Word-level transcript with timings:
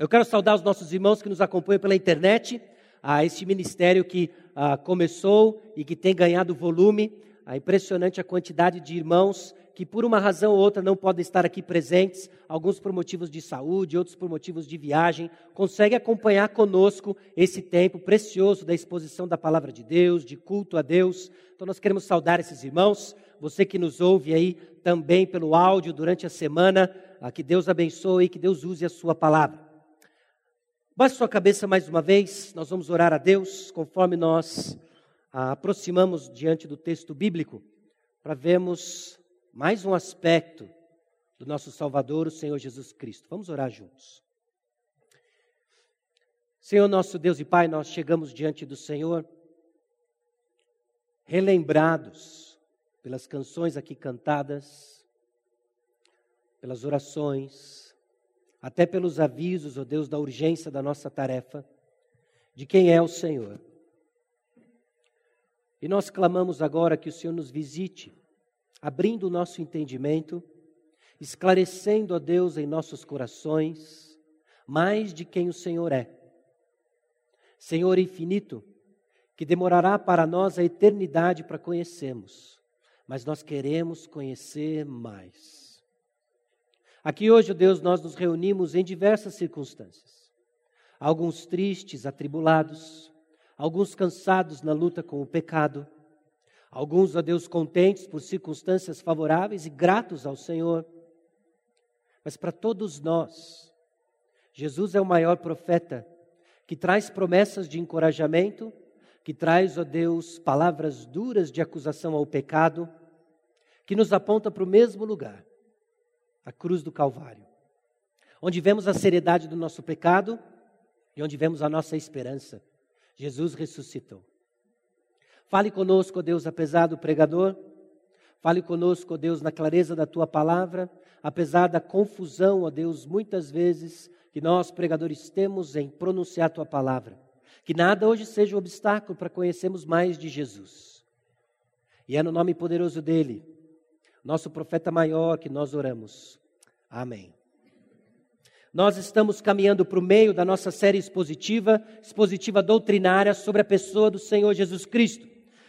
Eu 0.00 0.08
quero 0.08 0.24
saudar 0.24 0.54
os 0.54 0.62
nossos 0.62 0.94
irmãos 0.94 1.20
que 1.20 1.28
nos 1.28 1.42
acompanham 1.42 1.78
pela 1.78 1.94
internet, 1.94 2.58
a 3.02 3.22
este 3.22 3.44
ministério 3.44 4.02
que 4.02 4.30
ah, 4.56 4.78
começou 4.78 5.62
e 5.76 5.84
que 5.84 5.94
tem 5.94 6.14
ganhado 6.14 6.54
volume. 6.54 7.12
É 7.46 7.58
impressionante 7.58 8.18
a 8.18 8.24
quantidade 8.24 8.80
de 8.80 8.96
irmãos 8.96 9.54
que, 9.74 9.84
por 9.84 10.02
uma 10.06 10.18
razão 10.18 10.52
ou 10.52 10.58
outra, 10.58 10.82
não 10.82 10.96
podem 10.96 11.20
estar 11.20 11.44
aqui 11.44 11.60
presentes, 11.60 12.30
alguns 12.48 12.80
por 12.80 12.94
motivos 12.94 13.28
de 13.28 13.42
saúde, 13.42 13.98
outros 13.98 14.16
por 14.16 14.26
motivos 14.26 14.66
de 14.66 14.78
viagem, 14.78 15.30
conseguem 15.52 15.98
acompanhar 15.98 16.48
conosco 16.48 17.14
esse 17.36 17.60
tempo 17.60 17.98
precioso 17.98 18.64
da 18.64 18.72
exposição 18.72 19.28
da 19.28 19.36
palavra 19.36 19.70
de 19.70 19.84
Deus, 19.84 20.24
de 20.24 20.34
culto 20.34 20.78
a 20.78 20.82
Deus. 20.82 21.30
Então, 21.54 21.66
nós 21.66 21.78
queremos 21.78 22.04
saudar 22.04 22.40
esses 22.40 22.64
irmãos, 22.64 23.14
você 23.38 23.66
que 23.66 23.78
nos 23.78 24.00
ouve 24.00 24.32
aí 24.32 24.54
também 24.82 25.26
pelo 25.26 25.54
áudio 25.54 25.92
durante 25.92 26.24
a 26.24 26.30
semana, 26.30 26.90
ah, 27.20 27.30
que 27.30 27.42
Deus 27.42 27.68
abençoe 27.68 28.24
e 28.24 28.28
que 28.30 28.38
Deus 28.38 28.64
use 28.64 28.82
a 28.82 28.88
sua 28.88 29.14
palavra. 29.14 29.68
Baixe 31.00 31.16
sua 31.16 31.26
cabeça 31.26 31.66
mais 31.66 31.88
uma 31.88 32.02
vez, 32.02 32.52
nós 32.52 32.68
vamos 32.68 32.90
orar 32.90 33.10
a 33.10 33.16
Deus 33.16 33.70
conforme 33.70 34.18
nós 34.18 34.78
ah, 35.32 35.52
aproximamos 35.52 36.28
diante 36.28 36.68
do 36.68 36.76
texto 36.76 37.14
bíblico, 37.14 37.62
para 38.22 38.34
vermos 38.34 39.18
mais 39.50 39.86
um 39.86 39.94
aspecto 39.94 40.68
do 41.38 41.46
nosso 41.46 41.72
Salvador, 41.72 42.26
o 42.26 42.30
Senhor 42.30 42.58
Jesus 42.58 42.92
Cristo. 42.92 43.26
Vamos 43.30 43.48
orar 43.48 43.70
juntos. 43.70 44.22
Senhor 46.60 46.86
nosso 46.86 47.18
Deus 47.18 47.40
e 47.40 47.46
Pai, 47.46 47.66
nós 47.66 47.86
chegamos 47.86 48.34
diante 48.34 48.66
do 48.66 48.76
Senhor, 48.76 49.26
relembrados 51.24 52.60
pelas 53.02 53.26
canções 53.26 53.74
aqui 53.74 53.94
cantadas, 53.94 55.02
pelas 56.60 56.84
orações, 56.84 57.79
até 58.60 58.84
pelos 58.84 59.18
avisos, 59.18 59.78
ó 59.78 59.82
oh 59.82 59.84
Deus, 59.84 60.08
da 60.08 60.18
urgência 60.18 60.70
da 60.70 60.82
nossa 60.82 61.08
tarefa, 61.08 61.64
de 62.54 62.66
quem 62.66 62.92
é 62.92 63.00
o 63.00 63.08
Senhor. 63.08 63.60
E 65.80 65.88
nós 65.88 66.10
clamamos 66.10 66.60
agora 66.60 66.96
que 66.96 67.08
o 67.08 67.12
Senhor 67.12 67.32
nos 67.32 67.50
visite, 67.50 68.12
abrindo 68.82 69.24
o 69.24 69.30
nosso 69.30 69.62
entendimento, 69.62 70.42
esclarecendo, 71.18 72.14
ó 72.14 72.18
Deus, 72.18 72.58
em 72.58 72.66
nossos 72.66 73.04
corações, 73.04 74.18
mais 74.66 75.14
de 75.14 75.24
quem 75.24 75.48
o 75.48 75.52
Senhor 75.54 75.90
é. 75.90 76.10
Senhor 77.58 77.98
infinito, 77.98 78.62
que 79.36 79.44
demorará 79.44 79.98
para 79.98 80.26
nós 80.26 80.58
a 80.58 80.64
eternidade 80.64 81.42
para 81.44 81.58
conhecermos, 81.58 82.60
mas 83.06 83.24
nós 83.24 83.42
queremos 83.42 84.06
conhecer 84.06 84.84
mais. 84.84 85.59
Aqui 87.02 87.30
hoje, 87.30 87.54
Deus, 87.54 87.80
nós 87.80 88.02
nos 88.02 88.14
reunimos 88.14 88.74
em 88.74 88.84
diversas 88.84 89.34
circunstâncias. 89.34 90.30
Alguns 90.98 91.46
tristes, 91.46 92.04
atribulados, 92.04 93.10
alguns 93.56 93.94
cansados 93.94 94.60
na 94.60 94.74
luta 94.74 95.02
com 95.02 95.22
o 95.22 95.26
pecado, 95.26 95.86
alguns, 96.70 97.16
ó 97.16 97.22
Deus, 97.22 97.48
contentes 97.48 98.06
por 98.06 98.20
circunstâncias 98.20 99.00
favoráveis 99.00 99.64
e 99.64 99.70
gratos 99.70 100.26
ao 100.26 100.36
Senhor. 100.36 100.84
Mas 102.22 102.36
para 102.36 102.52
todos 102.52 103.00
nós, 103.00 103.72
Jesus 104.52 104.94
é 104.94 105.00
o 105.00 105.06
maior 105.06 105.38
profeta 105.38 106.06
que 106.66 106.76
traz 106.76 107.08
promessas 107.08 107.66
de 107.66 107.80
encorajamento, 107.80 108.70
que 109.24 109.32
traz, 109.32 109.78
ó 109.78 109.84
Deus, 109.84 110.38
palavras 110.38 111.06
duras 111.06 111.50
de 111.50 111.62
acusação 111.62 112.14
ao 112.14 112.26
pecado, 112.26 112.86
que 113.86 113.96
nos 113.96 114.12
aponta 114.12 114.50
para 114.50 114.62
o 114.62 114.66
mesmo 114.66 115.06
lugar 115.06 115.49
a 116.44 116.52
cruz 116.52 116.82
do 116.82 116.90
Calvário, 116.90 117.46
onde 118.40 118.60
vemos 118.60 118.88
a 118.88 118.94
seriedade 118.94 119.48
do 119.48 119.56
nosso 119.56 119.82
pecado 119.82 120.38
e 121.16 121.22
onde 121.22 121.36
vemos 121.36 121.62
a 121.62 121.68
nossa 121.68 121.96
esperança. 121.96 122.62
Jesus 123.16 123.54
ressuscitou. 123.54 124.24
Fale 125.46 125.70
conosco, 125.70 126.22
Deus, 126.22 126.46
apesar 126.46 126.86
do 126.86 126.96
pregador. 126.96 127.56
Fale 128.40 128.62
conosco, 128.62 129.18
Deus, 129.18 129.42
na 129.42 129.52
clareza 129.52 129.94
da 129.94 130.06
tua 130.06 130.26
palavra, 130.26 130.88
apesar 131.22 131.66
da 131.66 131.80
confusão, 131.80 132.62
ó 132.62 132.70
Deus, 132.70 133.04
muitas 133.04 133.50
vezes 133.50 134.10
que 134.32 134.40
nós, 134.40 134.70
pregadores, 134.70 135.28
temos 135.28 135.76
em 135.76 135.90
pronunciar 135.90 136.48
tua 136.50 136.64
palavra. 136.64 137.20
Que 137.64 137.74
nada 137.74 138.08
hoje 138.08 138.24
seja 138.24 138.56
um 138.56 138.58
obstáculo 138.58 139.18
para 139.18 139.28
conhecermos 139.28 139.84
mais 139.84 140.16
de 140.16 140.28
Jesus. 140.28 141.04
E 142.08 142.16
é 142.16 142.22
no 142.22 142.32
nome 142.32 142.54
poderoso 142.54 143.02
dele 143.02 143.44
nosso 144.24 144.50
profeta 144.50 144.90
maior, 144.90 145.38
que 145.38 145.48
nós 145.48 145.74
oramos. 145.74 146.38
Amém. 146.88 147.34
Nós 148.72 148.96
estamos 148.96 149.40
caminhando 149.40 149.84
para 149.84 149.98
o 149.98 150.02
meio 150.02 150.32
da 150.32 150.44
nossa 150.44 150.70
série 150.70 150.98
expositiva, 150.98 151.82
expositiva 152.00 152.62
doutrinária 152.62 153.34
sobre 153.34 153.62
a 153.62 153.64
pessoa 153.64 154.10
do 154.10 154.18
Senhor 154.18 154.54
Jesus 154.54 154.86
Cristo. 154.86 155.26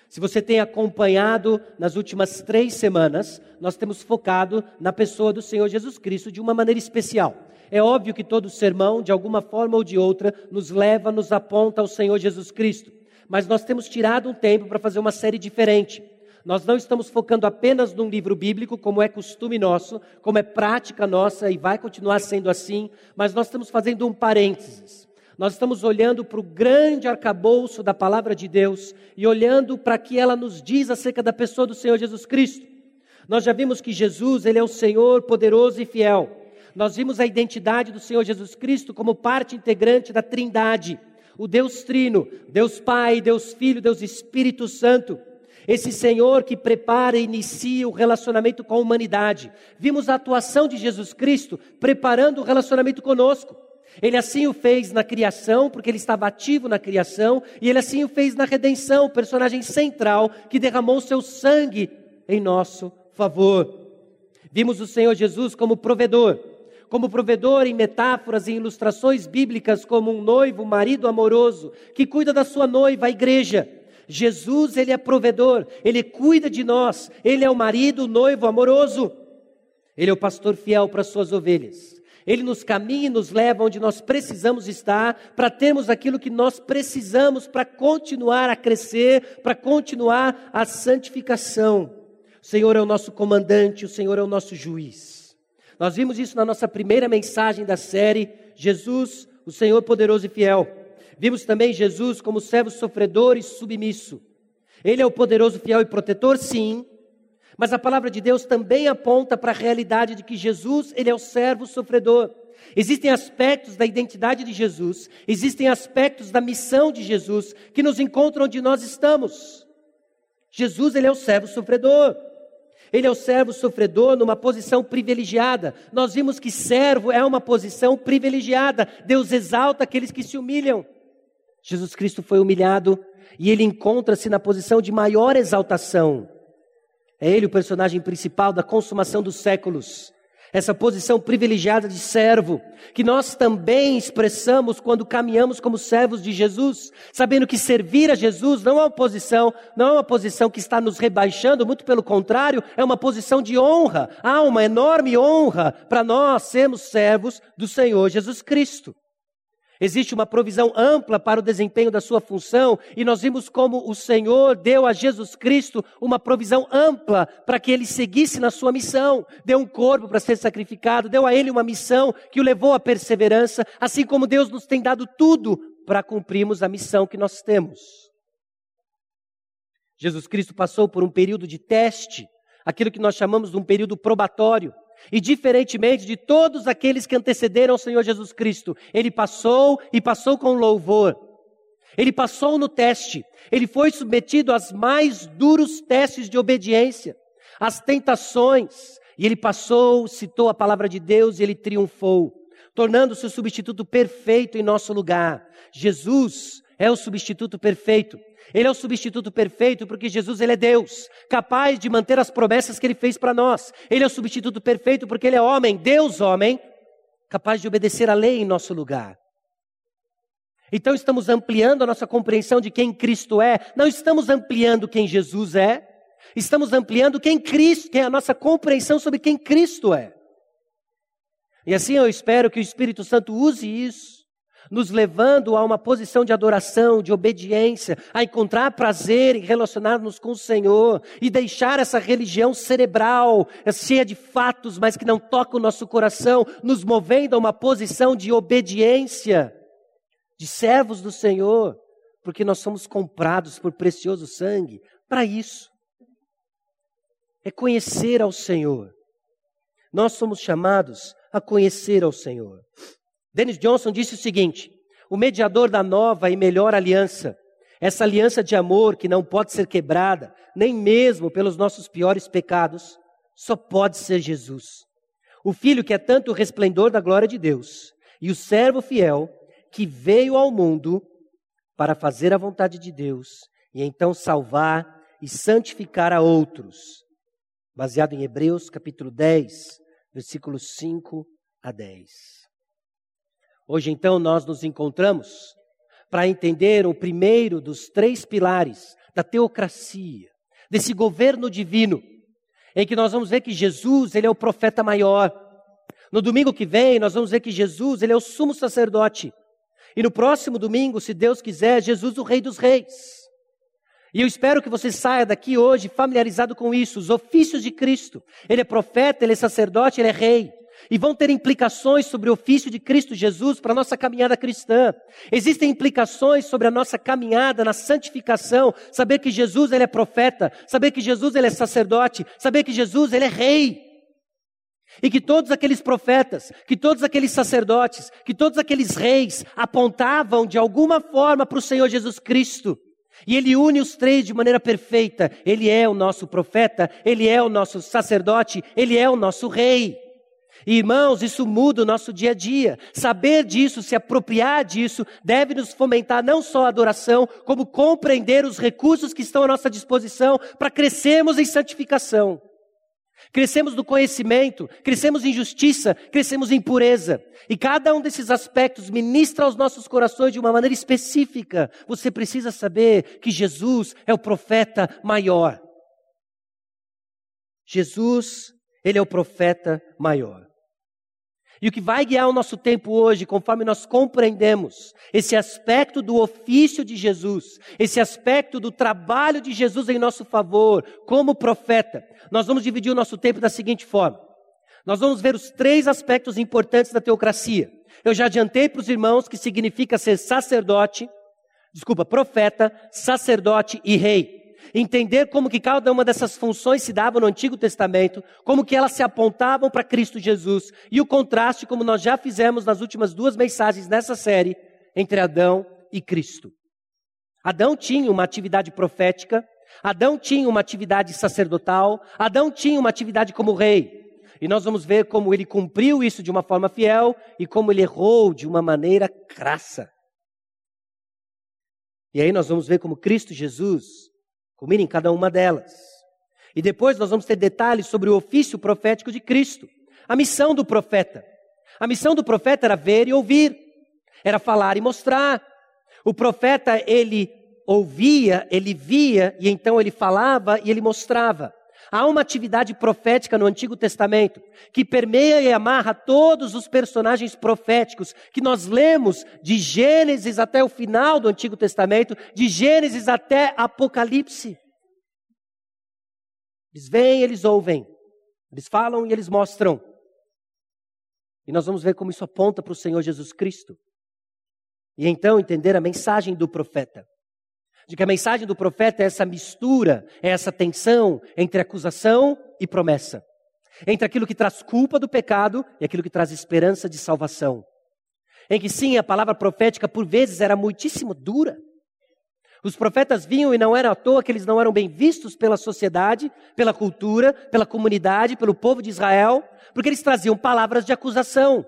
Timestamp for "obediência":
196.37-197.15, 237.11-237.97, 248.31-249.53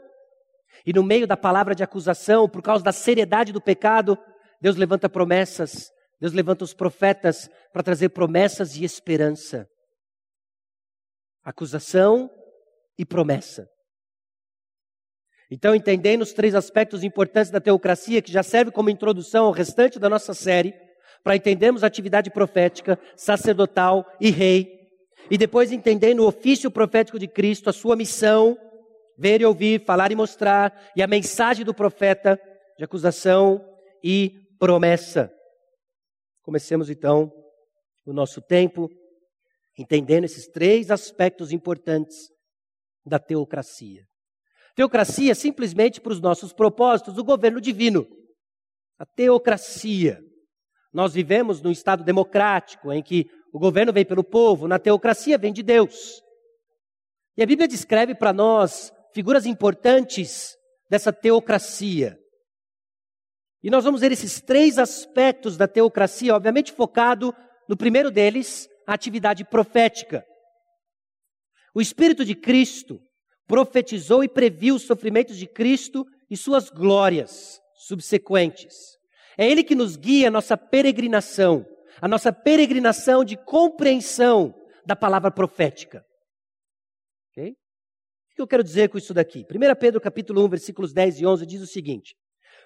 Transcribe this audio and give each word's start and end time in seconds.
E 0.86 0.94
no 0.94 1.02
meio 1.02 1.26
da 1.26 1.38
palavra 1.38 1.74
de 1.74 1.84
acusação, 1.84 2.48
por 2.48 2.62
causa 2.62 2.84
da 2.84 2.92
seriedade 2.92 3.52
do 3.52 3.62
pecado, 3.62 4.18
Deus 4.62 4.76
levanta 4.76 5.10
promessas 5.10 5.93
Deus 6.20 6.34
levanta 6.34 6.64
os 6.64 6.74
profetas 6.74 7.50
para 7.72 7.84
trazer 7.84 8.10
promessas 8.10 8.76
e 8.76 8.84
esperança. 8.84 9.68
Acusação 11.44 12.30
e 12.98 13.06
promessa. 13.06 13.68
Então, 15.52 15.76
entendendo 15.76 16.22
os 16.22 16.34
três 16.34 16.56
aspectos 16.56 17.04
importantes 17.04 17.52
da 17.52 17.60
teocracia, 17.60 18.22
que 18.22 18.32
já 18.32 18.42
serve 18.42 18.72
como 18.72 18.90
introdução 18.90 19.46
ao 19.46 19.52
restante 19.52 20.00
da 20.00 20.10
nossa 20.10 20.34
série, 20.34 20.74
para 21.24 21.36
entendermos 21.36 21.84
a 21.84 21.88
atividade 21.88 22.32
profética, 22.32 23.00
sacerdotal 23.16 24.06
e 24.20 24.30
rei, 24.30 24.68
e 25.30 25.38
depois 25.38 25.72
entendendo 25.72 26.22
o 26.22 26.28
ofício 26.28 26.72
profético 26.72 27.20
de 27.20 27.28
Cristo, 27.28 27.70
a 27.70 27.74
sua 27.74 27.96
missão, 27.96 28.58
ver 29.18 29.42
e 29.42 29.46
ouvir, 29.46 29.86
falar 29.86 30.12
e 30.12 30.16
mostrar, 30.16 30.74
e 30.96 31.04
a 31.04 31.08
mensagem 31.08 31.64
do 31.64 31.74
profeta 31.74 32.40
de 32.78 32.84
acusação 32.84 33.64
e 34.04 34.32
promessa. 34.60 35.32
Comecemos 36.44 36.90
então 36.90 37.32
o 38.06 38.14
nosso 38.14 38.42
tempo 38.42 38.90
entendendo 39.78 40.26
esses 40.26 40.48
três 40.48 40.92
aspectos 40.92 41.52
importantes 41.52 42.30
da 43.06 43.18
teocracia. 43.18 44.06
Teocracia 44.76 45.32
é 45.32 45.36
simplesmente 45.36 46.02
para 46.02 46.14
os 46.14 46.22
nossos 46.22 46.54
propósitos, 46.54 47.18
o 47.18 47.24
governo 47.24 47.62
divino. 47.62 48.08
A 49.00 49.06
teocracia. 49.06 50.20
Nós 50.92 51.14
vivemos 51.14 51.62
num 51.62 51.72
estado 51.72 52.04
democrático 52.04 52.92
em 52.92 53.02
que 53.02 53.26
o 53.52 53.60
governo 53.60 53.94
vem 53.94 54.06
pelo 54.06 54.24
povo, 54.24 54.68
na 54.68 54.78
teocracia 54.78 55.38
vem 55.38 55.54
de 55.54 55.64
Deus. 55.64 56.22
E 57.38 57.42
a 57.42 57.46
Bíblia 57.46 57.68
descreve 57.68 58.14
para 58.14 58.34
nós 58.34 58.92
figuras 59.14 59.46
importantes 59.46 60.56
dessa 60.90 61.14
teocracia. 61.14 62.20
E 63.64 63.70
nós 63.70 63.86
vamos 63.86 64.02
ver 64.02 64.12
esses 64.12 64.42
três 64.42 64.78
aspectos 64.78 65.56
da 65.56 65.68
teocracia, 65.68 66.36
obviamente 66.36 66.74
focado 66.74 67.34
no 67.68 67.78
primeiro 67.78 68.12
deles, 68.12 68.68
a 68.86 68.94
atividade 68.94 69.46
profética. 69.46 70.26
O 71.74 71.80
Espírito 71.80 72.26
de 72.26 72.36
Cristo 72.36 73.00
profetizou 73.48 74.22
e 74.22 74.28
previu 74.28 74.76
os 74.76 74.84
sofrimentos 74.84 75.38
de 75.38 75.48
Cristo 75.48 76.06
e 76.30 76.36
suas 76.36 76.70
glórias 76.70 77.62
subsequentes. 77.76 78.98
É 79.38 79.50
Ele 79.50 79.64
que 79.64 79.76
nos 79.76 79.96
guia 79.96 80.28
a 80.28 80.32
nossa 80.32 80.58
peregrinação, 80.58 81.66
a 82.02 82.08
nossa 82.08 82.34
peregrinação 82.34 83.24
de 83.24 83.38
compreensão 83.38 84.54
da 84.86 84.96
palavra 84.96 85.32
profética. 85.32 86.06
Ok? 87.32 87.52
O 87.52 88.36
que 88.36 88.42
eu 88.42 88.48
quero 88.48 88.64
dizer 88.64 88.90
com 88.90 88.98
isso 88.98 89.14
daqui? 89.14 89.46
1 89.50 89.76
Pedro 89.80 90.02
capítulo 90.02 90.44
1, 90.46 90.50
versículos 90.50 90.92
10 90.92 91.22
e 91.22 91.26
11 91.26 91.46
diz 91.46 91.62
o 91.62 91.68
seguinte: 91.68 92.14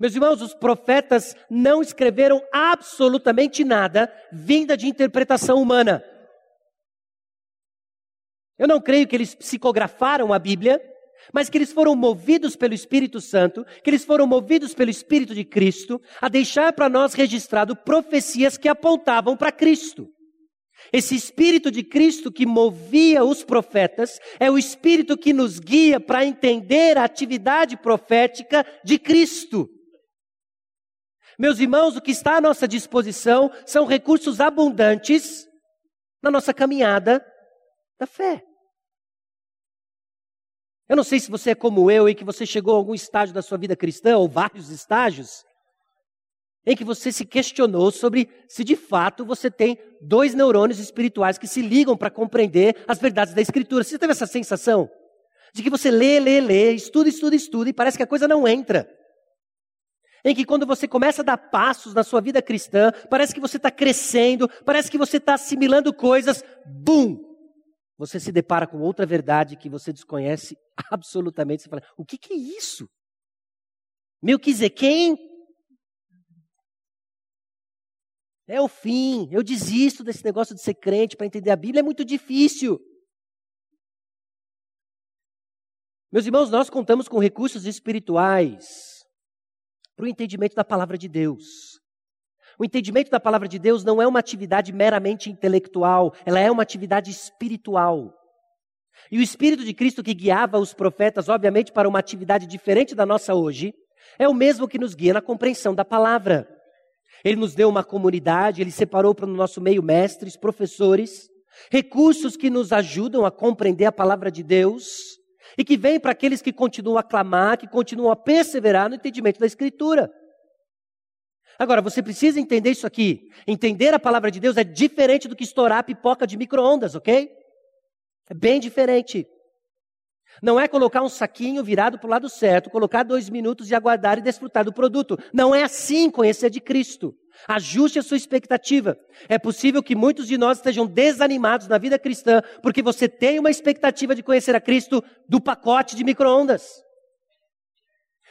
Meus 0.00 0.14
irmãos, 0.14 0.42
os 0.42 0.54
profetas 0.54 1.34
não 1.48 1.80
escreveram 1.80 2.42
absolutamente 2.52 3.64
nada 3.64 4.12
vinda 4.32 4.76
de 4.76 4.86
interpretação 4.86 5.60
humana. 5.60 6.04
Eu 8.58 8.66
não 8.66 8.80
creio 8.80 9.06
que 9.06 9.14
eles 9.14 9.34
psicografaram 9.34 10.32
a 10.32 10.38
Bíblia, 10.38 10.80
mas 11.32 11.48
que 11.48 11.58
eles 11.58 11.72
foram 11.72 11.94
movidos 11.94 12.56
pelo 12.56 12.74
Espírito 12.74 13.20
Santo, 13.20 13.64
que 13.82 13.90
eles 13.90 14.04
foram 14.04 14.26
movidos 14.26 14.74
pelo 14.74 14.90
Espírito 14.90 15.34
de 15.34 15.44
Cristo 15.44 16.00
a 16.20 16.28
deixar 16.28 16.72
para 16.72 16.88
nós 16.88 17.14
registrado 17.14 17.74
profecias 17.76 18.56
que 18.56 18.68
apontavam 18.68 19.36
para 19.36 19.52
Cristo. 19.52 20.08
Esse 20.92 21.14
Espírito 21.14 21.70
de 21.70 21.82
Cristo 21.82 22.30
que 22.30 22.46
movia 22.46 23.24
os 23.24 23.42
profetas 23.42 24.20
é 24.38 24.50
o 24.50 24.58
Espírito 24.58 25.16
que 25.16 25.32
nos 25.32 25.58
guia 25.58 25.98
para 25.98 26.24
entender 26.24 26.96
a 26.96 27.04
atividade 27.04 27.76
profética 27.76 28.64
de 28.84 28.98
Cristo. 28.98 29.68
Meus 31.38 31.58
irmãos, 31.58 31.96
o 31.96 32.00
que 32.00 32.10
está 32.10 32.36
à 32.36 32.40
nossa 32.40 32.66
disposição 32.66 33.50
são 33.66 33.84
recursos 33.84 34.40
abundantes 34.40 35.46
na 36.22 36.30
nossa 36.30 36.54
caminhada 36.54 37.24
da 37.98 38.06
fé. 38.06 38.42
Eu 40.88 40.96
não 40.96 41.04
sei 41.04 41.20
se 41.20 41.30
você 41.30 41.50
é 41.50 41.54
como 41.54 41.90
eu 41.90 42.08
e 42.08 42.14
que 42.14 42.24
você 42.24 42.46
chegou 42.46 42.74
a 42.74 42.76
algum 42.76 42.94
estágio 42.94 43.34
da 43.34 43.42
sua 43.42 43.58
vida 43.58 43.76
cristã, 43.76 44.16
ou 44.16 44.28
vários 44.28 44.70
estágios, 44.70 45.44
em 46.64 46.76
que 46.76 46.84
você 46.84 47.12
se 47.12 47.24
questionou 47.24 47.90
sobre 47.90 48.30
se 48.48 48.64
de 48.64 48.76
fato 48.76 49.24
você 49.24 49.50
tem 49.50 49.78
dois 50.00 50.32
neurônios 50.32 50.78
espirituais 50.78 51.38
que 51.38 51.46
se 51.46 51.60
ligam 51.60 51.96
para 51.96 52.10
compreender 52.10 52.82
as 52.88 52.98
verdades 52.98 53.34
da 53.34 53.42
Escritura. 53.42 53.84
Você 53.84 53.98
teve 53.98 54.12
essa 54.12 54.26
sensação? 54.26 54.88
De 55.52 55.62
que 55.62 55.70
você 55.70 55.90
lê, 55.90 56.18
lê, 56.18 56.40
lê, 56.40 56.72
estuda, 56.72 57.08
estuda, 57.08 57.36
estuda 57.36 57.70
e 57.70 57.72
parece 57.72 57.96
que 57.96 58.02
a 58.02 58.06
coisa 58.06 58.26
não 58.26 58.46
entra 58.46 58.88
em 60.24 60.34
que 60.34 60.44
quando 60.44 60.66
você 60.66 60.88
começa 60.88 61.22
a 61.22 61.24
dar 61.24 61.36
passos 61.36 61.94
na 61.94 62.02
sua 62.02 62.20
vida 62.20 62.42
cristã, 62.42 62.90
parece 63.08 63.34
que 63.34 63.40
você 63.40 63.56
está 63.56 63.70
crescendo, 63.70 64.48
parece 64.64 64.90
que 64.90 64.98
você 64.98 65.18
está 65.18 65.34
assimilando 65.34 65.92
coisas, 65.94 66.42
bum! 66.66 67.24
Você 67.98 68.20
se 68.20 68.30
depara 68.30 68.66
com 68.66 68.78
outra 68.78 69.06
verdade 69.06 69.56
que 69.56 69.70
você 69.70 69.92
desconhece 69.92 70.56
absolutamente. 70.90 71.62
Você 71.62 71.68
fala: 71.68 71.82
o 71.96 72.04
que, 72.04 72.18
que 72.18 72.34
é 72.34 72.36
isso? 72.36 72.88
quem? 74.68 75.16
É 78.48 78.60
o 78.60 78.68
fim. 78.68 79.28
Eu 79.32 79.42
desisto 79.42 80.04
desse 80.04 80.24
negócio 80.24 80.54
de 80.54 80.62
ser 80.62 80.74
crente 80.74 81.16
para 81.16 81.26
entender 81.26 81.50
a 81.50 81.56
Bíblia, 81.56 81.80
é 81.80 81.82
muito 81.82 82.04
difícil. 82.04 82.78
Meus 86.12 86.26
irmãos, 86.26 86.50
nós 86.50 86.70
contamos 86.70 87.08
com 87.08 87.18
recursos 87.18 87.66
espirituais 87.66 88.95
para 89.96 90.04
o 90.04 90.08
entendimento 90.08 90.54
da 90.54 90.64
palavra 90.64 90.98
de 90.98 91.08
Deus. 91.08 91.80
O 92.58 92.64
entendimento 92.64 93.10
da 93.10 93.18
palavra 93.18 93.48
de 93.48 93.58
Deus 93.58 93.82
não 93.82 94.00
é 94.00 94.06
uma 94.06 94.18
atividade 94.18 94.72
meramente 94.72 95.30
intelectual, 95.30 96.14
ela 96.24 96.38
é 96.38 96.50
uma 96.50 96.62
atividade 96.62 97.10
espiritual. 97.10 98.14
E 99.10 99.18
o 99.18 99.22
Espírito 99.22 99.64
de 99.64 99.74
Cristo 99.74 100.02
que 100.02 100.14
guiava 100.14 100.58
os 100.58 100.72
profetas, 100.72 101.28
obviamente, 101.28 101.72
para 101.72 101.88
uma 101.88 101.98
atividade 101.98 102.46
diferente 102.46 102.94
da 102.94 103.04
nossa 103.04 103.34
hoje, 103.34 103.74
é 104.18 104.28
o 104.28 104.34
mesmo 104.34 104.68
que 104.68 104.78
nos 104.78 104.94
guia 104.94 105.12
na 105.12 105.20
compreensão 105.20 105.74
da 105.74 105.84
palavra. 105.84 106.48
Ele 107.24 107.36
nos 107.36 107.54
deu 107.54 107.68
uma 107.68 107.84
comunidade, 107.84 108.60
ele 108.62 108.70
separou 108.70 109.14
para 109.14 109.26
o 109.26 109.28
nosso 109.28 109.60
meio 109.60 109.82
mestres, 109.82 110.36
professores, 110.36 111.28
recursos 111.70 112.36
que 112.36 112.50
nos 112.50 112.72
ajudam 112.72 113.24
a 113.24 113.30
compreender 113.30 113.86
a 113.86 113.92
palavra 113.92 114.30
de 114.30 114.42
Deus, 114.42 115.15
e 115.56 115.64
que 115.64 115.76
vem 115.76 115.98
para 115.98 116.12
aqueles 116.12 116.42
que 116.42 116.52
continuam 116.52 116.98
a 116.98 117.02
clamar, 117.02 117.58
que 117.58 117.66
continuam 117.66 118.10
a 118.10 118.16
perseverar 118.16 118.88
no 118.88 118.96
entendimento 118.96 119.40
da 119.40 119.46
Escritura. 119.46 120.12
Agora, 121.58 121.80
você 121.80 122.02
precisa 122.02 122.38
entender 122.38 122.70
isso 122.70 122.86
aqui. 122.86 123.30
Entender 123.46 123.94
a 123.94 123.98
palavra 123.98 124.30
de 124.30 124.38
Deus 124.38 124.56
é 124.56 124.64
diferente 124.64 125.26
do 125.26 125.34
que 125.34 125.44
estourar 125.44 125.84
pipoca 125.84 126.26
de 126.26 126.36
micro-ondas, 126.36 126.94
ok? 126.94 127.30
É 128.28 128.34
bem 128.34 128.60
diferente. 128.60 129.26
Não 130.42 130.60
é 130.60 130.68
colocar 130.68 131.02
um 131.02 131.08
saquinho 131.08 131.64
virado 131.64 131.98
para 131.98 132.06
o 132.06 132.10
lado 132.10 132.28
certo, 132.28 132.68
colocar 132.68 133.02
dois 133.02 133.30
minutos 133.30 133.70
e 133.70 133.74
aguardar 133.74 134.18
e 134.18 134.22
desfrutar 134.22 134.64
do 134.64 134.72
produto. 134.72 135.18
Não 135.32 135.54
é 135.54 135.62
assim 135.62 136.10
conhecer 136.10 136.50
de 136.50 136.60
Cristo. 136.60 137.16
Ajuste 137.48 137.98
a 137.98 138.02
sua 138.02 138.16
expectativa. 138.16 138.98
É 139.28 139.38
possível 139.38 139.82
que 139.82 139.94
muitos 139.94 140.26
de 140.26 140.38
nós 140.38 140.58
estejam 140.58 140.86
desanimados 140.86 141.68
na 141.68 141.78
vida 141.78 141.98
cristã 141.98 142.42
porque 142.62 142.82
você 142.82 143.08
tem 143.08 143.38
uma 143.38 143.50
expectativa 143.50 144.14
de 144.14 144.22
conhecer 144.22 144.54
a 144.56 144.60
Cristo 144.60 145.02
do 145.28 145.40
pacote 145.40 145.96
de 145.96 146.04
micro-ondas. 146.04 146.82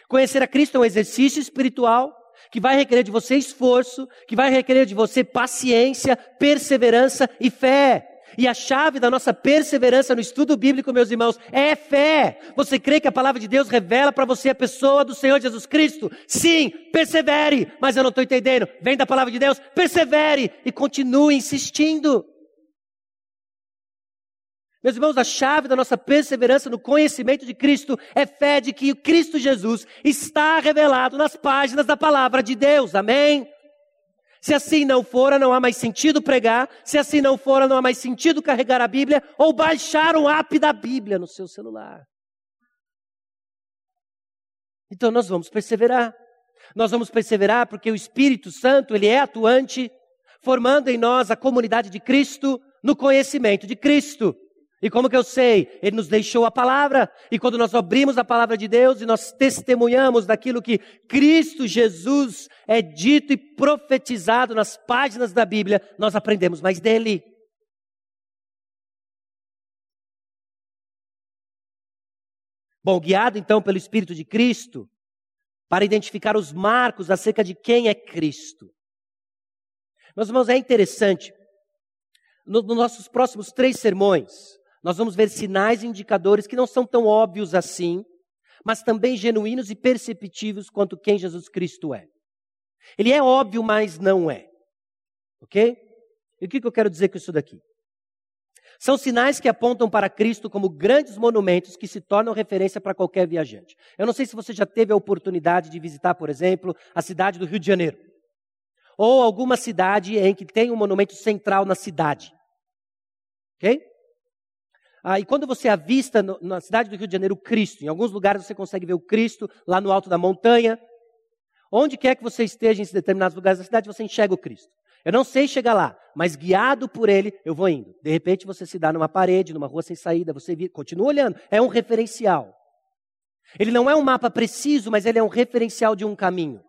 Conhecer 0.08 0.42
a 0.44 0.48
Cristo 0.48 0.78
é 0.78 0.80
um 0.80 0.86
exercício 0.86 1.42
espiritual 1.42 2.16
que 2.52 2.60
vai 2.60 2.76
requerer 2.76 3.04
de 3.04 3.12
você 3.12 3.36
esforço, 3.36 4.08
que 4.28 4.36
vai 4.36 4.50
requerer 4.50 4.86
de 4.86 4.94
você 4.94 5.24
paciência, 5.24 6.16
perseverança 6.16 7.30
e 7.40 7.50
fé. 7.50 8.15
E 8.38 8.48
a 8.48 8.54
chave 8.54 9.00
da 9.00 9.10
nossa 9.10 9.34
perseverança 9.34 10.16
no 10.16 10.22
estudo 10.22 10.58
bíblico, 10.58 10.94
meus 10.94 11.12
irmãos, 11.12 11.40
é 11.52 11.76
fé. 11.76 12.40
Você 12.56 12.80
crê 12.80 13.00
que 13.00 13.08
a 13.08 13.12
palavra 13.12 13.40
de 13.40 13.48
Deus 13.48 13.70
revela 13.70 14.12
para 14.12 14.26
você 14.26 14.50
a 14.50 14.56
pessoa 14.56 15.06
do 15.06 15.16
Senhor 15.16 15.40
Jesus 15.42 15.66
Cristo? 15.66 16.12
Sim, 16.28 16.70
persevere. 16.92 17.72
Mas 17.80 17.96
eu 17.96 18.04
não 18.04 18.10
estou 18.10 18.24
entendendo. 18.24 18.68
Vem 18.82 18.98
da 18.98 19.06
palavra 19.06 19.32
de 19.32 19.40
Deus, 19.40 19.60
persevere 19.74 20.52
e 20.66 20.72
continue 20.72 21.36
insistindo. 21.36 22.26
Meus 24.86 24.98
irmãos, 24.98 25.18
a 25.18 25.24
chave 25.24 25.68
da 25.68 25.76
nossa 25.76 25.98
perseverança 25.98 26.70
no 26.70 26.78
conhecimento 26.78 27.44
de 27.44 27.56
Cristo 27.56 27.98
é 28.14 28.24
fé 28.24 28.62
de 28.62 28.72
que 28.72 28.92
o 28.92 28.96
Cristo 28.96 29.40
Jesus 29.40 29.88
está 30.04 30.60
revelado 30.60 31.18
nas 31.18 31.36
páginas 31.36 31.88
da 31.88 31.98
palavra 31.98 32.44
de 32.44 32.54
Deus. 32.54 32.94
Amém? 32.94 33.50
Se 34.46 34.54
assim 34.54 34.86
não 34.86 35.04
fora, 35.04 35.40
não 35.40 35.52
há 35.52 35.60
mais 35.60 35.76
sentido 35.76 36.22
pregar. 36.22 36.70
Se 36.84 37.00
assim 37.00 37.20
não 37.20 37.36
fora, 37.36 37.68
não 37.68 37.78
há 37.78 37.82
mais 37.82 37.98
sentido 37.98 38.44
carregar 38.44 38.80
a 38.80 38.88
Bíblia 38.88 39.24
ou 39.40 39.52
baixar 39.52 40.16
um 40.16 40.30
app 40.30 40.60
da 40.60 40.72
Bíblia 40.72 41.18
no 41.18 41.26
seu 41.26 41.48
celular. 41.48 42.06
Então 44.92 45.10
nós 45.10 45.28
vamos 45.28 45.50
perseverar. 45.50 46.16
Nós 46.76 46.92
vamos 46.92 47.10
perseverar 47.10 47.66
porque 47.66 47.90
o 47.90 47.96
Espírito 47.96 48.52
Santo, 48.52 48.94
ele 48.94 49.08
é 49.08 49.18
atuante, 49.18 49.92
formando 50.44 50.90
em 50.90 50.98
nós 51.00 51.32
a 51.32 51.36
comunidade 51.36 51.90
de 51.90 52.00
Cristo 52.00 52.62
no 52.84 52.96
conhecimento 52.96 53.66
de 53.66 53.76
Cristo. 53.76 54.36
E 54.86 54.90
como 54.92 55.10
que 55.10 55.18
eu 55.18 55.24
sei? 55.24 55.80
Ele 55.82 55.96
nos 55.96 56.08
deixou 56.08 56.46
a 56.46 56.52
palavra. 56.52 57.12
E 57.32 57.40
quando 57.40 57.58
nós 57.58 57.74
abrimos 57.74 58.20
a 58.20 58.24
palavra 58.24 58.56
de 58.56 58.68
Deus 58.68 59.02
e 59.02 59.06
nós 59.08 59.32
testemunhamos 59.32 60.28
daquilo 60.28 60.62
que 60.62 60.78
Cristo 60.78 61.66
Jesus 61.66 62.48
é 62.68 62.84
dito 62.84 63.34
e 63.34 63.38
profetizado 63.38 64.54
nas 64.54 64.78
páginas 64.78 65.34
da 65.34 65.44
Bíblia, 65.44 65.82
nós 65.98 66.16
aprendemos 66.16 66.62
mais 66.62 66.80
dele. 66.80 67.24
Bom, 72.84 73.00
guiado 73.00 73.40
então 73.40 73.64
pelo 73.64 73.80
Espírito 73.80 74.14
de 74.14 74.24
Cristo, 74.24 74.88
para 75.68 75.84
identificar 75.84 76.38
os 76.38 76.54
marcos 76.54 77.10
acerca 77.10 77.44
de 77.44 77.56
quem 77.56 77.88
é 77.88 77.96
Cristo. 77.96 78.72
Meus 80.16 80.28
irmãos, 80.28 80.48
é 80.48 80.56
interessante, 80.56 81.34
nos 82.46 82.64
nossos 82.68 83.08
próximos 83.08 83.52
três 83.52 83.80
sermões, 83.80 84.64
nós 84.86 84.98
vamos 84.98 85.16
ver 85.16 85.32
sinais 85.32 85.82
e 85.82 85.88
indicadores 85.88 86.46
que 86.46 86.56
não 86.56 86.68
são 86.68 86.86
tão 86.86 87.08
óbvios 87.08 87.56
assim, 87.56 88.06
mas 88.64 88.84
também 88.84 89.18
genuínos 89.18 89.72
e 89.72 89.76
perceptíveis 89.76 90.70
quanto 90.70 90.96
quem 90.96 91.18
Jesus 91.18 91.50
Cristo 91.50 91.92
é. 91.92 92.06
Ele 92.96 93.12
é 93.12 93.20
óbvio, 93.20 93.64
mas 93.64 93.98
não 93.98 94.30
é. 94.30 94.48
Ok? 95.42 95.76
E 96.40 96.46
o 96.46 96.48
que 96.48 96.64
eu 96.64 96.72
quero 96.72 96.88
dizer 96.88 97.10
com 97.10 97.18
isso 97.18 97.32
daqui? 97.32 97.60
São 98.80 98.96
sinais 98.96 99.40
que 99.40 99.50
apontam 99.50 99.90
para 99.90 100.08
Cristo 100.08 100.52
como 100.52 100.70
grandes 100.70 101.18
monumentos 101.18 101.76
que 101.76 101.88
se 101.88 102.00
tornam 102.00 102.32
referência 102.32 102.80
para 102.80 102.94
qualquer 102.94 103.28
viajante. 103.28 103.76
Eu 103.98 104.06
não 104.06 104.14
sei 104.14 104.28
se 104.28 104.36
você 104.36 104.54
já 104.54 104.68
teve 104.68 104.94
a 104.94 104.96
oportunidade 104.96 105.72
de 105.72 105.80
visitar, 105.80 106.14
por 106.14 106.30
exemplo, 106.30 106.76
a 106.94 107.02
cidade 107.02 107.40
do 107.40 107.46
Rio 107.48 107.58
de 107.58 107.66
Janeiro. 107.66 107.98
Ou 109.00 109.24
alguma 109.24 109.58
cidade 109.58 110.16
em 110.16 110.36
que 110.36 110.46
tem 110.46 110.70
um 110.70 110.76
monumento 110.76 111.16
central 111.16 111.66
na 111.66 111.74
cidade. 111.74 112.32
Ok? 113.58 113.95
Ah, 115.08 115.20
e 115.20 115.24
quando 115.24 115.46
você 115.46 115.70
avista 115.70 116.24
no, 116.24 116.40
na 116.42 116.60
cidade 116.60 116.90
do 116.90 116.96
Rio 116.96 117.06
de 117.06 117.12
Janeiro 117.12 117.36
o 117.36 117.38
Cristo, 117.38 117.84
em 117.84 117.88
alguns 117.88 118.12
lugares 118.12 118.44
você 118.44 118.56
consegue 118.56 118.88
ver 118.88 118.96
o 118.96 119.00
Cristo 119.00 119.48
lá 119.68 119.80
no 119.80 119.92
alto 119.92 120.10
da 120.10 120.18
montanha. 120.18 120.80
Onde 121.72 121.96
quer 121.96 122.16
que 122.16 122.24
você 122.24 122.44
esteja 122.44 122.82
em 122.82 122.86
determinados 122.92 123.36
lugares 123.36 123.60
da 123.60 123.66
cidade, 123.66 123.86
você 123.86 124.04
enxerga 124.04 124.34
o 124.34 124.38
Cristo. 124.38 124.68
Eu 125.06 125.12
não 125.12 125.24
sei 125.24 125.48
chegar 125.48 125.76
lá, 125.76 125.96
mas 126.16 126.36
guiado 126.36 126.90
por 126.90 127.08
ele, 127.08 127.32
eu 127.46 127.54
vou 127.54 127.70
indo. 127.70 127.94
De 128.02 128.10
repente 128.10 128.48
você 128.48 128.66
se 128.66 128.80
dá 128.80 128.92
numa 128.92 129.08
parede, 129.08 129.54
numa 129.54 129.68
rua 129.68 129.84
sem 129.84 129.96
saída, 129.96 130.34
você 130.34 130.56
continua 130.70 131.06
olhando. 131.06 131.40
É 131.52 131.62
um 131.62 131.68
referencial. 131.68 132.52
Ele 133.60 133.70
não 133.70 133.88
é 133.88 133.96
um 133.96 134.02
mapa 134.02 134.32
preciso, 134.32 134.90
mas 134.90 135.06
ele 135.06 135.20
é 135.20 135.24
um 135.24 135.28
referencial 135.28 135.96
de 135.96 136.04
um 136.04 136.16
caminho. 136.16 136.64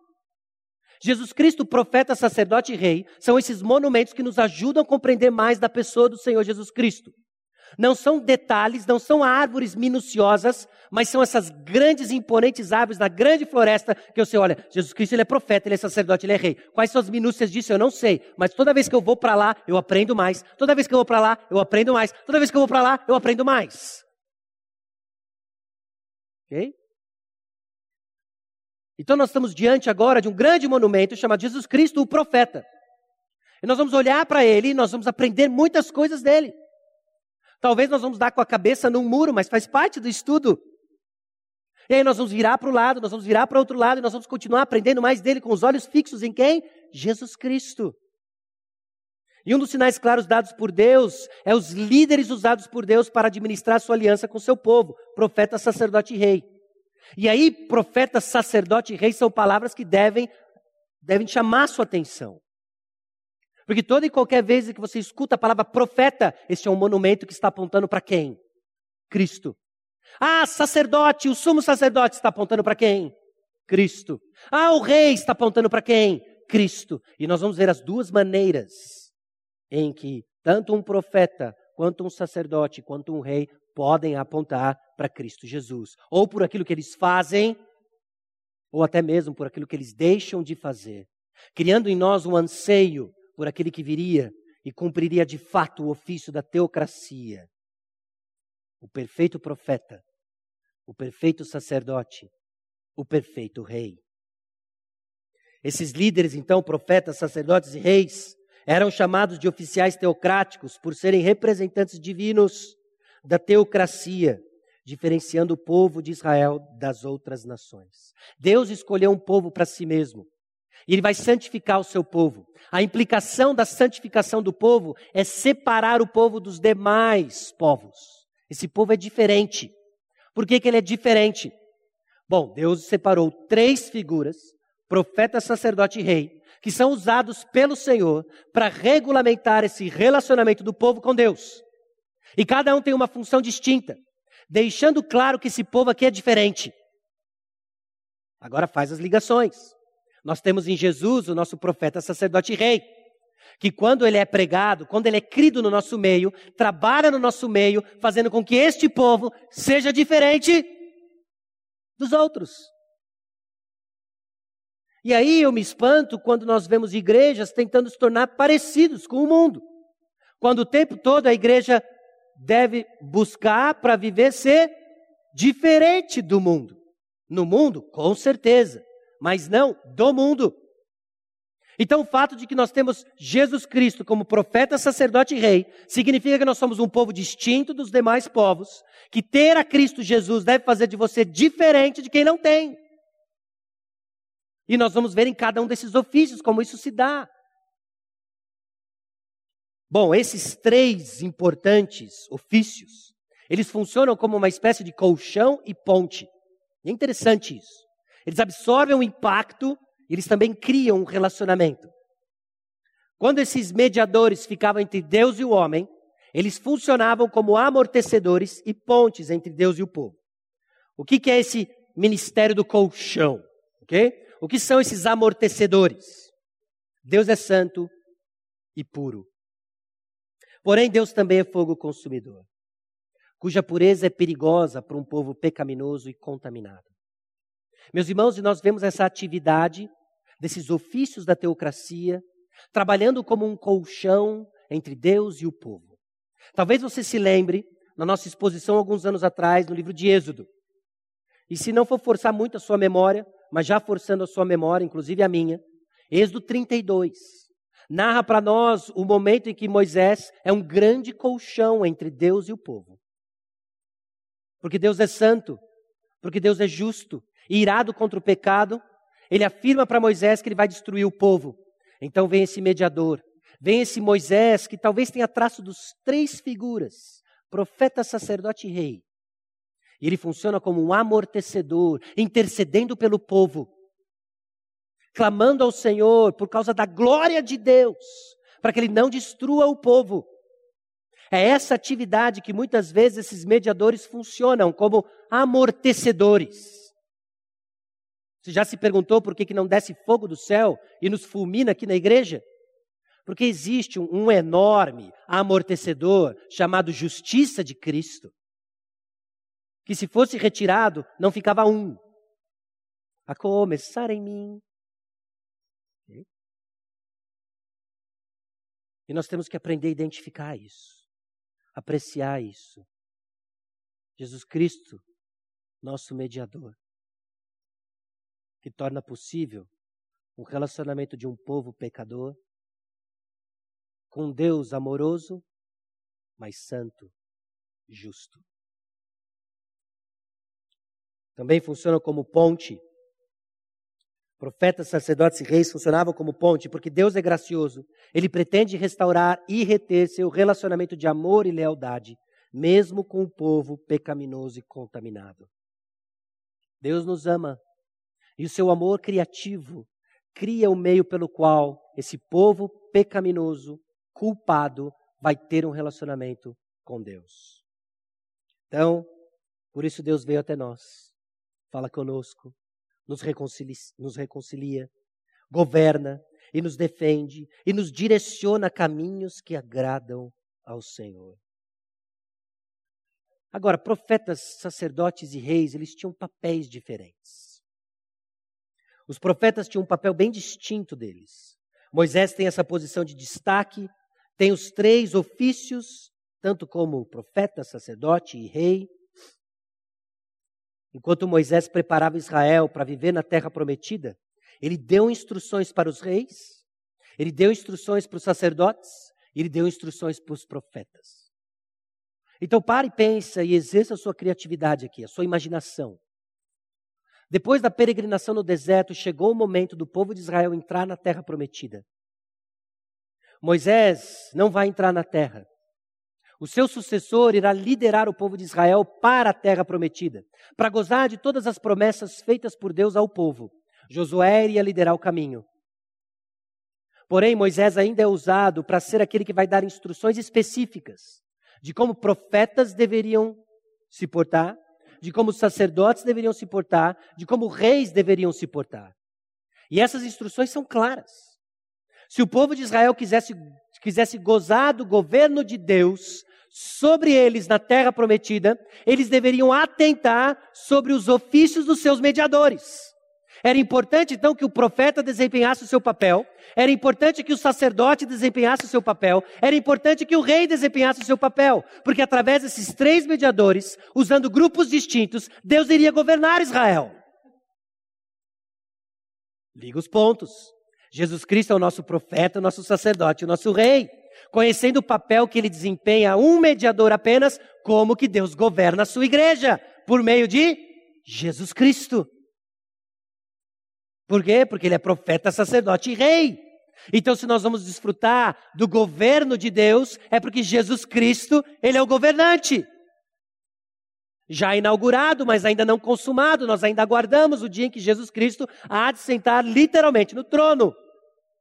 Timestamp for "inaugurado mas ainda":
504.55-505.65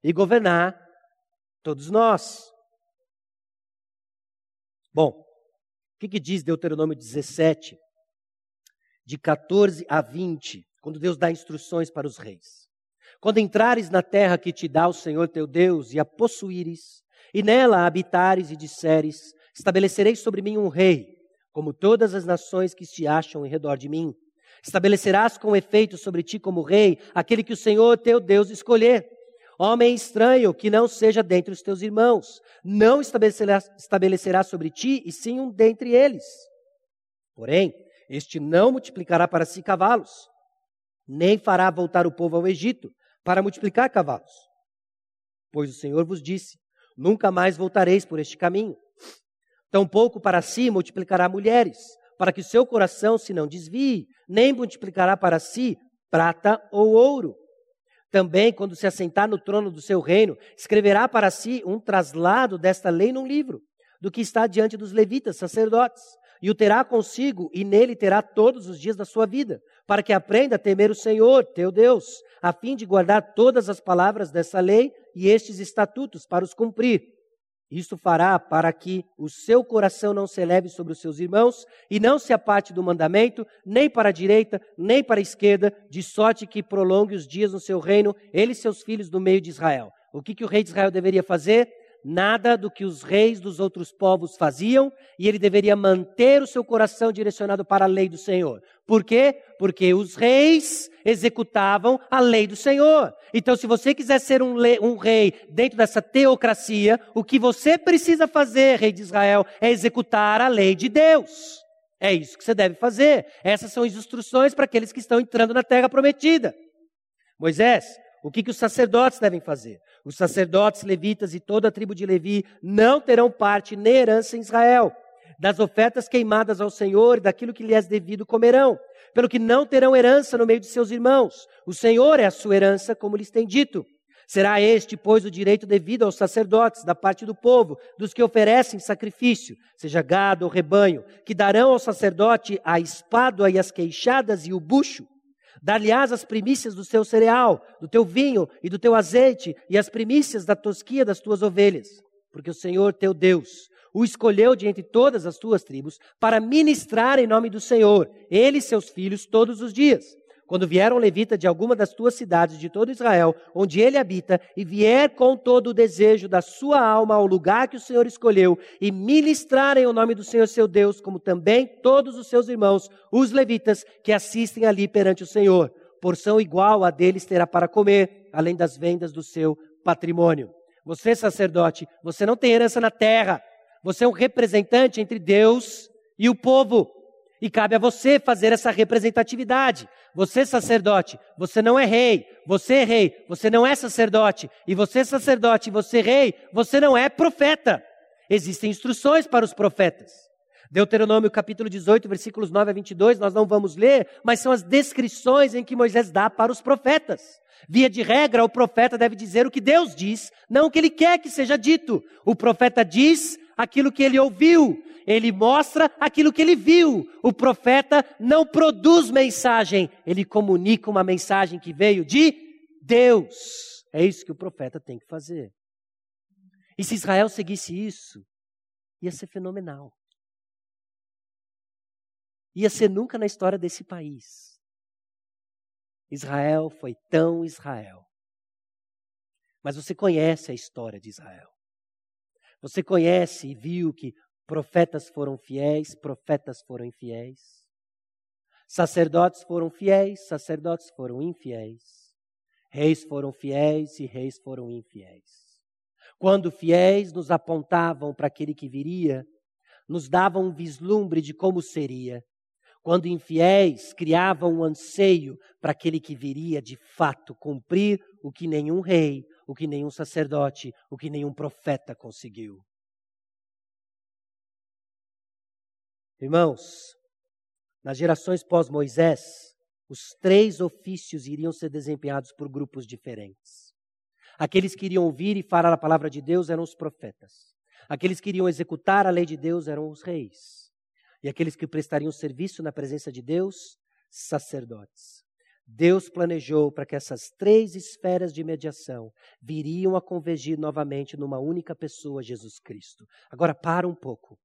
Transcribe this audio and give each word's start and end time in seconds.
e 0.02 0.12
governar 0.12 0.76
todos 1.62 1.90
nós. 1.90 2.50
Bom, 4.92 5.08
o 5.10 5.98
que, 5.98 6.08
que 6.08 6.20
diz 6.20 6.42
Deuteronômio 6.42 6.96
17, 6.96 7.76
de 9.04 9.18
14 9.18 9.84
a 9.88 10.00
20? 10.00 10.64
Quando 10.86 11.00
Deus 11.00 11.16
dá 11.16 11.32
instruções 11.32 11.90
para 11.90 12.06
os 12.06 12.16
reis. 12.16 12.68
Quando 13.20 13.38
entrares 13.38 13.90
na 13.90 14.02
terra 14.02 14.38
que 14.38 14.52
te 14.52 14.68
dá 14.68 14.86
o 14.86 14.92
Senhor 14.92 15.26
teu 15.26 15.44
Deus 15.44 15.92
e 15.92 15.98
a 15.98 16.04
possuíres, 16.04 17.02
e 17.34 17.42
nela 17.42 17.84
habitares 17.84 18.52
e 18.52 18.56
disseres: 18.56 19.34
Estabelecerei 19.52 20.14
sobre 20.14 20.40
mim 20.42 20.56
um 20.56 20.68
rei, 20.68 21.08
como 21.52 21.72
todas 21.72 22.14
as 22.14 22.24
nações 22.24 22.72
que 22.72 22.86
se 22.86 23.04
acham 23.04 23.44
em 23.44 23.48
redor 23.48 23.76
de 23.76 23.88
mim. 23.88 24.14
Estabelecerás 24.64 25.36
com 25.36 25.56
efeito 25.56 25.98
sobre 25.98 26.22
ti 26.22 26.38
como 26.38 26.62
rei 26.62 27.00
aquele 27.12 27.42
que 27.42 27.54
o 27.54 27.56
Senhor 27.56 27.98
teu 27.98 28.20
Deus 28.20 28.48
escolher. 28.48 29.10
Homem 29.58 29.92
estranho 29.92 30.54
que 30.54 30.70
não 30.70 30.86
seja 30.86 31.20
dentre 31.20 31.52
os 31.52 31.62
teus 31.62 31.82
irmãos, 31.82 32.40
não 32.62 33.00
estabelecerá, 33.00 33.60
estabelecerá 33.76 34.44
sobre 34.44 34.70
ti, 34.70 35.02
e 35.04 35.10
sim 35.10 35.40
um 35.40 35.50
dentre 35.50 35.92
eles. 35.92 36.22
Porém, 37.34 37.74
este 38.08 38.38
não 38.38 38.70
multiplicará 38.70 39.26
para 39.26 39.44
si 39.44 39.64
cavalos, 39.64 40.28
nem 41.06 41.38
fará 41.38 41.70
voltar 41.70 42.06
o 42.06 42.12
povo 42.12 42.36
ao 42.36 42.46
Egito 42.46 42.90
para 43.22 43.42
multiplicar 43.42 43.90
cavalos. 43.90 44.32
Pois 45.52 45.70
o 45.70 45.74
Senhor 45.74 46.04
vos 46.04 46.22
disse: 46.22 46.58
Nunca 46.96 47.30
mais 47.30 47.56
voltareis 47.56 48.04
por 48.04 48.18
este 48.18 48.36
caminho. 48.36 48.76
Tampouco 49.70 50.20
para 50.20 50.42
si 50.42 50.70
multiplicará 50.70 51.28
mulheres, 51.28 51.78
para 52.18 52.32
que 52.32 52.40
o 52.40 52.44
seu 52.44 52.66
coração 52.66 53.18
se 53.18 53.32
não 53.32 53.46
desvie, 53.46 54.06
nem 54.28 54.52
multiplicará 54.52 55.16
para 55.16 55.38
si 55.38 55.76
prata 56.10 56.60
ou 56.72 56.92
ouro. 56.92 57.36
Também, 58.10 58.52
quando 58.52 58.76
se 58.76 58.86
assentar 58.86 59.28
no 59.28 59.38
trono 59.38 59.70
do 59.70 59.82
seu 59.82 60.00
reino, 60.00 60.36
escreverá 60.56 61.08
para 61.08 61.30
si 61.30 61.62
um 61.66 61.78
traslado 61.78 62.56
desta 62.56 62.88
lei 62.88 63.12
num 63.12 63.26
livro, 63.26 63.60
do 64.00 64.10
que 64.10 64.20
está 64.20 64.46
diante 64.46 64.76
dos 64.76 64.92
levitas, 64.92 65.36
sacerdotes, 65.36 66.02
e 66.40 66.50
o 66.50 66.54
terá 66.54 66.84
consigo, 66.84 67.50
e 67.52 67.64
nele 67.64 67.96
terá 67.96 68.22
todos 68.22 68.68
os 68.68 68.80
dias 68.80 68.96
da 68.96 69.04
sua 69.04 69.26
vida, 69.26 69.60
para 69.86 70.02
que 70.02 70.12
aprenda 70.12 70.56
a 70.56 70.58
temer 70.58 70.90
o 70.90 70.94
Senhor, 70.94 71.44
teu 71.44 71.70
Deus, 71.70 72.22
a 72.42 72.52
fim 72.52 72.76
de 72.76 72.86
guardar 72.86 73.34
todas 73.34 73.68
as 73.68 73.80
palavras 73.80 74.30
dessa 74.30 74.60
lei 74.60 74.92
e 75.14 75.28
estes 75.28 75.58
estatutos 75.58 76.26
para 76.26 76.44
os 76.44 76.54
cumprir. 76.54 77.16
Isto 77.70 77.96
fará 77.96 78.38
para 78.38 78.72
que 78.72 79.04
o 79.18 79.28
seu 79.28 79.64
coração 79.64 80.14
não 80.14 80.26
se 80.26 80.40
eleve 80.40 80.68
sobre 80.68 80.92
os 80.92 81.00
seus 81.00 81.18
irmãos 81.18 81.66
e 81.90 81.98
não 81.98 82.16
se 82.16 82.32
aparte 82.32 82.72
do 82.72 82.82
mandamento, 82.82 83.44
nem 83.64 83.90
para 83.90 84.10
a 84.10 84.12
direita, 84.12 84.60
nem 84.78 85.02
para 85.02 85.18
a 85.18 85.22
esquerda, 85.22 85.76
de 85.90 86.00
sorte 86.00 86.46
que 86.46 86.62
prolongue 86.62 87.16
os 87.16 87.26
dias 87.26 87.52
no 87.52 87.58
seu 87.58 87.80
reino, 87.80 88.14
ele 88.32 88.52
e 88.52 88.54
seus 88.54 88.82
filhos 88.82 89.10
no 89.10 89.18
meio 89.18 89.40
de 89.40 89.50
Israel. 89.50 89.90
O 90.12 90.22
que, 90.22 90.34
que 90.34 90.44
o 90.44 90.48
rei 90.48 90.62
de 90.62 90.70
Israel 90.70 90.92
deveria 90.92 91.24
fazer? 91.24 91.68
Nada 92.08 92.56
do 92.56 92.70
que 92.70 92.84
os 92.84 93.02
reis 93.02 93.40
dos 93.40 93.58
outros 93.58 93.90
povos 93.90 94.36
faziam, 94.36 94.92
e 95.18 95.26
ele 95.26 95.40
deveria 95.40 95.74
manter 95.74 96.40
o 96.40 96.46
seu 96.46 96.64
coração 96.64 97.10
direcionado 97.10 97.64
para 97.64 97.84
a 97.84 97.88
lei 97.88 98.08
do 98.08 98.16
Senhor. 98.16 98.62
Por 98.86 99.02
quê? 99.02 99.42
Porque 99.58 99.92
os 99.92 100.14
reis 100.14 100.88
executavam 101.04 101.98
a 102.08 102.20
lei 102.20 102.46
do 102.46 102.54
Senhor. 102.54 103.12
Então, 103.34 103.56
se 103.56 103.66
você 103.66 103.92
quiser 103.92 104.20
ser 104.20 104.40
um, 104.40 104.54
um 104.80 104.96
rei 104.96 105.34
dentro 105.50 105.76
dessa 105.76 106.00
teocracia, 106.00 107.00
o 107.12 107.24
que 107.24 107.40
você 107.40 107.76
precisa 107.76 108.28
fazer, 108.28 108.78
rei 108.78 108.92
de 108.92 109.02
Israel, 109.02 109.44
é 109.60 109.68
executar 109.68 110.40
a 110.40 110.46
lei 110.46 110.76
de 110.76 110.88
Deus. 110.88 111.60
É 111.98 112.12
isso 112.12 112.38
que 112.38 112.44
você 112.44 112.54
deve 112.54 112.76
fazer. 112.76 113.26
Essas 113.42 113.72
são 113.72 113.82
as 113.82 113.94
instruções 113.94 114.54
para 114.54 114.64
aqueles 114.64 114.92
que 114.92 115.00
estão 115.00 115.18
entrando 115.18 115.52
na 115.52 115.64
terra 115.64 115.88
prometida. 115.88 116.54
Moisés, 117.36 117.98
o 118.22 118.30
que, 118.30 118.42
que 118.42 118.50
os 118.50 118.56
sacerdotes 118.56 119.18
devem 119.18 119.40
fazer? 119.40 119.80
Os 120.06 120.14
sacerdotes 120.14 120.84
levitas 120.84 121.34
e 121.34 121.40
toda 121.40 121.66
a 121.66 121.70
tribo 121.72 121.92
de 121.92 122.06
Levi 122.06 122.44
não 122.62 123.00
terão 123.00 123.28
parte 123.28 123.74
nem 123.74 123.96
herança 123.96 124.36
em 124.36 124.40
Israel. 124.40 124.92
Das 125.36 125.58
ofertas 125.58 126.08
queimadas 126.08 126.60
ao 126.60 126.70
Senhor 126.70 127.18
e 127.18 127.22
daquilo 127.22 127.52
que 127.52 127.64
lhes 127.64 127.88
devido 127.88 128.24
comerão, 128.24 128.78
pelo 129.12 129.28
que 129.28 129.40
não 129.40 129.66
terão 129.66 129.96
herança 129.96 130.38
no 130.38 130.46
meio 130.46 130.60
de 130.60 130.66
seus 130.66 130.92
irmãos. 130.92 131.48
O 131.66 131.74
Senhor 131.74 132.20
é 132.20 132.24
a 132.24 132.30
sua 132.30 132.54
herança, 132.54 132.94
como 132.94 133.16
lhes 133.16 133.32
tem 133.32 133.44
dito. 133.44 133.84
Será 134.28 134.60
este, 134.60 134.96
pois, 134.96 135.24
o 135.24 135.30
direito 135.30 135.66
devido 135.66 136.04
aos 136.04 136.14
sacerdotes, 136.14 136.84
da 136.84 136.94
parte 136.94 137.26
do 137.26 137.34
povo, 137.34 137.76
dos 137.98 138.14
que 138.14 138.22
oferecem 138.22 138.78
sacrifício, 138.78 139.56
seja 139.76 140.02
gado 140.02 140.44
ou 140.44 140.50
rebanho, 140.50 141.04
que 141.24 141.34
darão 141.34 141.72
ao 141.72 141.80
sacerdote 141.80 142.60
a 142.64 142.78
espada 142.78 143.50
e 143.50 143.58
as 143.58 143.72
queixadas 143.72 144.46
e 144.46 144.52
o 144.52 144.60
bucho, 144.60 145.04
Dar-lhe-ás 145.62 146.12
as 146.12 146.24
primícias 146.24 146.74
do 146.74 146.84
seu 146.84 147.04
cereal, 147.04 147.64
do 147.80 147.88
teu 147.88 148.04
vinho 148.04 148.48
e 148.62 148.68
do 148.68 148.78
teu 148.78 148.94
azeite, 148.94 149.56
e 149.68 149.78
as 149.78 149.88
primícias 149.88 150.44
da 150.44 150.54
tosquia 150.56 151.04
das 151.04 151.20
tuas 151.20 151.42
ovelhas. 151.42 152.02
Porque 152.30 152.50
o 152.50 152.54
Senhor 152.54 152.92
teu 152.92 153.14
Deus 153.14 153.68
o 153.96 154.04
escolheu 154.04 154.54
de 154.54 154.68
entre 154.68 154.82
todas 154.82 155.24
as 155.24 155.38
tuas 155.38 155.64
tribos 155.64 155.98
para 156.20 156.38
ministrar 156.38 157.18
em 157.18 157.26
nome 157.26 157.48
do 157.48 157.58
Senhor, 157.58 158.10
ele 158.30 158.58
e 158.58 158.62
seus 158.62 158.90
filhos, 158.90 159.24
todos 159.24 159.62
os 159.62 159.72
dias. 159.72 160.04
Quando 160.46 160.66
vier 160.66 160.92
um 160.92 160.98
levita 160.98 161.36
de 161.36 161.46
alguma 161.46 161.74
das 161.74 161.92
tuas 161.92 162.14
cidades 162.14 162.58
de 162.58 162.68
todo 162.68 162.92
Israel, 162.92 163.34
onde 163.52 163.80
ele 163.80 163.98
habita, 163.98 164.40
e 164.56 164.64
vier 164.64 165.10
com 165.10 165.36
todo 165.36 165.68
o 165.68 165.74
desejo 165.74 166.28
da 166.28 166.40
sua 166.40 166.80
alma 166.80 167.16
ao 167.16 167.26
lugar 167.26 167.66
que 167.66 167.76
o 167.76 167.80
Senhor 167.80 168.06
escolheu, 168.06 168.56
e 168.80 168.92
ministrar 168.92 169.76
em 169.76 169.86
o 169.86 169.92
nome 169.92 170.14
do 170.14 170.22
Senhor 170.22 170.46
seu 170.46 170.68
Deus, 170.68 171.00
como 171.00 171.18
também 171.18 171.66
todos 171.66 172.16
os 172.16 172.28
seus 172.28 172.48
irmãos, 172.48 172.88
os 173.10 173.32
levitas, 173.32 173.84
que 174.04 174.12
assistem 174.12 174.64
ali 174.66 174.86
perante 174.86 175.24
o 175.24 175.26
Senhor. 175.26 175.72
Porção 176.00 176.40
igual 176.40 176.84
a 176.84 176.90
deles 176.90 177.24
terá 177.24 177.46
para 177.46 177.66
comer, 177.66 178.28
além 178.32 178.54
das 178.54 178.76
vendas 178.76 179.12
do 179.12 179.22
seu 179.22 179.58
patrimônio. 179.82 180.50
Você, 180.84 181.16
sacerdote, 181.16 181.88
você 182.04 182.24
não 182.24 182.36
tem 182.36 182.52
herança 182.52 182.80
na 182.80 182.92
terra. 182.92 183.42
Você 183.82 184.04
é 184.04 184.08
um 184.08 184.12
representante 184.12 185.00
entre 185.00 185.18
Deus 185.18 185.90
e 186.16 186.28
o 186.28 186.34
povo. 186.34 186.95
E 187.40 187.50
cabe 187.50 187.74
a 187.74 187.78
você 187.78 188.18
fazer 188.18 188.52
essa 188.52 188.70
representatividade. 188.70 189.88
Você, 190.14 190.46
sacerdote, 190.46 191.18
você 191.36 191.60
não 191.60 191.78
é 191.78 191.84
rei. 191.84 192.26
Você 192.46 192.74
é 192.74 192.84
rei, 192.84 193.24
você 193.28 193.50
não 193.50 193.66
é 193.66 193.74
sacerdote. 193.74 194.50
E 194.66 194.74
você, 194.74 195.04
sacerdote, 195.04 195.70
você 195.70 196.00
rei, 196.00 196.34
você 196.52 196.80
não 196.80 196.96
é 196.96 197.08
profeta. 197.08 197.82
Existem 198.28 198.70
instruções 198.70 199.26
para 199.26 199.44
os 199.44 199.52
profetas. 199.52 200.26
Deuteronômio 200.70 201.30
capítulo 201.30 201.70
18, 201.70 202.08
versículos 202.08 202.50
9 202.50 202.70
a 202.70 202.74
22, 202.74 203.18
nós 203.18 203.32
não 203.32 203.46
vamos 203.46 203.76
ler, 203.76 204.08
mas 204.24 204.40
são 204.40 204.50
as 204.50 204.62
descrições 204.62 205.54
em 205.54 205.62
que 205.62 205.76
Moisés 205.76 206.10
dá 206.10 206.28
para 206.28 206.50
os 206.50 206.60
profetas. 206.60 207.40
Via 207.68 207.88
de 207.88 208.02
regra, 208.02 208.44
o 208.44 208.48
profeta 208.48 208.98
deve 208.98 209.16
dizer 209.16 209.46
o 209.46 209.50
que 209.50 209.60
Deus 209.60 209.94
diz, 209.94 210.32
não 210.48 210.66
o 210.66 210.70
que 210.70 210.78
ele 210.78 210.90
quer 210.90 211.18
que 211.18 211.30
seja 211.30 211.56
dito. 211.56 212.02
O 212.24 212.34
profeta 212.34 212.84
diz 212.84 213.38
aquilo 213.56 213.90
que 213.90 214.02
ele 214.02 214.18
ouviu, 214.18 214.82
ele 215.06 215.32
mostra 215.32 215.90
aquilo 216.00 216.32
que 216.32 216.42
ele 216.42 216.56
viu. 216.56 217.08
O 217.22 217.32
profeta 217.32 218.04
não 218.18 218.44
produz 218.44 219.10
mensagem, 219.10 219.90
ele 220.04 220.24
comunica 220.24 220.90
uma 220.90 221.04
mensagem 221.04 221.58
que 221.58 221.72
veio 221.72 222.04
de 222.04 222.32
Deus. 222.82 223.84
É 223.92 224.04
isso 224.04 224.24
que 224.24 224.32
o 224.32 224.36
profeta 224.36 224.80
tem 224.80 224.98
que 224.98 225.06
fazer. 225.06 225.52
E 226.76 226.84
se 226.84 226.94
Israel 226.94 227.28
seguisse 227.28 227.74
isso, 227.74 228.22
ia 229.00 229.10
ser 229.10 229.26
fenomenal. 229.26 229.92
Ia 232.54 232.68
ser 232.68 232.90
nunca 232.90 233.16
na 233.18 233.26
história 233.26 233.58
desse 233.58 233.84
país. 233.84 234.56
Israel 236.10 236.70
foi 236.70 236.94
tão 237.10 237.44
Israel. 237.44 238.04
Mas 239.62 239.76
você 239.76 239.94
conhece 239.94 240.50
a 240.50 240.54
história 240.54 241.00
de 241.00 241.08
Israel. 241.08 241.55
Você 242.68 242.82
conhece 242.82 243.46
e 243.46 243.54
viu 243.54 243.94
que 243.94 244.12
profetas 244.44 245.08
foram 245.08 245.38
fiéis, 245.38 245.94
profetas 245.94 246.60
foram 246.66 246.84
infiéis. 246.84 247.38
Sacerdotes 248.66 249.44
foram 249.44 249.70
fiéis, 249.70 250.26
sacerdotes 250.26 250.90
foram 250.96 251.22
infiéis. 251.22 251.80
Reis 252.68 253.04
foram 253.04 253.32
fiéis 253.32 254.00
e 254.00 254.06
reis 254.06 254.40
foram 254.42 254.68
infiéis. 254.68 255.22
Quando 256.18 256.50
fiéis 256.50 257.12
nos 257.12 257.30
apontavam 257.30 258.12
para 258.12 258.26
aquele 258.26 258.52
que 258.52 258.68
viria, 258.68 259.24
nos 259.88 260.08
davam 260.08 260.46
um 260.46 260.52
vislumbre 260.52 261.20
de 261.20 261.32
como 261.32 261.62
seria. 261.62 262.20
Quando 262.82 263.06
infiéis 263.06 263.92
criavam 263.92 264.54
um 264.54 264.64
anseio 264.64 265.38
para 265.60 265.70
aquele 265.70 266.00
que 266.00 266.16
viria 266.16 266.60
de 266.60 266.76
fato 266.96 267.32
cumprir 267.36 268.00
o 268.24 268.32
que 268.32 268.48
nenhum 268.48 268.80
rei, 268.80 269.24
o 269.46 269.54
que 269.54 269.66
nenhum 269.66 269.90
sacerdote, 269.90 270.72
o 270.90 270.96
que 270.96 271.08
nenhum 271.08 271.32
profeta 271.32 271.94
conseguiu. 271.94 272.60
Irmãos, 276.20 276.96
nas 277.84 277.98
gerações 277.98 278.42
pós-Moisés, 278.42 279.54
os 279.88 280.14
três 280.20 280.60
ofícios 280.60 281.26
iriam 281.26 281.52
ser 281.52 281.68
desempenhados 281.68 282.32
por 282.32 282.48
grupos 282.48 282.86
diferentes. 282.86 283.74
Aqueles 284.38 284.74
que 284.74 284.86
iriam 284.86 285.04
ouvir 285.04 285.36
e 285.36 285.42
falar 285.42 285.72
a 285.72 285.78
palavra 285.78 286.10
de 286.10 286.20
Deus 286.20 286.50
eram 286.50 286.62
os 286.62 286.74
profetas. 286.74 287.54
Aqueles 287.88 288.20
que 288.20 288.30
iriam 288.30 288.48
executar 288.48 289.06
a 289.06 289.10
lei 289.10 289.24
de 289.24 289.36
Deus 289.36 289.68
eram 289.68 289.88
os 289.88 290.02
reis. 290.02 290.72
E 291.22 291.28
aqueles 291.28 291.54
que 291.54 291.66
prestariam 291.66 292.10
serviço 292.10 292.62
na 292.62 292.72
presença 292.72 293.12
de 293.12 293.22
Deus, 293.22 293.78
sacerdotes. 294.10 295.25
Deus 295.66 296.08
planejou 296.08 296.70
para 296.70 296.86
que 296.86 296.94
essas 296.94 297.28
três 297.36 297.74
esferas 297.74 298.32
de 298.32 298.44
mediação 298.44 299.12
viriam 299.42 299.96
a 299.96 300.00
convergir 300.00 300.56
novamente 300.56 301.16
numa 301.16 301.38
única 301.38 301.74
pessoa, 301.74 302.22
Jesus 302.22 302.60
Cristo. 302.60 303.04
Agora 303.28 303.52
para 303.52 303.88
um 303.88 303.94
pouco. 303.94 304.38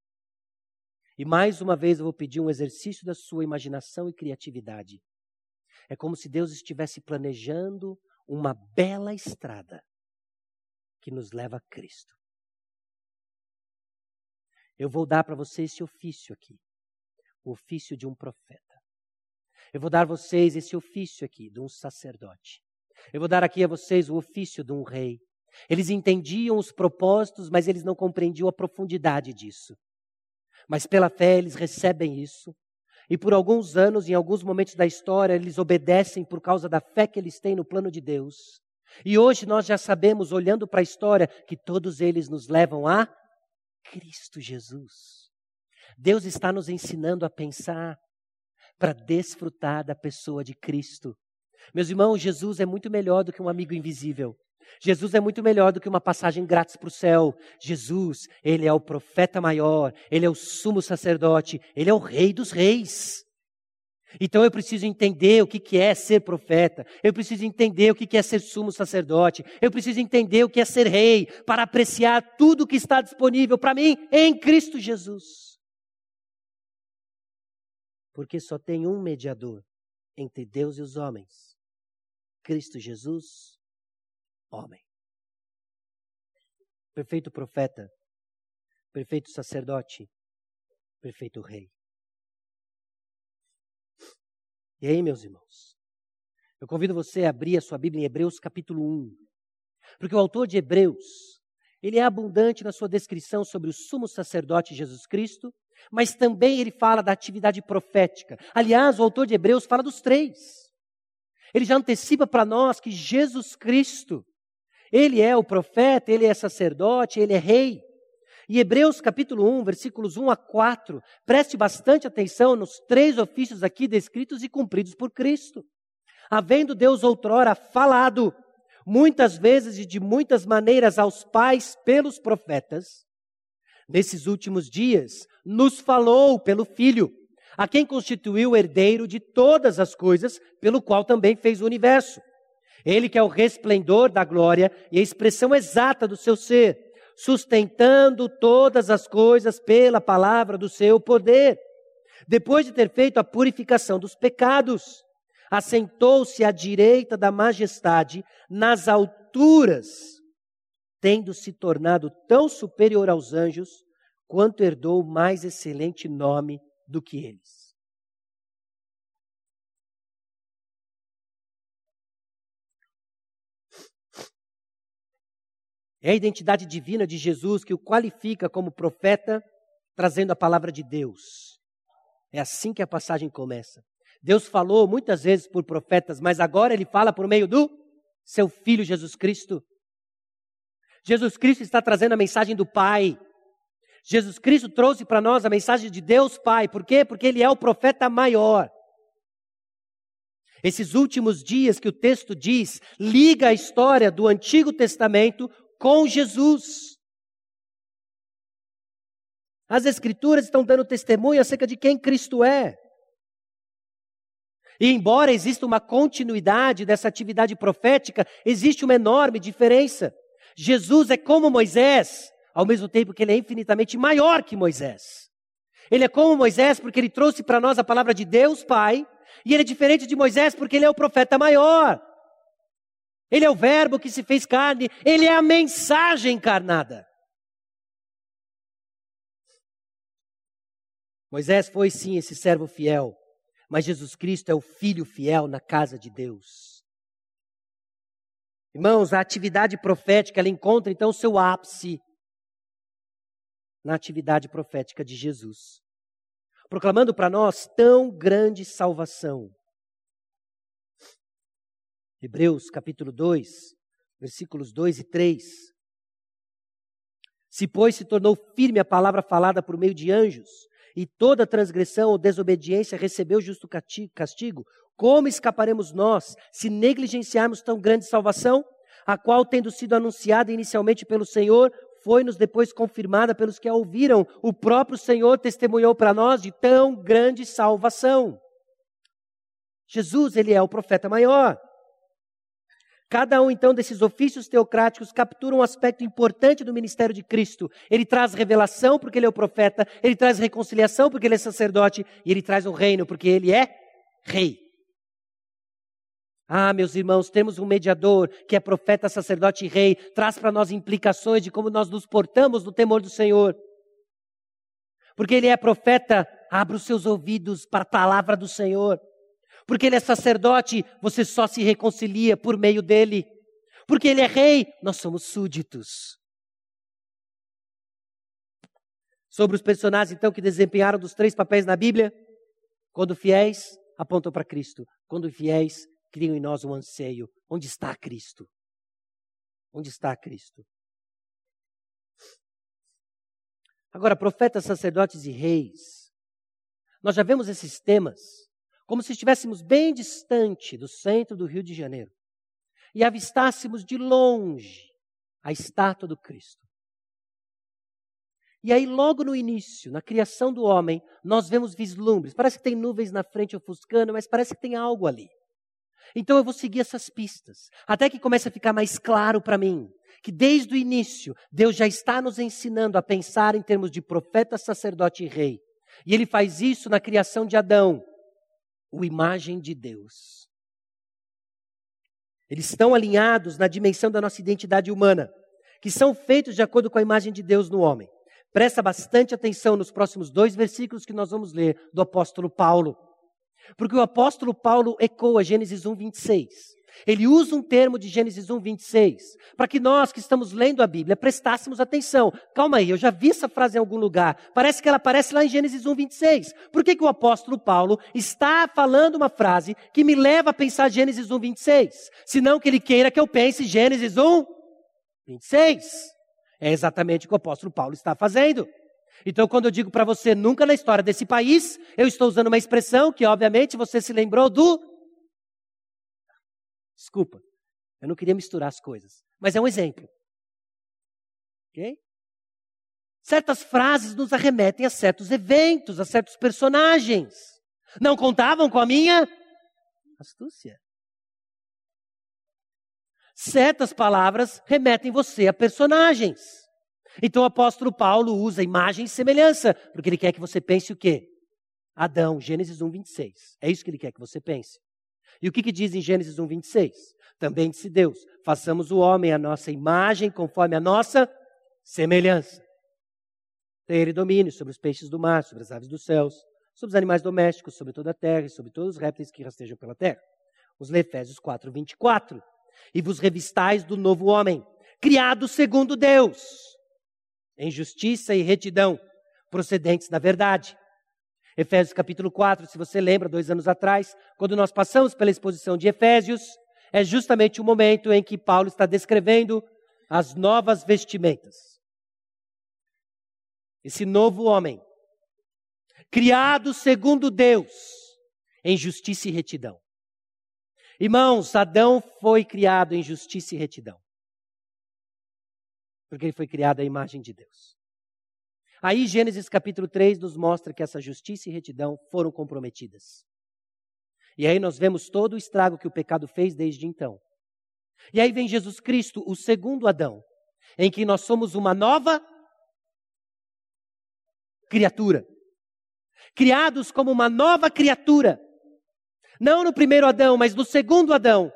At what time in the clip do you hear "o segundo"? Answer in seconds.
519.28-519.88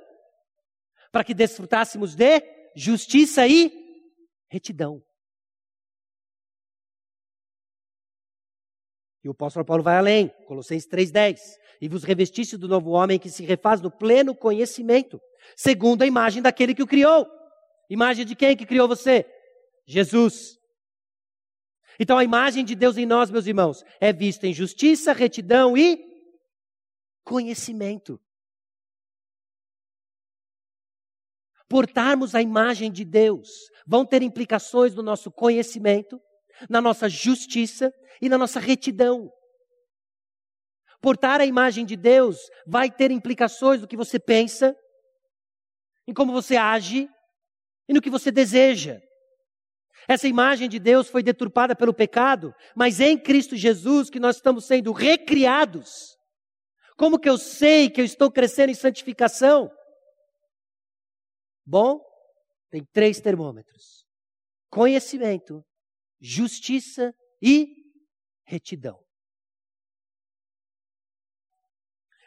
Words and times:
Para 1.12 1.24
que 1.24 1.34
desfrutássemos 1.34 2.14
de 2.14 2.42
justiça 2.76 3.48
e 3.48 3.72
retidão. 4.48 5.02
E 9.26 9.28
o 9.28 9.32
apóstolo 9.32 9.66
Paulo 9.66 9.82
vai 9.82 9.98
além, 9.98 10.30
Colossenses 10.46 10.88
3,10. 10.88 11.40
E 11.82 11.90
vos 11.90 12.04
revestiste 12.04 12.56
do 12.58 12.68
novo 12.68 12.92
homem 12.92 13.18
que 13.18 13.28
se 13.28 13.44
refaz 13.44 13.82
no 13.82 13.90
pleno 13.90 14.36
conhecimento, 14.36 15.20
segundo 15.58 16.04
a 16.04 16.06
imagem 16.06 16.44
daquele 16.44 16.76
que 16.76 16.84
o 16.84 16.88
criou. 16.88 17.26
Imagem 17.90 18.24
de 18.24 18.36
quem 18.36 18.56
que 18.56 18.68
criou 18.68 18.88
você? 18.88 19.26
Jesus. 19.88 20.60
Então 22.00 22.20
a 22.20 22.24
imagem 22.24 22.64
de 22.64 22.76
Deus 22.76 22.98
em 22.98 23.06
nós, 23.08 23.32
meus 23.32 23.48
irmãos, 23.48 23.84
é 24.00 24.14
vista 24.14 24.46
em 24.46 24.54
justiça, 24.54 25.12
retidão 25.12 25.76
e 25.76 26.00
conhecimento. 27.24 28.22
Portarmos 31.68 32.36
a 32.36 32.44
imagem 32.44 32.92
de 32.92 33.04
Deus 33.04 33.50
vão 33.88 34.06
ter 34.06 34.22
implicações 34.22 34.94
no 34.94 35.02
nosso 35.02 35.32
conhecimento, 35.32 36.22
na 36.70 36.82
nossa 36.82 37.10
justiça 37.10 37.94
e 38.22 38.30
na 38.30 38.38
nossa 38.38 38.60
retidão. 38.60 39.32
Portar 41.02 41.40
a 41.40 41.46
imagem 41.46 41.86
de 41.86 41.96
Deus 41.96 42.38
vai 42.66 42.90
ter 42.90 43.12
implicações 43.12 43.82
no 43.82 43.88
que 43.88 43.98
você 43.98 44.20
pensa, 44.20 44.76
em 46.08 46.14
como 46.14 46.32
você 46.32 46.56
age 46.56 47.10
e 47.88 47.94
no 47.94 48.02
que 48.02 48.10
você 48.10 48.32
deseja. 48.32 49.00
Essa 50.08 50.28
imagem 50.28 50.70
de 50.70 50.80
Deus 50.80 51.08
foi 51.10 51.24
deturpada 51.24 51.76
pelo 51.76 51.94
pecado, 51.94 52.54
mas 52.76 53.00
em 53.00 53.18
Cristo 53.18 53.56
Jesus 53.56 54.10
que 54.10 54.20
nós 54.20 54.36
estamos 54.36 54.66
sendo 54.66 54.92
recriados. 54.92 56.16
Como 56.98 57.20
que 57.20 57.30
eu 57.30 57.38
sei 57.38 57.90
que 57.90 58.02
eu 58.02 58.06
estou 58.06 58.32
crescendo 58.32 58.72
em 58.72 58.76
santificação? 58.76 59.70
Bom, 61.66 62.00
tem 62.70 62.84
três 62.94 63.20
termômetros: 63.20 64.06
conhecimento, 64.70 65.64
justiça 66.20 67.14
e 67.42 67.68
retidão. 68.46 69.04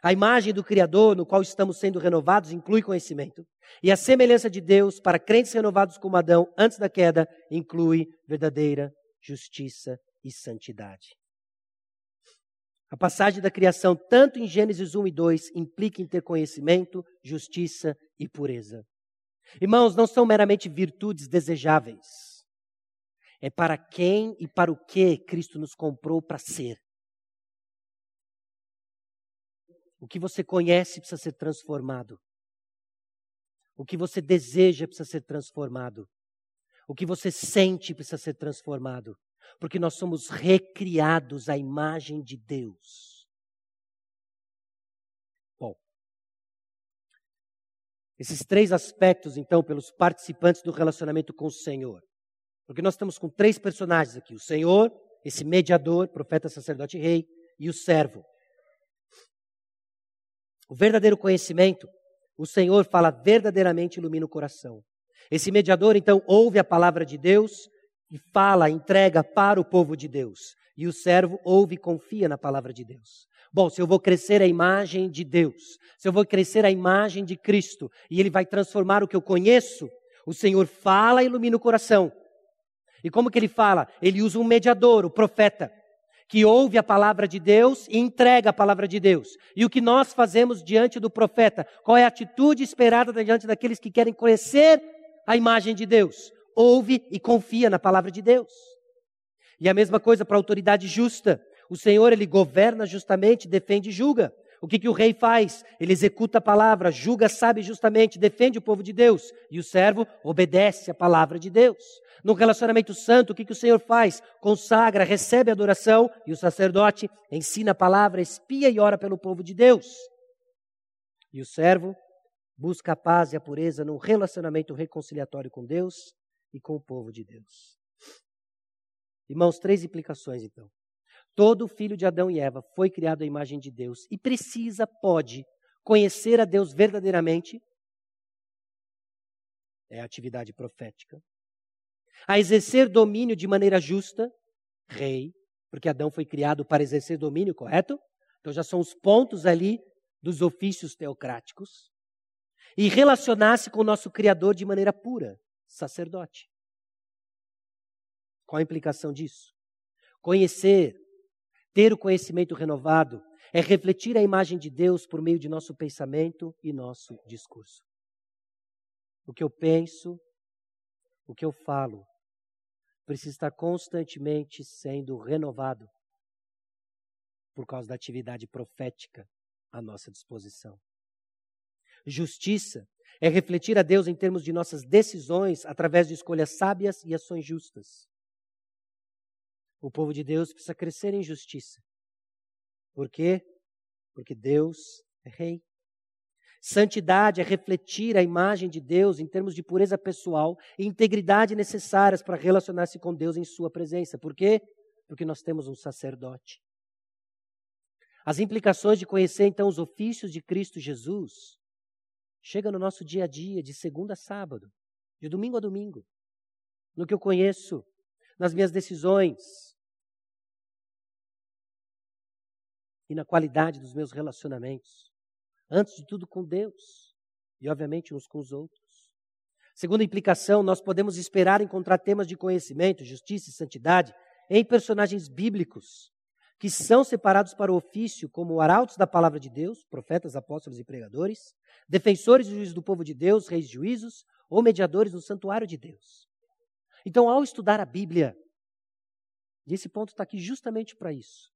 A 0.03 0.12
imagem 0.12 0.55
do 0.55 0.62
Criador, 0.62 1.16
no 1.16 1.26
qual 1.26 1.43
estamos 1.43 1.78
sendo 1.78 1.99
renovados, 1.99 2.53
inclui 2.53 2.82
conhecimento. 2.82 3.45
E 3.82 3.91
a 3.91 3.97
semelhança 3.97 4.49
de 4.49 4.61
Deus 4.61 5.01
para 5.01 5.18
crentes 5.18 5.53
renovados 5.53 5.99
como 5.99 6.16
Adão 6.16 6.47
antes 6.57 6.78
da 6.78 6.89
queda 6.89 7.28
inclui 7.51 8.07
verdadeira 8.26 8.93
justiça 9.20 9.99
e 10.22 10.30
santidade. 10.30 11.16
A 12.91 12.97
passagem 12.97 13.43
da 13.43 13.51
criação, 13.51 13.95
tanto 13.95 14.39
em 14.39 14.47
Gênesis 14.47 14.95
1 14.95 15.09
e 15.09 15.12
2, 15.12 15.51
implica 15.55 16.01
em 16.01 16.07
ter 16.07 16.22
conhecimento, 16.22 17.05
justiça 17.22 17.97
e 18.18 18.28
pureza. 18.28 18.86
Irmãos, 19.61 19.97
não 19.97 20.07
são 20.07 20.24
meramente 20.24 20.68
virtudes 20.68 21.28
desejáveis 21.28 22.28
é 23.41 23.51
para 23.51 23.78
quem 23.78 24.36
e 24.39 24.49
para 24.49 24.70
o 24.70 24.76
que 24.76 25.18
Cristo 25.18 25.59
nos 25.59 25.74
comprou 25.74 26.20
para 26.20 26.39
ser. 26.39 26.80
O 30.01 30.07
que 30.07 30.18
você 30.18 30.45
conhece 30.45 31.01
precisa 31.01 31.20
ser 31.20 31.32
transformado. 31.32 32.20
O 33.76 33.84
que 33.84 33.97
você 33.97 34.20
deseja 34.20 34.86
precisa 34.86 35.09
ser 35.09 35.22
transformado. 35.22 36.09
O 36.89 36.95
que 36.95 37.07
você 37.07 37.30
sente 37.30 37.95
precisa 37.95 38.18
ser 38.18 38.34
transformado. 38.34 39.16
Porque 39.61 39.78
nós 39.78 39.95
somos 39.95 40.28
recriados 40.28 41.49
à 41.49 41.57
imagem 41.57 42.22
de 42.22 42.36
Deus. 42.36 43.26
Bom, 45.59 45.74
esses 48.18 48.45
três 48.45 48.72
aspectos, 48.72 49.36
então, 49.36 49.62
pelos 49.62 49.91
participantes 49.91 50.62
do 50.62 50.70
relacionamento 50.70 51.32
com 51.34 51.47
o 51.47 51.53
Senhor. 51.53 52.08
Porque 52.69 52.83
nós 52.83 52.95
estamos 52.95 53.19
com 53.19 53.31
três 53.31 53.59
personagens 53.59 54.14
aqui: 54.14 54.35
o 54.35 54.39
Senhor, 54.39 54.93
esse 55.25 55.43
mediador, 55.43 56.07
profeta, 56.09 56.51
sacerdote 56.51 56.99
rei, 56.99 57.27
e 57.59 57.69
o 57.71 57.73
servo. 57.73 58.23
O 60.69 60.75
verdadeiro 60.75 61.16
conhecimento, 61.16 61.89
o 62.37 62.47
Senhor 62.47 62.85
fala 62.85 63.11
verdadeiramente 63.11 63.99
ilumina 63.99 64.27
o 64.27 64.29
coração. 64.29 64.83
Esse 65.31 65.51
mediador, 65.51 65.97
então, 65.97 66.23
ouve 66.27 66.59
a 66.59 66.64
palavra 66.64 67.07
de 67.07 67.16
Deus 67.16 67.53
e 68.11 68.19
fala, 68.33 68.69
entrega 68.69 69.25
para 69.25 69.59
o 69.59 69.64
povo 69.64 69.97
de 69.97 70.07
Deus. 70.07 70.39
E 70.77 70.87
o 70.87 70.93
servo 70.93 71.41
ouve 71.43 71.75
e 71.75 71.79
confia 71.79 72.29
na 72.29 72.37
palavra 72.37 72.73
de 72.73 72.85
Deus. 72.85 73.27
Bom, 73.51 73.71
se 73.71 73.81
eu 73.81 73.87
vou 73.87 73.99
crescer 73.99 74.43
a 74.43 74.47
imagem 74.47 75.11
de 75.11 75.25
Deus, 75.25 75.79
se 75.99 76.07
eu 76.07 76.12
vou 76.12 76.25
crescer 76.25 76.66
a 76.66 76.71
imagem 76.71 77.25
de 77.25 77.35
Cristo, 77.35 77.91
e 78.11 78.21
Ele 78.21 78.31
vai 78.31 78.45
transformar 78.45 79.03
o 79.03 79.09
que 79.09 79.16
eu 79.16 79.23
conheço, 79.23 79.91
o 80.27 80.35
Senhor 80.35 80.66
fala 80.66 81.23
e 81.23 81.27
ilumina 81.27 81.57
o 81.57 81.61
coração. 81.61 82.12
E 83.03 83.11
como 83.11 83.31
que 83.31 83.39
ele 83.39 83.49
fala? 83.49 83.89
Ele 84.03 84.23
usa 84.23 84.39
um 84.39 84.45
mediador, 84.45 85.05
o 85.05 85.11
profeta, 85.11 85.73
que 86.29 86.45
ouve 86.45 86.77
a 86.77 86.83
palavra 86.83 87.27
de 87.27 87.39
Deus 87.39 87.87
e 87.89 87.99
entrega 87.99 88.51
a 88.51 88.53
palavra 88.53 88.87
de 88.87 89.01
Deus. 89.01 89.29
E 89.57 89.65
o 89.65 89.71
que 89.71 89.81
nós 89.81 90.13
fazemos 90.13 90.63
diante 90.63 91.01
do 91.01 91.09
profeta? 91.09 91.67
Qual 91.83 91.97
é 91.97 92.05
a 92.05 92.09
atitude 92.09 92.63
esperada 92.63 93.13
diante 93.25 93.47
daqueles 93.47 93.79
que 93.79 93.91
querem 93.91 94.13
conhecer 94.13 94.83
a 95.27 95.37
imagem 95.37 95.75
de 95.75 95.87
Deus? 95.87 96.31
Ouve 96.55 97.03
e 97.11 97.19
confia 97.19 97.71
na 97.71 97.79
palavra 97.79 98.11
de 98.11 98.21
Deus. 98.21 98.53
E 99.61 99.69
a 99.69 99.75
mesma 99.75 99.99
coisa 99.99 100.25
para 100.25 100.37
a 100.37 100.39
autoridade 100.39 100.87
justa. 100.87 101.43
O 101.71 101.77
Senhor, 101.77 102.13
ele 102.13 102.27
governa 102.27 102.87
justamente, 102.87 103.49
defende 103.49 103.89
e 103.89 103.93
julga. 103.93 104.33
O 104.61 104.69
que, 104.69 104.79
que 104.79 104.89
o 104.89 104.93
rei 104.93 105.15
faz? 105.15 105.65
Ele 105.79 105.93
executa 105.93 106.39
a 106.39 106.41
palavra, 106.41 106.91
julga, 106.91 107.29
sabe 107.29 107.63
justamente, 107.63 108.19
defende 108.19 108.59
o 108.59 108.63
povo 108.63 108.83
de 108.83 108.93
Deus. 108.93 109.33
E 109.51 109.59
o 109.59 109.63
servo 109.63 110.07
obedece 110.25 110.91
a 110.91 110.95
palavra 110.95 111.39
de 111.39 111.49
Deus. 111.49 111.85
No 112.25 112.35
relacionamento 112.35 112.93
santo, 112.95 113.31
o 113.31 113.35
que, 113.35 113.45
que 113.45 113.53
o 113.53 113.57
Senhor 113.57 113.79
faz? 113.81 114.21
Consagra, 114.41 115.05
recebe 115.05 115.51
adoração 115.51 116.11
e 116.27 116.33
o 116.33 116.37
sacerdote 116.37 117.09
ensina 117.31 117.71
a 117.71 117.75
palavra, 117.75 118.21
espia 118.21 118.69
e 118.69 118.81
ora 118.81 118.99
pelo 118.99 119.17
povo 119.17 119.43
de 119.43 119.55
Deus. 119.55 119.87
E 121.33 121.41
o 121.41 121.47
servo 121.47 121.95
busca 122.57 122.93
a 122.93 122.97
paz 122.97 123.33
e 123.33 123.37
a 123.37 123.41
pureza 123.41 123.85
num 123.85 123.97
relacionamento 123.97 124.75
reconciliatório 124.75 125.51
com 125.51 125.65
Deus 125.65 126.13
e 126.53 126.61
com 126.61 126.75
o 126.75 126.81
povo 126.81 127.13
de 127.13 127.25
Deus. 127.25 127.79
Irmãos, 129.29 129.59
três 129.59 129.85
implicações 129.85 130.43
então. 130.43 130.69
Todo 131.39 131.68
filho 131.68 131.97
de 131.97 132.05
Adão 132.05 132.28
e 132.28 132.41
Eva 132.41 132.61
foi 132.74 132.91
criado 132.91 133.22
à 133.22 133.24
imagem 133.24 133.61
de 133.61 133.70
Deus 133.70 134.09
e 134.11 134.18
precisa, 134.18 134.89
pode, 134.89 135.45
conhecer 135.84 136.41
a 136.41 136.45
Deus 136.45 136.72
verdadeiramente. 136.72 137.62
É 139.89 140.01
a 140.01 140.05
atividade 140.05 140.53
profética 140.53 141.22
a 142.26 142.41
exercer 142.41 142.89
domínio 142.89 143.36
de 143.36 143.47
maneira 143.47 143.80
justa, 143.80 144.28
rei, 144.89 145.32
porque 145.70 145.89
Adão 145.89 146.11
foi 146.11 146.26
criado 146.26 146.64
para 146.64 146.82
exercer 146.82 147.16
domínio, 147.16 147.55
correto? 147.55 147.97
Então 148.41 148.53
já 148.53 148.64
são 148.64 148.80
os 148.80 148.93
pontos 148.93 149.47
ali 149.47 149.78
dos 150.20 150.43
ofícios 150.43 150.97
teocráticos. 150.97 151.89
E 152.76 152.89
relacionar-se 152.89 153.70
com 153.70 153.78
o 153.82 153.84
nosso 153.84 154.11
Criador 154.11 154.57
de 154.57 154.64
maneira 154.64 154.93
pura, 154.93 155.39
sacerdote. 155.68 156.51
Qual 158.45 158.59
a 158.59 158.62
implicação 158.62 159.12
disso? 159.12 159.55
Conhecer, 160.20 160.97
ter 161.79 161.93
o 161.93 161.97
conhecimento 161.97 162.57
renovado, 162.57 163.22
é 163.53 163.61
refletir 163.61 164.18
a 164.18 164.20
imagem 164.20 164.59
de 164.59 164.68
Deus 164.68 165.07
por 165.07 165.22
meio 165.22 165.39
de 165.39 165.49
nosso 165.49 165.72
pensamento 165.76 166.53
e 166.61 166.72
nosso 166.72 167.16
discurso. 167.24 167.85
O 169.24 169.33
que 169.33 169.45
eu 169.45 169.49
penso, 169.49 170.18
o 171.24 171.37
que 171.37 171.45
eu 171.45 171.53
falo 171.53 172.05
precisa 173.07 173.31
estar 173.31 173.53
constantemente 173.53 174.64
sendo 174.64 175.18
renovado 175.18 175.89
por 177.55 177.64
causa 177.64 177.91
da 177.91 177.95
atividade 177.95 178.49
profética 178.49 179.24
à 179.70 179.81
nossa 179.81 180.11
disposição. 180.11 180.76
Justiça 182.05 182.89
é 183.20 183.29
refletir 183.29 183.79
a 183.79 183.83
Deus 183.83 184.09
em 184.09 184.16
termos 184.16 184.43
de 184.43 184.53
nossas 184.53 184.83
decisões 184.85 185.64
através 185.64 186.09
de 186.09 186.14
escolhas 186.14 186.57
sábias 186.59 187.05
e 187.05 187.14
ações 187.14 187.45
justas. 187.45 188.08
O 189.81 189.91
povo 189.91 190.12
de 190.12 190.24
Deus 190.24 190.53
precisa 190.53 190.74
crescer 190.74 191.14
em 191.14 191.22
justiça. 191.22 191.81
Por 192.93 193.09
quê? 193.09 193.45
Porque 194.12 194.35
Deus 194.35 195.03
é 195.24 195.31
rei. 195.31 195.62
Santidade 196.61 197.41
é 197.41 197.45
refletir 197.45 198.16
a 198.16 198.22
imagem 198.22 198.68
de 198.68 198.81
Deus 198.81 199.20
em 199.20 199.26
termos 199.26 199.55
de 199.55 199.62
pureza 199.62 199.97
pessoal 199.97 200.59
e 200.76 200.85
integridade 200.85 201.55
necessárias 201.55 202.22
para 202.22 202.37
relacionar-se 202.37 202.99
com 202.99 203.14
Deus 203.14 203.37
em 203.37 203.45
Sua 203.45 203.70
presença. 203.70 204.18
Por 204.18 204.35
quê? 204.35 204.61
Porque 205.07 205.24
nós 205.24 205.41
temos 205.41 205.68
um 205.68 205.74
sacerdote. 205.74 206.61
As 208.24 208.41
implicações 208.41 208.99
de 208.99 209.07
conhecer 209.07 209.47
então 209.47 209.68
os 209.68 209.79
ofícios 209.79 210.33
de 210.33 210.43
Cristo 210.43 210.81
Jesus 210.81 211.57
chega 212.43 212.72
no 212.72 212.79
nosso 212.79 213.05
dia 213.05 213.24
a 213.24 213.26
dia, 213.26 213.62
de 213.62 213.72
segunda 213.72 214.14
a 214.14 214.16
sábado, 214.16 214.70
de 215.20 215.29
domingo 215.29 215.57
a 215.57 215.61
domingo, 215.61 216.05
no 216.97 217.07
que 217.07 217.14
eu 217.14 217.18
conheço, 217.18 217.85
nas 218.39 218.55
minhas 218.55 218.70
decisões 218.70 219.76
e 223.09 223.14
na 223.14 223.24
qualidade 223.24 223.80
dos 223.80 223.95
meus 223.95 224.12
relacionamentos. 224.12 225.11
Antes 225.70 225.97
de 225.97 226.07
tudo 226.07 226.26
com 226.26 226.45
Deus 226.45 227.16
e, 227.61 227.68
obviamente, 227.68 228.14
uns 228.14 228.26
com 228.26 228.39
os 228.39 228.53
outros. 228.53 229.11
Segunda 229.74 230.05
implicação, 230.05 230.62
nós 230.62 230.80
podemos 230.80 231.16
esperar 231.16 231.61
encontrar 231.61 231.99
temas 231.99 232.26
de 232.26 232.36
conhecimento, 232.36 233.05
justiça 233.05 233.51
e 233.51 233.53
santidade 233.53 234.14
em 234.51 234.64
personagens 234.64 235.28
bíblicos 235.28 236.12
que 236.59 236.68
são 236.68 237.05
separados 237.05 237.55
para 237.55 237.72
o 237.72 237.76
ofício 237.76 238.28
como 238.28 238.61
arautos 238.61 238.97
da 238.97 239.07
palavra 239.07 239.39
de 239.39 239.49
Deus, 239.49 239.84
profetas, 239.84 240.34
apóstolos 240.34 240.78
e 240.78 240.84
pregadores, 240.84 241.55
defensores 241.89 242.49
e 242.49 242.51
juízes 242.51 242.74
do 242.74 242.82
povo 242.82 243.05
de 243.05 243.14
Deus, 243.14 243.47
reis 243.47 243.66
de 243.66 243.74
juízos 243.74 244.24
ou 244.51 244.62
mediadores 244.62 245.12
no 245.12 245.20
santuário 245.20 245.66
de 245.66 245.76
Deus. 245.76 246.28
Então, 247.09 247.27
ao 247.27 247.43
estudar 247.43 247.81
a 247.81 247.87
Bíblia, 247.87 248.37
e 249.67 249.73
esse 249.73 249.89
ponto 249.89 250.11
está 250.11 250.25
aqui 250.25 250.39
justamente 250.39 250.95
para 250.95 251.11
isso, 251.11 251.51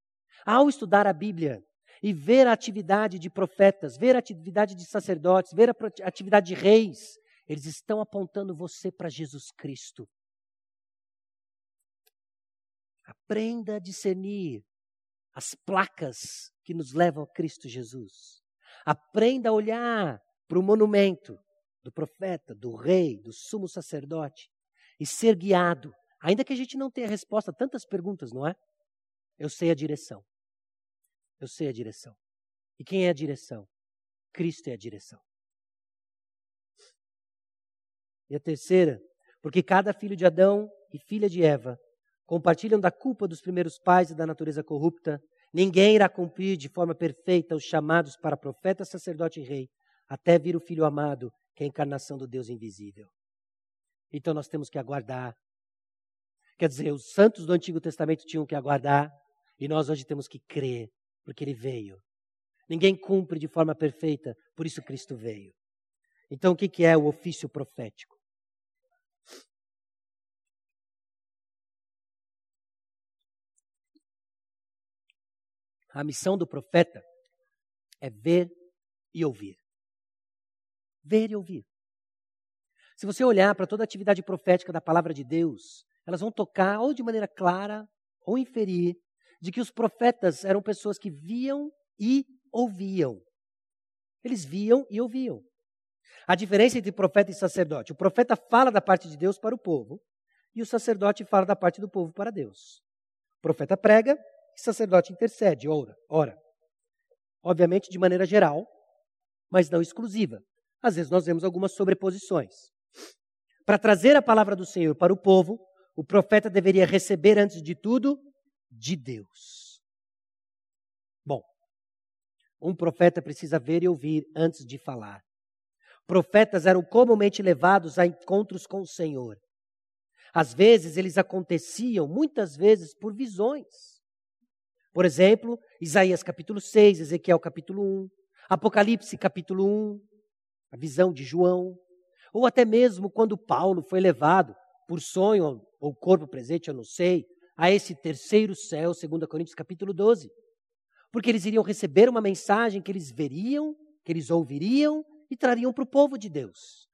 ao 0.47 0.67
estudar 0.67 1.07
a 1.07 1.13
Bíblia 1.13 1.63
e 2.03 2.11
ver 2.11 2.47
a 2.47 2.55
atividade 2.55 3.19
de 3.19 3.29
profetas, 3.29 3.99
ver 3.99 4.17
a 4.17 4.19
atividade 4.19 4.75
de 4.75 4.87
sacerdotes, 4.87 5.53
ver 5.53 5.69
a 5.69 5.75
atividade 6.05 6.47
de 6.47 6.55
reis, 6.55 7.19
eles 7.47 7.67
estão 7.67 8.01
apontando 8.01 8.57
você 8.57 8.91
para 8.91 9.11
Jesus 9.11 9.51
Cristo. 9.51 10.09
Aprenda 13.05 13.77
a 13.77 13.79
discernir 13.79 14.65
as 15.35 15.55
placas 15.67 16.51
que 16.65 16.73
nos 16.73 16.95
levam 16.95 17.25
a 17.25 17.31
Cristo 17.31 17.69
Jesus. 17.69 18.41
Aprenda 18.87 19.51
a 19.51 19.53
olhar 19.53 20.19
para 20.49 20.59
o 20.59 20.63
monumento 20.63 21.37
do 21.83 21.93
profeta, 21.93 22.55
do 22.55 22.75
rei, 22.75 23.21
do 23.21 23.35
sumo 23.35 23.69
sacerdote 23.69 24.51
e 25.03 25.07
ser 25.07 25.35
guiado, 25.35 25.93
ainda 26.21 26.45
que 26.45 26.53
a 26.53 26.57
gente 26.57 26.77
não 26.77 26.89
tenha 26.89 27.09
resposta 27.09 27.51
a 27.51 27.55
tantas 27.55 27.85
perguntas, 27.85 28.31
não 28.33 28.47
é? 28.47 28.55
Eu 29.37 29.51
sei 29.51 29.69
a 29.69 29.75
direção. 29.75 30.23
Eu 31.41 31.49
sei 31.49 31.67
a 31.67 31.73
direção. 31.73 32.15
E 32.79 32.85
quem 32.85 33.07
é 33.07 33.09
a 33.09 33.13
direção? 33.13 33.67
Cristo 34.33 34.69
é 34.69 34.75
a 34.75 34.77
direção. 34.77 35.19
E 38.31 38.37
a 38.37 38.39
terceira, 38.39 39.03
porque 39.43 39.61
cada 39.61 39.93
filho 39.93 40.15
de 40.15 40.25
Adão 40.25 40.71
e 40.95 41.01
filha 41.01 41.29
de 41.29 41.43
Eva 41.43 41.77
compartilham 42.25 42.79
da 42.79 42.93
culpa 42.93 43.27
dos 43.27 43.41
primeiros 43.41 43.81
pais 43.81 44.11
e 44.11 44.15
da 44.15 44.25
natureza 44.25 44.63
corrupta, 44.63 45.21
ninguém 45.53 45.97
irá 45.97 46.09
cumprir 46.09 46.57
de 46.57 46.69
forma 46.69 46.95
perfeita 46.95 47.57
os 47.57 47.65
chamados 47.65 48.17
para 48.17 48.37
profeta, 48.37 48.85
sacerdote 48.85 49.41
e 49.41 49.43
rei, 49.43 49.69
até 50.07 50.39
vir 50.39 50.55
o 50.55 50.61
Filho 50.61 50.85
amado, 50.85 51.29
que 51.57 51.65
é 51.65 51.67
a 51.67 51.69
encarnação 51.69 52.17
do 52.17 52.29
Deus 52.29 52.49
invisível. 52.49 53.09
Então 54.13 54.35
nós 54.35 54.49
temos 54.49 54.69
que 54.69 54.79
aguardar. 54.79 55.35
Quer 56.59 56.69
dizer, 56.69 56.93
os 56.93 57.11
santos 57.13 57.47
do 57.47 57.53
Antigo 57.53 57.81
Testamento 57.81 58.25
tinham 58.25 58.47
que 58.47 58.55
aguardar, 58.55 59.11
e 59.59 59.67
nós 59.67 59.89
hoje 59.89 60.05
temos 60.05 60.29
que 60.29 60.39
crer, 60.41 60.91
porque 61.25 61.43
ele 61.43 61.55
veio. 61.55 62.01
Ninguém 62.69 62.97
cumpre 62.97 63.39
de 63.39 63.49
forma 63.49 63.75
perfeita, 63.75 64.37
por 64.55 64.67
isso 64.67 64.83
Cristo 64.83 65.17
veio. 65.17 65.53
Então 66.31 66.53
o 66.53 66.57
que 66.57 66.85
é 66.85 66.97
o 66.97 67.07
ofício 67.07 67.49
profético? 67.49 68.17
A 75.95 76.03
missão 76.03 76.39
do 76.39 76.47
profeta 76.47 77.03
é 78.01 78.09
ver 78.09 78.51
e 79.13 79.25
ouvir. 79.25 79.57
Ver 81.05 81.31
e 81.31 81.37
ouvir. 81.37 81.72
Se 83.03 83.07
você 83.07 83.25
olhar 83.25 83.53
para 83.57 83.67
toda 83.67 83.83
a 83.83 83.85
atividade 83.85 84.23
profética 84.23 84.73
da 84.73 84.81
palavra 84.81 85.13
de 85.13 85.25
Deus, 85.25 85.85
elas 86.07 86.21
vão 86.21 86.31
tocar 86.31 86.79
ou 86.79 86.95
de 86.95 87.03
maneira 87.03 87.27
clara 87.27 87.85
ou 88.25 88.39
inferir 88.39 88.95
de 89.41 89.51
que 89.51 89.61
os 89.61 89.73
profetas 89.73 90.45
eram 90.45 90.63
pessoas 90.63 90.99
que 90.99 91.11
viam 91.11 91.69
e 91.99 92.25
ouviam. 92.53 93.21
Eles 94.23 94.45
viam 94.45 94.87
e 94.89 95.01
ouviam. 95.01 95.43
A 96.29 96.37
diferença 96.37 96.79
entre 96.79 96.93
profeta 96.93 97.33
e 97.33 97.35
sacerdote: 97.35 97.91
o 97.91 97.97
profeta 97.97 98.37
fala 98.37 98.71
da 98.71 98.81
parte 98.81 99.09
de 99.09 99.17
Deus 99.17 99.37
para 99.37 99.53
o 99.53 99.59
povo 99.59 100.01
e 100.55 100.63
o 100.63 100.67
sacerdote 100.67 101.25
fala 101.25 101.45
da 101.45 101.57
parte 101.57 101.81
do 101.81 101.91
povo 101.91 102.13
para 102.13 102.31
Deus. 102.31 102.81
O 103.39 103.43
profeta 103.43 103.77
prega, 103.77 104.17
e 104.57 104.61
sacerdote 104.61 105.13
intercede, 105.13 105.69
ora, 105.69 105.97
ora. 106.09 106.39
Obviamente 107.43 107.91
de 107.91 107.99
maneira 107.99 108.25
geral, 108.25 108.65
mas 109.51 109.69
não 109.69 109.83
exclusiva. 109.83 110.41
Às 110.81 110.95
vezes 110.95 111.11
nós 111.11 111.27
vemos 111.27 111.43
algumas 111.43 111.75
sobreposições. 111.75 112.71
Para 113.65 113.79
trazer 113.79 114.17
a 114.17 114.23
palavra 114.23 114.57
do 114.57 114.67
Senhor 114.67 114.95
para 114.95 115.13
o 115.13 115.17
povo, 115.17 115.59
o 115.95 116.05
profeta 116.05 116.51
deveria 116.51 116.87
receber, 116.87 117.39
antes 117.39 117.63
de 117.63 117.75
tudo, 117.75 118.19
de 118.71 118.97
Deus. 118.97 119.81
Bom, 121.25 121.43
um 122.61 122.75
profeta 122.75 123.23
precisa 123.23 123.59
ver 123.59 123.83
e 123.83 123.89
ouvir 123.89 124.25
antes 124.35 124.65
de 124.65 124.79
falar. 124.79 125.23
Profetas 126.07 126.67
eram 126.67 126.83
comumente 126.83 127.43
levados 127.43 127.99
a 127.99 128.07
encontros 128.07 128.67
com 128.67 128.81
o 128.81 128.87
Senhor. 128.87 129.39
Às 130.35 130.55
vezes 130.55 130.97
eles 130.97 131.19
aconteciam, 131.19 132.09
muitas 132.09 132.57
vezes, 132.57 132.95
por 132.95 133.15
visões. 133.15 134.01
Por 134.93 135.05
exemplo, 135.05 135.59
Isaías 135.81 136.23
capítulo 136.23 136.61
6, 136.61 137.01
Ezequiel 137.01 137.39
capítulo 137.39 137.83
1, 137.83 138.09
Apocalipse 138.49 139.17
capítulo 139.17 139.67
1, 139.67 140.01
a 140.73 140.77
visão 140.77 141.13
de 141.13 141.23
João, 141.23 141.79
ou 142.33 142.47
até 142.47 142.65
mesmo 142.65 143.11
quando 143.11 143.37
Paulo 143.37 143.83
foi 143.83 144.01
levado 144.01 144.55
por 144.89 145.01
sonho 145.01 145.61
ou 145.81 145.95
corpo 145.95 146.27
presente, 146.27 146.69
eu 146.69 146.75
não 146.75 146.85
sei, 146.85 147.27
a 147.57 147.71
esse 147.71 147.95
terceiro 147.95 148.55
céu, 148.55 148.95
segundo 148.95 149.29
Coríntios 149.29 149.55
capítulo 149.55 149.93
12. 149.93 150.31
Porque 151.13 151.31
eles 151.31 151.45
iriam 151.45 151.63
receber 151.63 152.09
uma 152.09 152.21
mensagem 152.21 152.81
que 152.81 152.91
eles 152.91 153.11
veriam, 153.11 153.77
que 154.05 154.13
eles 154.13 154.31
ouviriam 154.31 155.05
e 155.31 155.37
trariam 155.37 155.73
para 155.73 155.85
o 155.85 155.87
povo 155.87 156.17
de 156.17 156.29
Deus. 156.29 156.89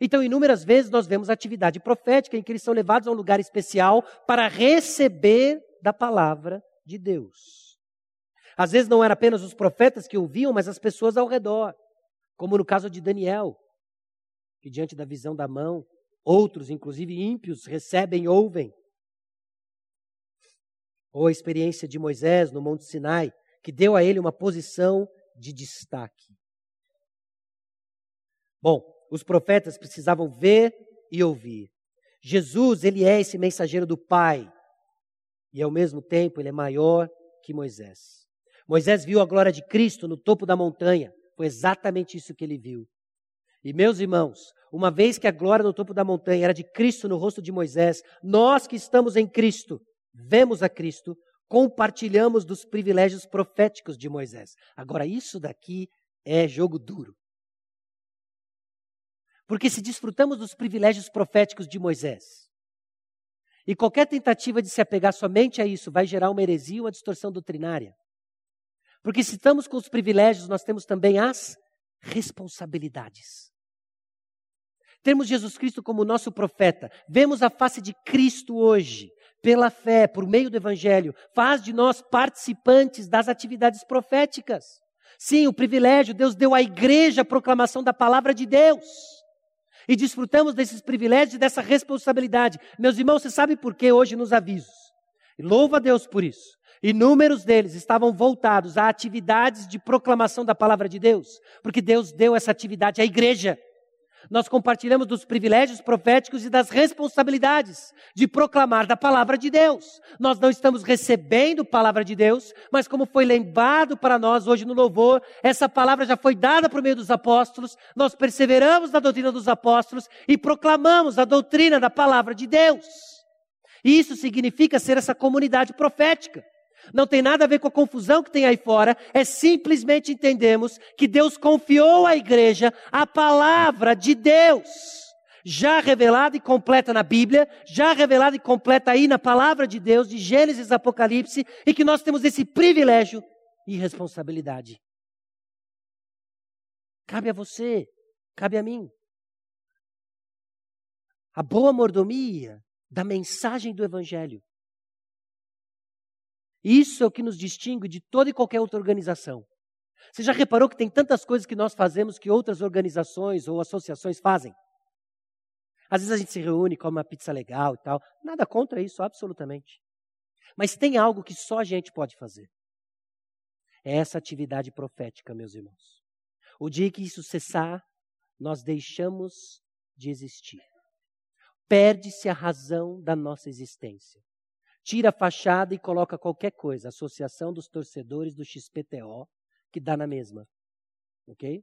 Então, 0.00 0.22
inúmeras 0.22 0.64
vezes 0.64 0.90
nós 0.90 1.06
vemos 1.06 1.28
atividade 1.28 1.80
profética 1.80 2.36
em 2.36 2.42
que 2.42 2.52
eles 2.52 2.62
são 2.62 2.74
levados 2.74 3.08
a 3.08 3.10
um 3.10 3.14
lugar 3.14 3.40
especial 3.40 4.02
para 4.26 4.46
receber 4.46 5.60
da 5.82 5.92
palavra 5.92 6.62
de 6.84 6.98
Deus. 6.98 7.78
Às 8.56 8.72
vezes 8.72 8.88
não 8.88 9.02
era 9.02 9.14
apenas 9.14 9.42
os 9.42 9.54
profetas 9.54 10.06
que 10.06 10.18
ouviam, 10.18 10.52
mas 10.52 10.68
as 10.68 10.78
pessoas 10.78 11.16
ao 11.16 11.26
redor, 11.26 11.74
como 12.36 12.58
no 12.58 12.64
caso 12.64 12.90
de 12.90 13.00
Daniel, 13.00 13.56
que 14.60 14.70
diante 14.70 14.96
da 14.96 15.04
visão 15.04 15.34
da 15.34 15.46
mão, 15.46 15.86
outros, 16.24 16.70
inclusive 16.70 17.20
ímpios, 17.20 17.64
recebem 17.64 18.24
e 18.24 18.28
ouvem. 18.28 18.72
Ou 21.12 21.26
a 21.26 21.32
experiência 21.32 21.88
de 21.88 21.98
Moisés 21.98 22.52
no 22.52 22.60
Monte 22.60 22.84
Sinai, 22.84 23.32
que 23.62 23.72
deu 23.72 23.96
a 23.96 24.04
ele 24.04 24.18
uma 24.18 24.32
posição 24.32 25.08
de 25.36 25.52
destaque. 25.52 26.34
Bom, 28.60 28.82
os 29.10 29.22
profetas 29.22 29.78
precisavam 29.78 30.28
ver 30.28 30.74
e 31.10 31.22
ouvir. 31.22 31.70
Jesus, 32.20 32.84
ele 32.84 33.04
é 33.04 33.20
esse 33.20 33.38
mensageiro 33.38 33.86
do 33.86 33.96
Pai, 33.96 34.50
e 35.52 35.62
ao 35.62 35.70
mesmo 35.70 36.02
tempo 36.02 36.40
ele 36.40 36.48
é 36.48 36.52
maior 36.52 37.08
que 37.42 37.54
Moisés. 37.54 38.26
Moisés 38.68 39.04
viu 39.04 39.20
a 39.20 39.24
glória 39.24 39.52
de 39.52 39.64
Cristo 39.66 40.06
no 40.06 40.16
topo 40.16 40.44
da 40.44 40.56
montanha, 40.56 41.12
foi 41.36 41.46
exatamente 41.46 42.16
isso 42.16 42.34
que 42.34 42.44
ele 42.44 42.58
viu. 42.58 42.86
E 43.68 43.72
meus 43.74 43.98
irmãos, 43.98 44.54
uma 44.72 44.90
vez 44.90 45.18
que 45.18 45.26
a 45.26 45.30
glória 45.30 45.62
no 45.62 45.74
topo 45.74 45.92
da 45.92 46.02
montanha 46.02 46.44
era 46.44 46.54
de 46.54 46.64
Cristo 46.64 47.06
no 47.06 47.18
rosto 47.18 47.42
de 47.42 47.52
Moisés, 47.52 48.00
nós 48.22 48.66
que 48.66 48.76
estamos 48.76 49.14
em 49.14 49.28
Cristo, 49.28 49.78
vemos 50.14 50.62
a 50.62 50.70
Cristo, 50.70 51.14
compartilhamos 51.46 52.46
dos 52.46 52.64
privilégios 52.64 53.26
proféticos 53.26 53.98
de 53.98 54.08
Moisés. 54.08 54.54
Agora, 54.74 55.04
isso 55.04 55.38
daqui 55.38 55.86
é 56.24 56.48
jogo 56.48 56.78
duro. 56.78 57.14
Porque 59.46 59.68
se 59.68 59.82
desfrutamos 59.82 60.38
dos 60.38 60.54
privilégios 60.54 61.10
proféticos 61.10 61.68
de 61.68 61.78
Moisés, 61.78 62.24
e 63.66 63.76
qualquer 63.76 64.06
tentativa 64.06 64.62
de 64.62 64.70
se 64.70 64.80
apegar 64.80 65.12
somente 65.12 65.60
a 65.60 65.66
isso 65.66 65.92
vai 65.92 66.06
gerar 66.06 66.30
uma 66.30 66.40
heresia, 66.40 66.80
uma 66.80 66.90
distorção 66.90 67.30
doutrinária. 67.30 67.92
Porque 69.02 69.22
se 69.22 69.34
estamos 69.34 69.68
com 69.68 69.76
os 69.76 69.90
privilégios, 69.90 70.48
nós 70.48 70.62
temos 70.62 70.86
também 70.86 71.18
as 71.18 71.54
responsabilidades. 72.00 73.57
Temos 75.02 75.28
Jesus 75.28 75.56
Cristo 75.56 75.82
como 75.82 76.04
nosso 76.04 76.30
profeta, 76.32 76.90
vemos 77.08 77.42
a 77.42 77.50
face 77.50 77.80
de 77.80 77.94
Cristo 78.04 78.56
hoje, 78.56 79.10
pela 79.42 79.70
fé, 79.70 80.06
por 80.06 80.26
meio 80.26 80.50
do 80.50 80.56
Evangelho, 80.56 81.14
faz 81.34 81.62
de 81.62 81.72
nós 81.72 82.02
participantes 82.02 83.08
das 83.08 83.28
atividades 83.28 83.84
proféticas. 83.84 84.64
Sim, 85.18 85.46
o 85.46 85.52
privilégio, 85.52 86.14
Deus 86.14 86.34
deu 86.34 86.54
à 86.54 86.62
igreja 86.62 87.22
a 87.22 87.24
proclamação 87.24 87.82
da 87.82 87.92
palavra 87.92 88.34
de 88.34 88.46
Deus 88.46 88.84
e 89.88 89.96
desfrutamos 89.96 90.54
desses 90.54 90.82
privilégios 90.82 91.34
e 91.34 91.38
dessa 91.38 91.62
responsabilidade. 91.62 92.58
Meus 92.78 92.98
irmãos, 92.98 93.22
você 93.22 93.30
sabe 93.30 93.56
por 93.56 93.74
que 93.74 93.90
hoje 93.90 94.14
nos 94.14 94.32
avisos? 94.32 94.74
Louva 95.38 95.78
a 95.78 95.80
Deus 95.80 96.06
por 96.06 96.22
isso. 96.22 96.58
Inúmeros 96.82 97.44
deles 97.44 97.74
estavam 97.74 98.12
voltados 98.12 98.76
a 98.76 98.88
atividades 98.88 99.66
de 99.66 99.78
proclamação 99.78 100.44
da 100.44 100.54
palavra 100.54 100.88
de 100.88 100.98
Deus, 100.98 101.40
porque 101.62 101.80
Deus 101.80 102.12
deu 102.12 102.36
essa 102.36 102.50
atividade 102.50 103.00
à 103.00 103.04
igreja. 103.04 103.58
Nós 104.30 104.46
compartilhamos 104.46 105.06
dos 105.06 105.24
privilégios 105.24 105.80
proféticos 105.80 106.44
e 106.44 106.50
das 106.50 106.68
responsabilidades 106.68 107.94
de 108.14 108.28
proclamar 108.28 108.86
da 108.86 108.96
palavra 108.96 109.38
de 109.38 109.48
Deus. 109.48 110.00
Nós 110.20 110.38
não 110.38 110.50
estamos 110.50 110.82
recebendo 110.82 111.64
palavra 111.64 112.04
de 112.04 112.14
Deus, 112.14 112.52
mas 112.70 112.86
como 112.86 113.06
foi 113.06 113.24
lembrado 113.24 113.96
para 113.96 114.18
nós 114.18 114.46
hoje 114.46 114.66
no 114.66 114.74
louvor, 114.74 115.22
essa 115.42 115.68
palavra 115.68 116.04
já 116.04 116.16
foi 116.16 116.34
dada 116.34 116.68
por 116.68 116.82
meio 116.82 116.96
dos 116.96 117.10
apóstolos, 117.10 117.76
nós 117.96 118.14
perseveramos 118.14 118.90
na 118.90 119.00
doutrina 119.00 119.32
dos 119.32 119.48
apóstolos 119.48 120.08
e 120.26 120.36
proclamamos 120.36 121.18
a 121.18 121.24
doutrina 121.24 121.80
da 121.80 121.88
palavra 121.88 122.34
de 122.34 122.46
Deus. 122.46 122.84
E 123.82 123.98
isso 123.98 124.14
significa 124.14 124.78
ser 124.78 124.98
essa 124.98 125.14
comunidade 125.14 125.72
profética. 125.72 126.44
Não 126.92 127.06
tem 127.06 127.22
nada 127.22 127.44
a 127.44 127.48
ver 127.48 127.58
com 127.58 127.68
a 127.68 127.70
confusão 127.70 128.22
que 128.22 128.30
tem 128.30 128.46
aí 128.46 128.56
fora, 128.56 128.96
é 129.12 129.24
simplesmente 129.24 130.12
entendemos 130.12 130.78
que 130.96 131.06
Deus 131.06 131.36
confiou 131.36 132.06
à 132.06 132.16
igreja 132.16 132.72
a 132.90 133.06
palavra 133.06 133.94
de 133.94 134.14
Deus, 134.14 134.68
já 135.44 135.80
revelada 135.80 136.36
e 136.36 136.40
completa 136.40 136.92
na 136.92 137.02
Bíblia, 137.02 137.48
já 137.66 137.92
revelada 137.92 138.36
e 138.36 138.40
completa 138.40 138.90
aí 138.92 139.06
na 139.06 139.18
palavra 139.18 139.66
de 139.66 139.78
Deus, 139.78 140.08
de 140.08 140.18
Gênesis 140.18 140.72
Apocalipse, 140.72 141.44
e 141.66 141.74
que 141.74 141.84
nós 141.84 142.02
temos 142.02 142.24
esse 142.24 142.44
privilégio 142.44 143.22
e 143.66 143.76
responsabilidade. 143.76 144.80
Cabe 147.06 147.30
a 147.30 147.32
você, 147.32 147.86
cabe 148.36 148.56
a 148.56 148.62
mim. 148.62 148.88
A 151.34 151.42
boa 151.42 151.72
mordomia 151.72 152.60
da 152.90 153.04
mensagem 153.04 153.74
do 153.74 153.84
Evangelho 153.84 154.42
isso 156.62 157.04
é 157.04 157.06
o 157.06 157.10
que 157.10 157.22
nos 157.22 157.38
distingue 157.38 157.88
de 157.88 158.00
toda 158.00 158.30
e 158.30 158.32
qualquer 158.32 158.60
outra 158.60 158.78
organização. 158.78 159.44
Você 160.12 160.22
já 160.22 160.32
reparou 160.32 160.68
que 160.68 160.76
tem 160.76 160.90
tantas 160.90 161.24
coisas 161.24 161.46
que 161.46 161.56
nós 161.56 161.74
fazemos 161.74 162.18
que 162.18 162.30
outras 162.30 162.60
organizações 162.60 163.46
ou 163.46 163.60
associações 163.60 164.18
fazem? 164.18 164.52
Às 165.90 166.02
vezes 166.02 166.12
a 166.12 166.16
gente 166.18 166.32
se 166.32 166.40
reúne, 166.40 166.76
come 166.76 166.96
uma 166.96 167.04
pizza 167.04 167.32
legal 167.32 167.74
e 167.74 167.78
tal. 167.78 168.00
Nada 168.22 168.46
contra 168.46 168.80
isso, 168.80 169.02
absolutamente. 169.02 169.80
Mas 170.56 170.76
tem 170.76 170.96
algo 170.96 171.22
que 171.22 171.34
só 171.34 171.58
a 171.58 171.64
gente 171.64 171.92
pode 171.92 172.16
fazer. 172.16 172.48
É 173.84 173.96
essa 173.96 174.18
atividade 174.18 174.70
profética, 174.72 175.34
meus 175.34 175.54
irmãos. 175.54 176.02
O 176.60 176.68
dia 176.68 176.90
que 176.90 177.02
isso 177.02 177.22
cessar, 177.22 177.82
nós 178.38 178.62
deixamos 178.62 179.62
de 179.96 180.10
existir. 180.10 180.60
Perde-se 181.68 182.28
a 182.28 182.32
razão 182.32 183.00
da 183.00 183.14
nossa 183.14 183.48
existência 183.48 184.20
tira 184.88 185.10
a 185.10 185.12
fachada 185.12 185.74
e 185.74 185.78
coloca 185.78 186.16
qualquer 186.16 186.50
coisa, 186.52 186.88
Associação 186.88 187.52
dos 187.52 187.68
Torcedores 187.68 188.34
do 188.34 188.42
XPTO, 188.42 189.28
que 189.70 189.78
dá 189.78 189.98
na 189.98 190.06
mesma. 190.06 190.48
Ok? 191.26 191.62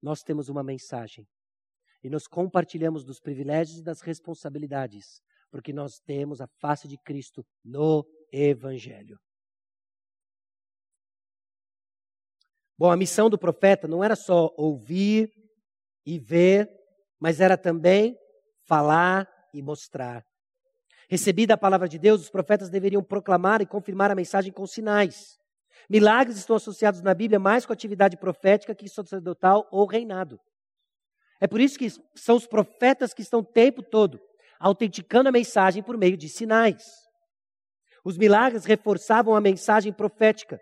Nós 0.00 0.22
temos 0.22 0.48
uma 0.48 0.62
mensagem 0.62 1.26
e 2.04 2.08
nos 2.08 2.28
compartilhamos 2.28 3.04
dos 3.04 3.18
privilégios 3.18 3.80
e 3.80 3.82
das 3.82 4.00
responsabilidades, 4.00 5.20
porque 5.50 5.72
nós 5.72 5.98
temos 5.98 6.40
a 6.40 6.46
face 6.60 6.86
de 6.86 6.96
Cristo 6.98 7.44
no 7.64 8.06
Evangelho. 8.32 9.18
Bom, 12.78 12.92
a 12.92 12.96
missão 12.96 13.28
do 13.28 13.36
profeta 13.36 13.88
não 13.88 14.04
era 14.04 14.14
só 14.14 14.54
ouvir 14.56 15.32
e 16.06 16.16
ver, 16.20 16.70
mas 17.18 17.40
era 17.40 17.58
também 17.58 18.16
falar 18.68 19.28
e 19.52 19.60
mostrar. 19.60 20.29
Recebida 21.10 21.54
a 21.54 21.58
palavra 21.58 21.88
de 21.88 21.98
Deus, 21.98 22.20
os 22.20 22.30
profetas 22.30 22.70
deveriam 22.70 23.02
proclamar 23.02 23.60
e 23.60 23.66
confirmar 23.66 24.12
a 24.12 24.14
mensagem 24.14 24.52
com 24.52 24.64
sinais. 24.64 25.40
Milagres 25.88 26.36
estão 26.36 26.54
associados 26.54 27.02
na 27.02 27.12
Bíblia 27.12 27.40
mais 27.40 27.66
com 27.66 27.72
atividade 27.72 28.16
profética 28.16 28.76
que 28.76 28.88
sacerdotal 28.88 29.66
ou 29.72 29.86
reinado. 29.86 30.38
É 31.40 31.48
por 31.48 31.60
isso 31.60 31.76
que 31.76 31.88
são 32.14 32.36
os 32.36 32.46
profetas 32.46 33.12
que 33.12 33.22
estão 33.22 33.40
o 33.40 33.44
tempo 33.44 33.82
todo 33.82 34.20
autenticando 34.60 35.28
a 35.28 35.32
mensagem 35.32 35.82
por 35.82 35.98
meio 35.98 36.16
de 36.16 36.28
sinais. 36.28 36.84
Os 38.04 38.16
milagres 38.16 38.64
reforçavam 38.64 39.34
a 39.34 39.40
mensagem 39.40 39.92
profética. 39.92 40.60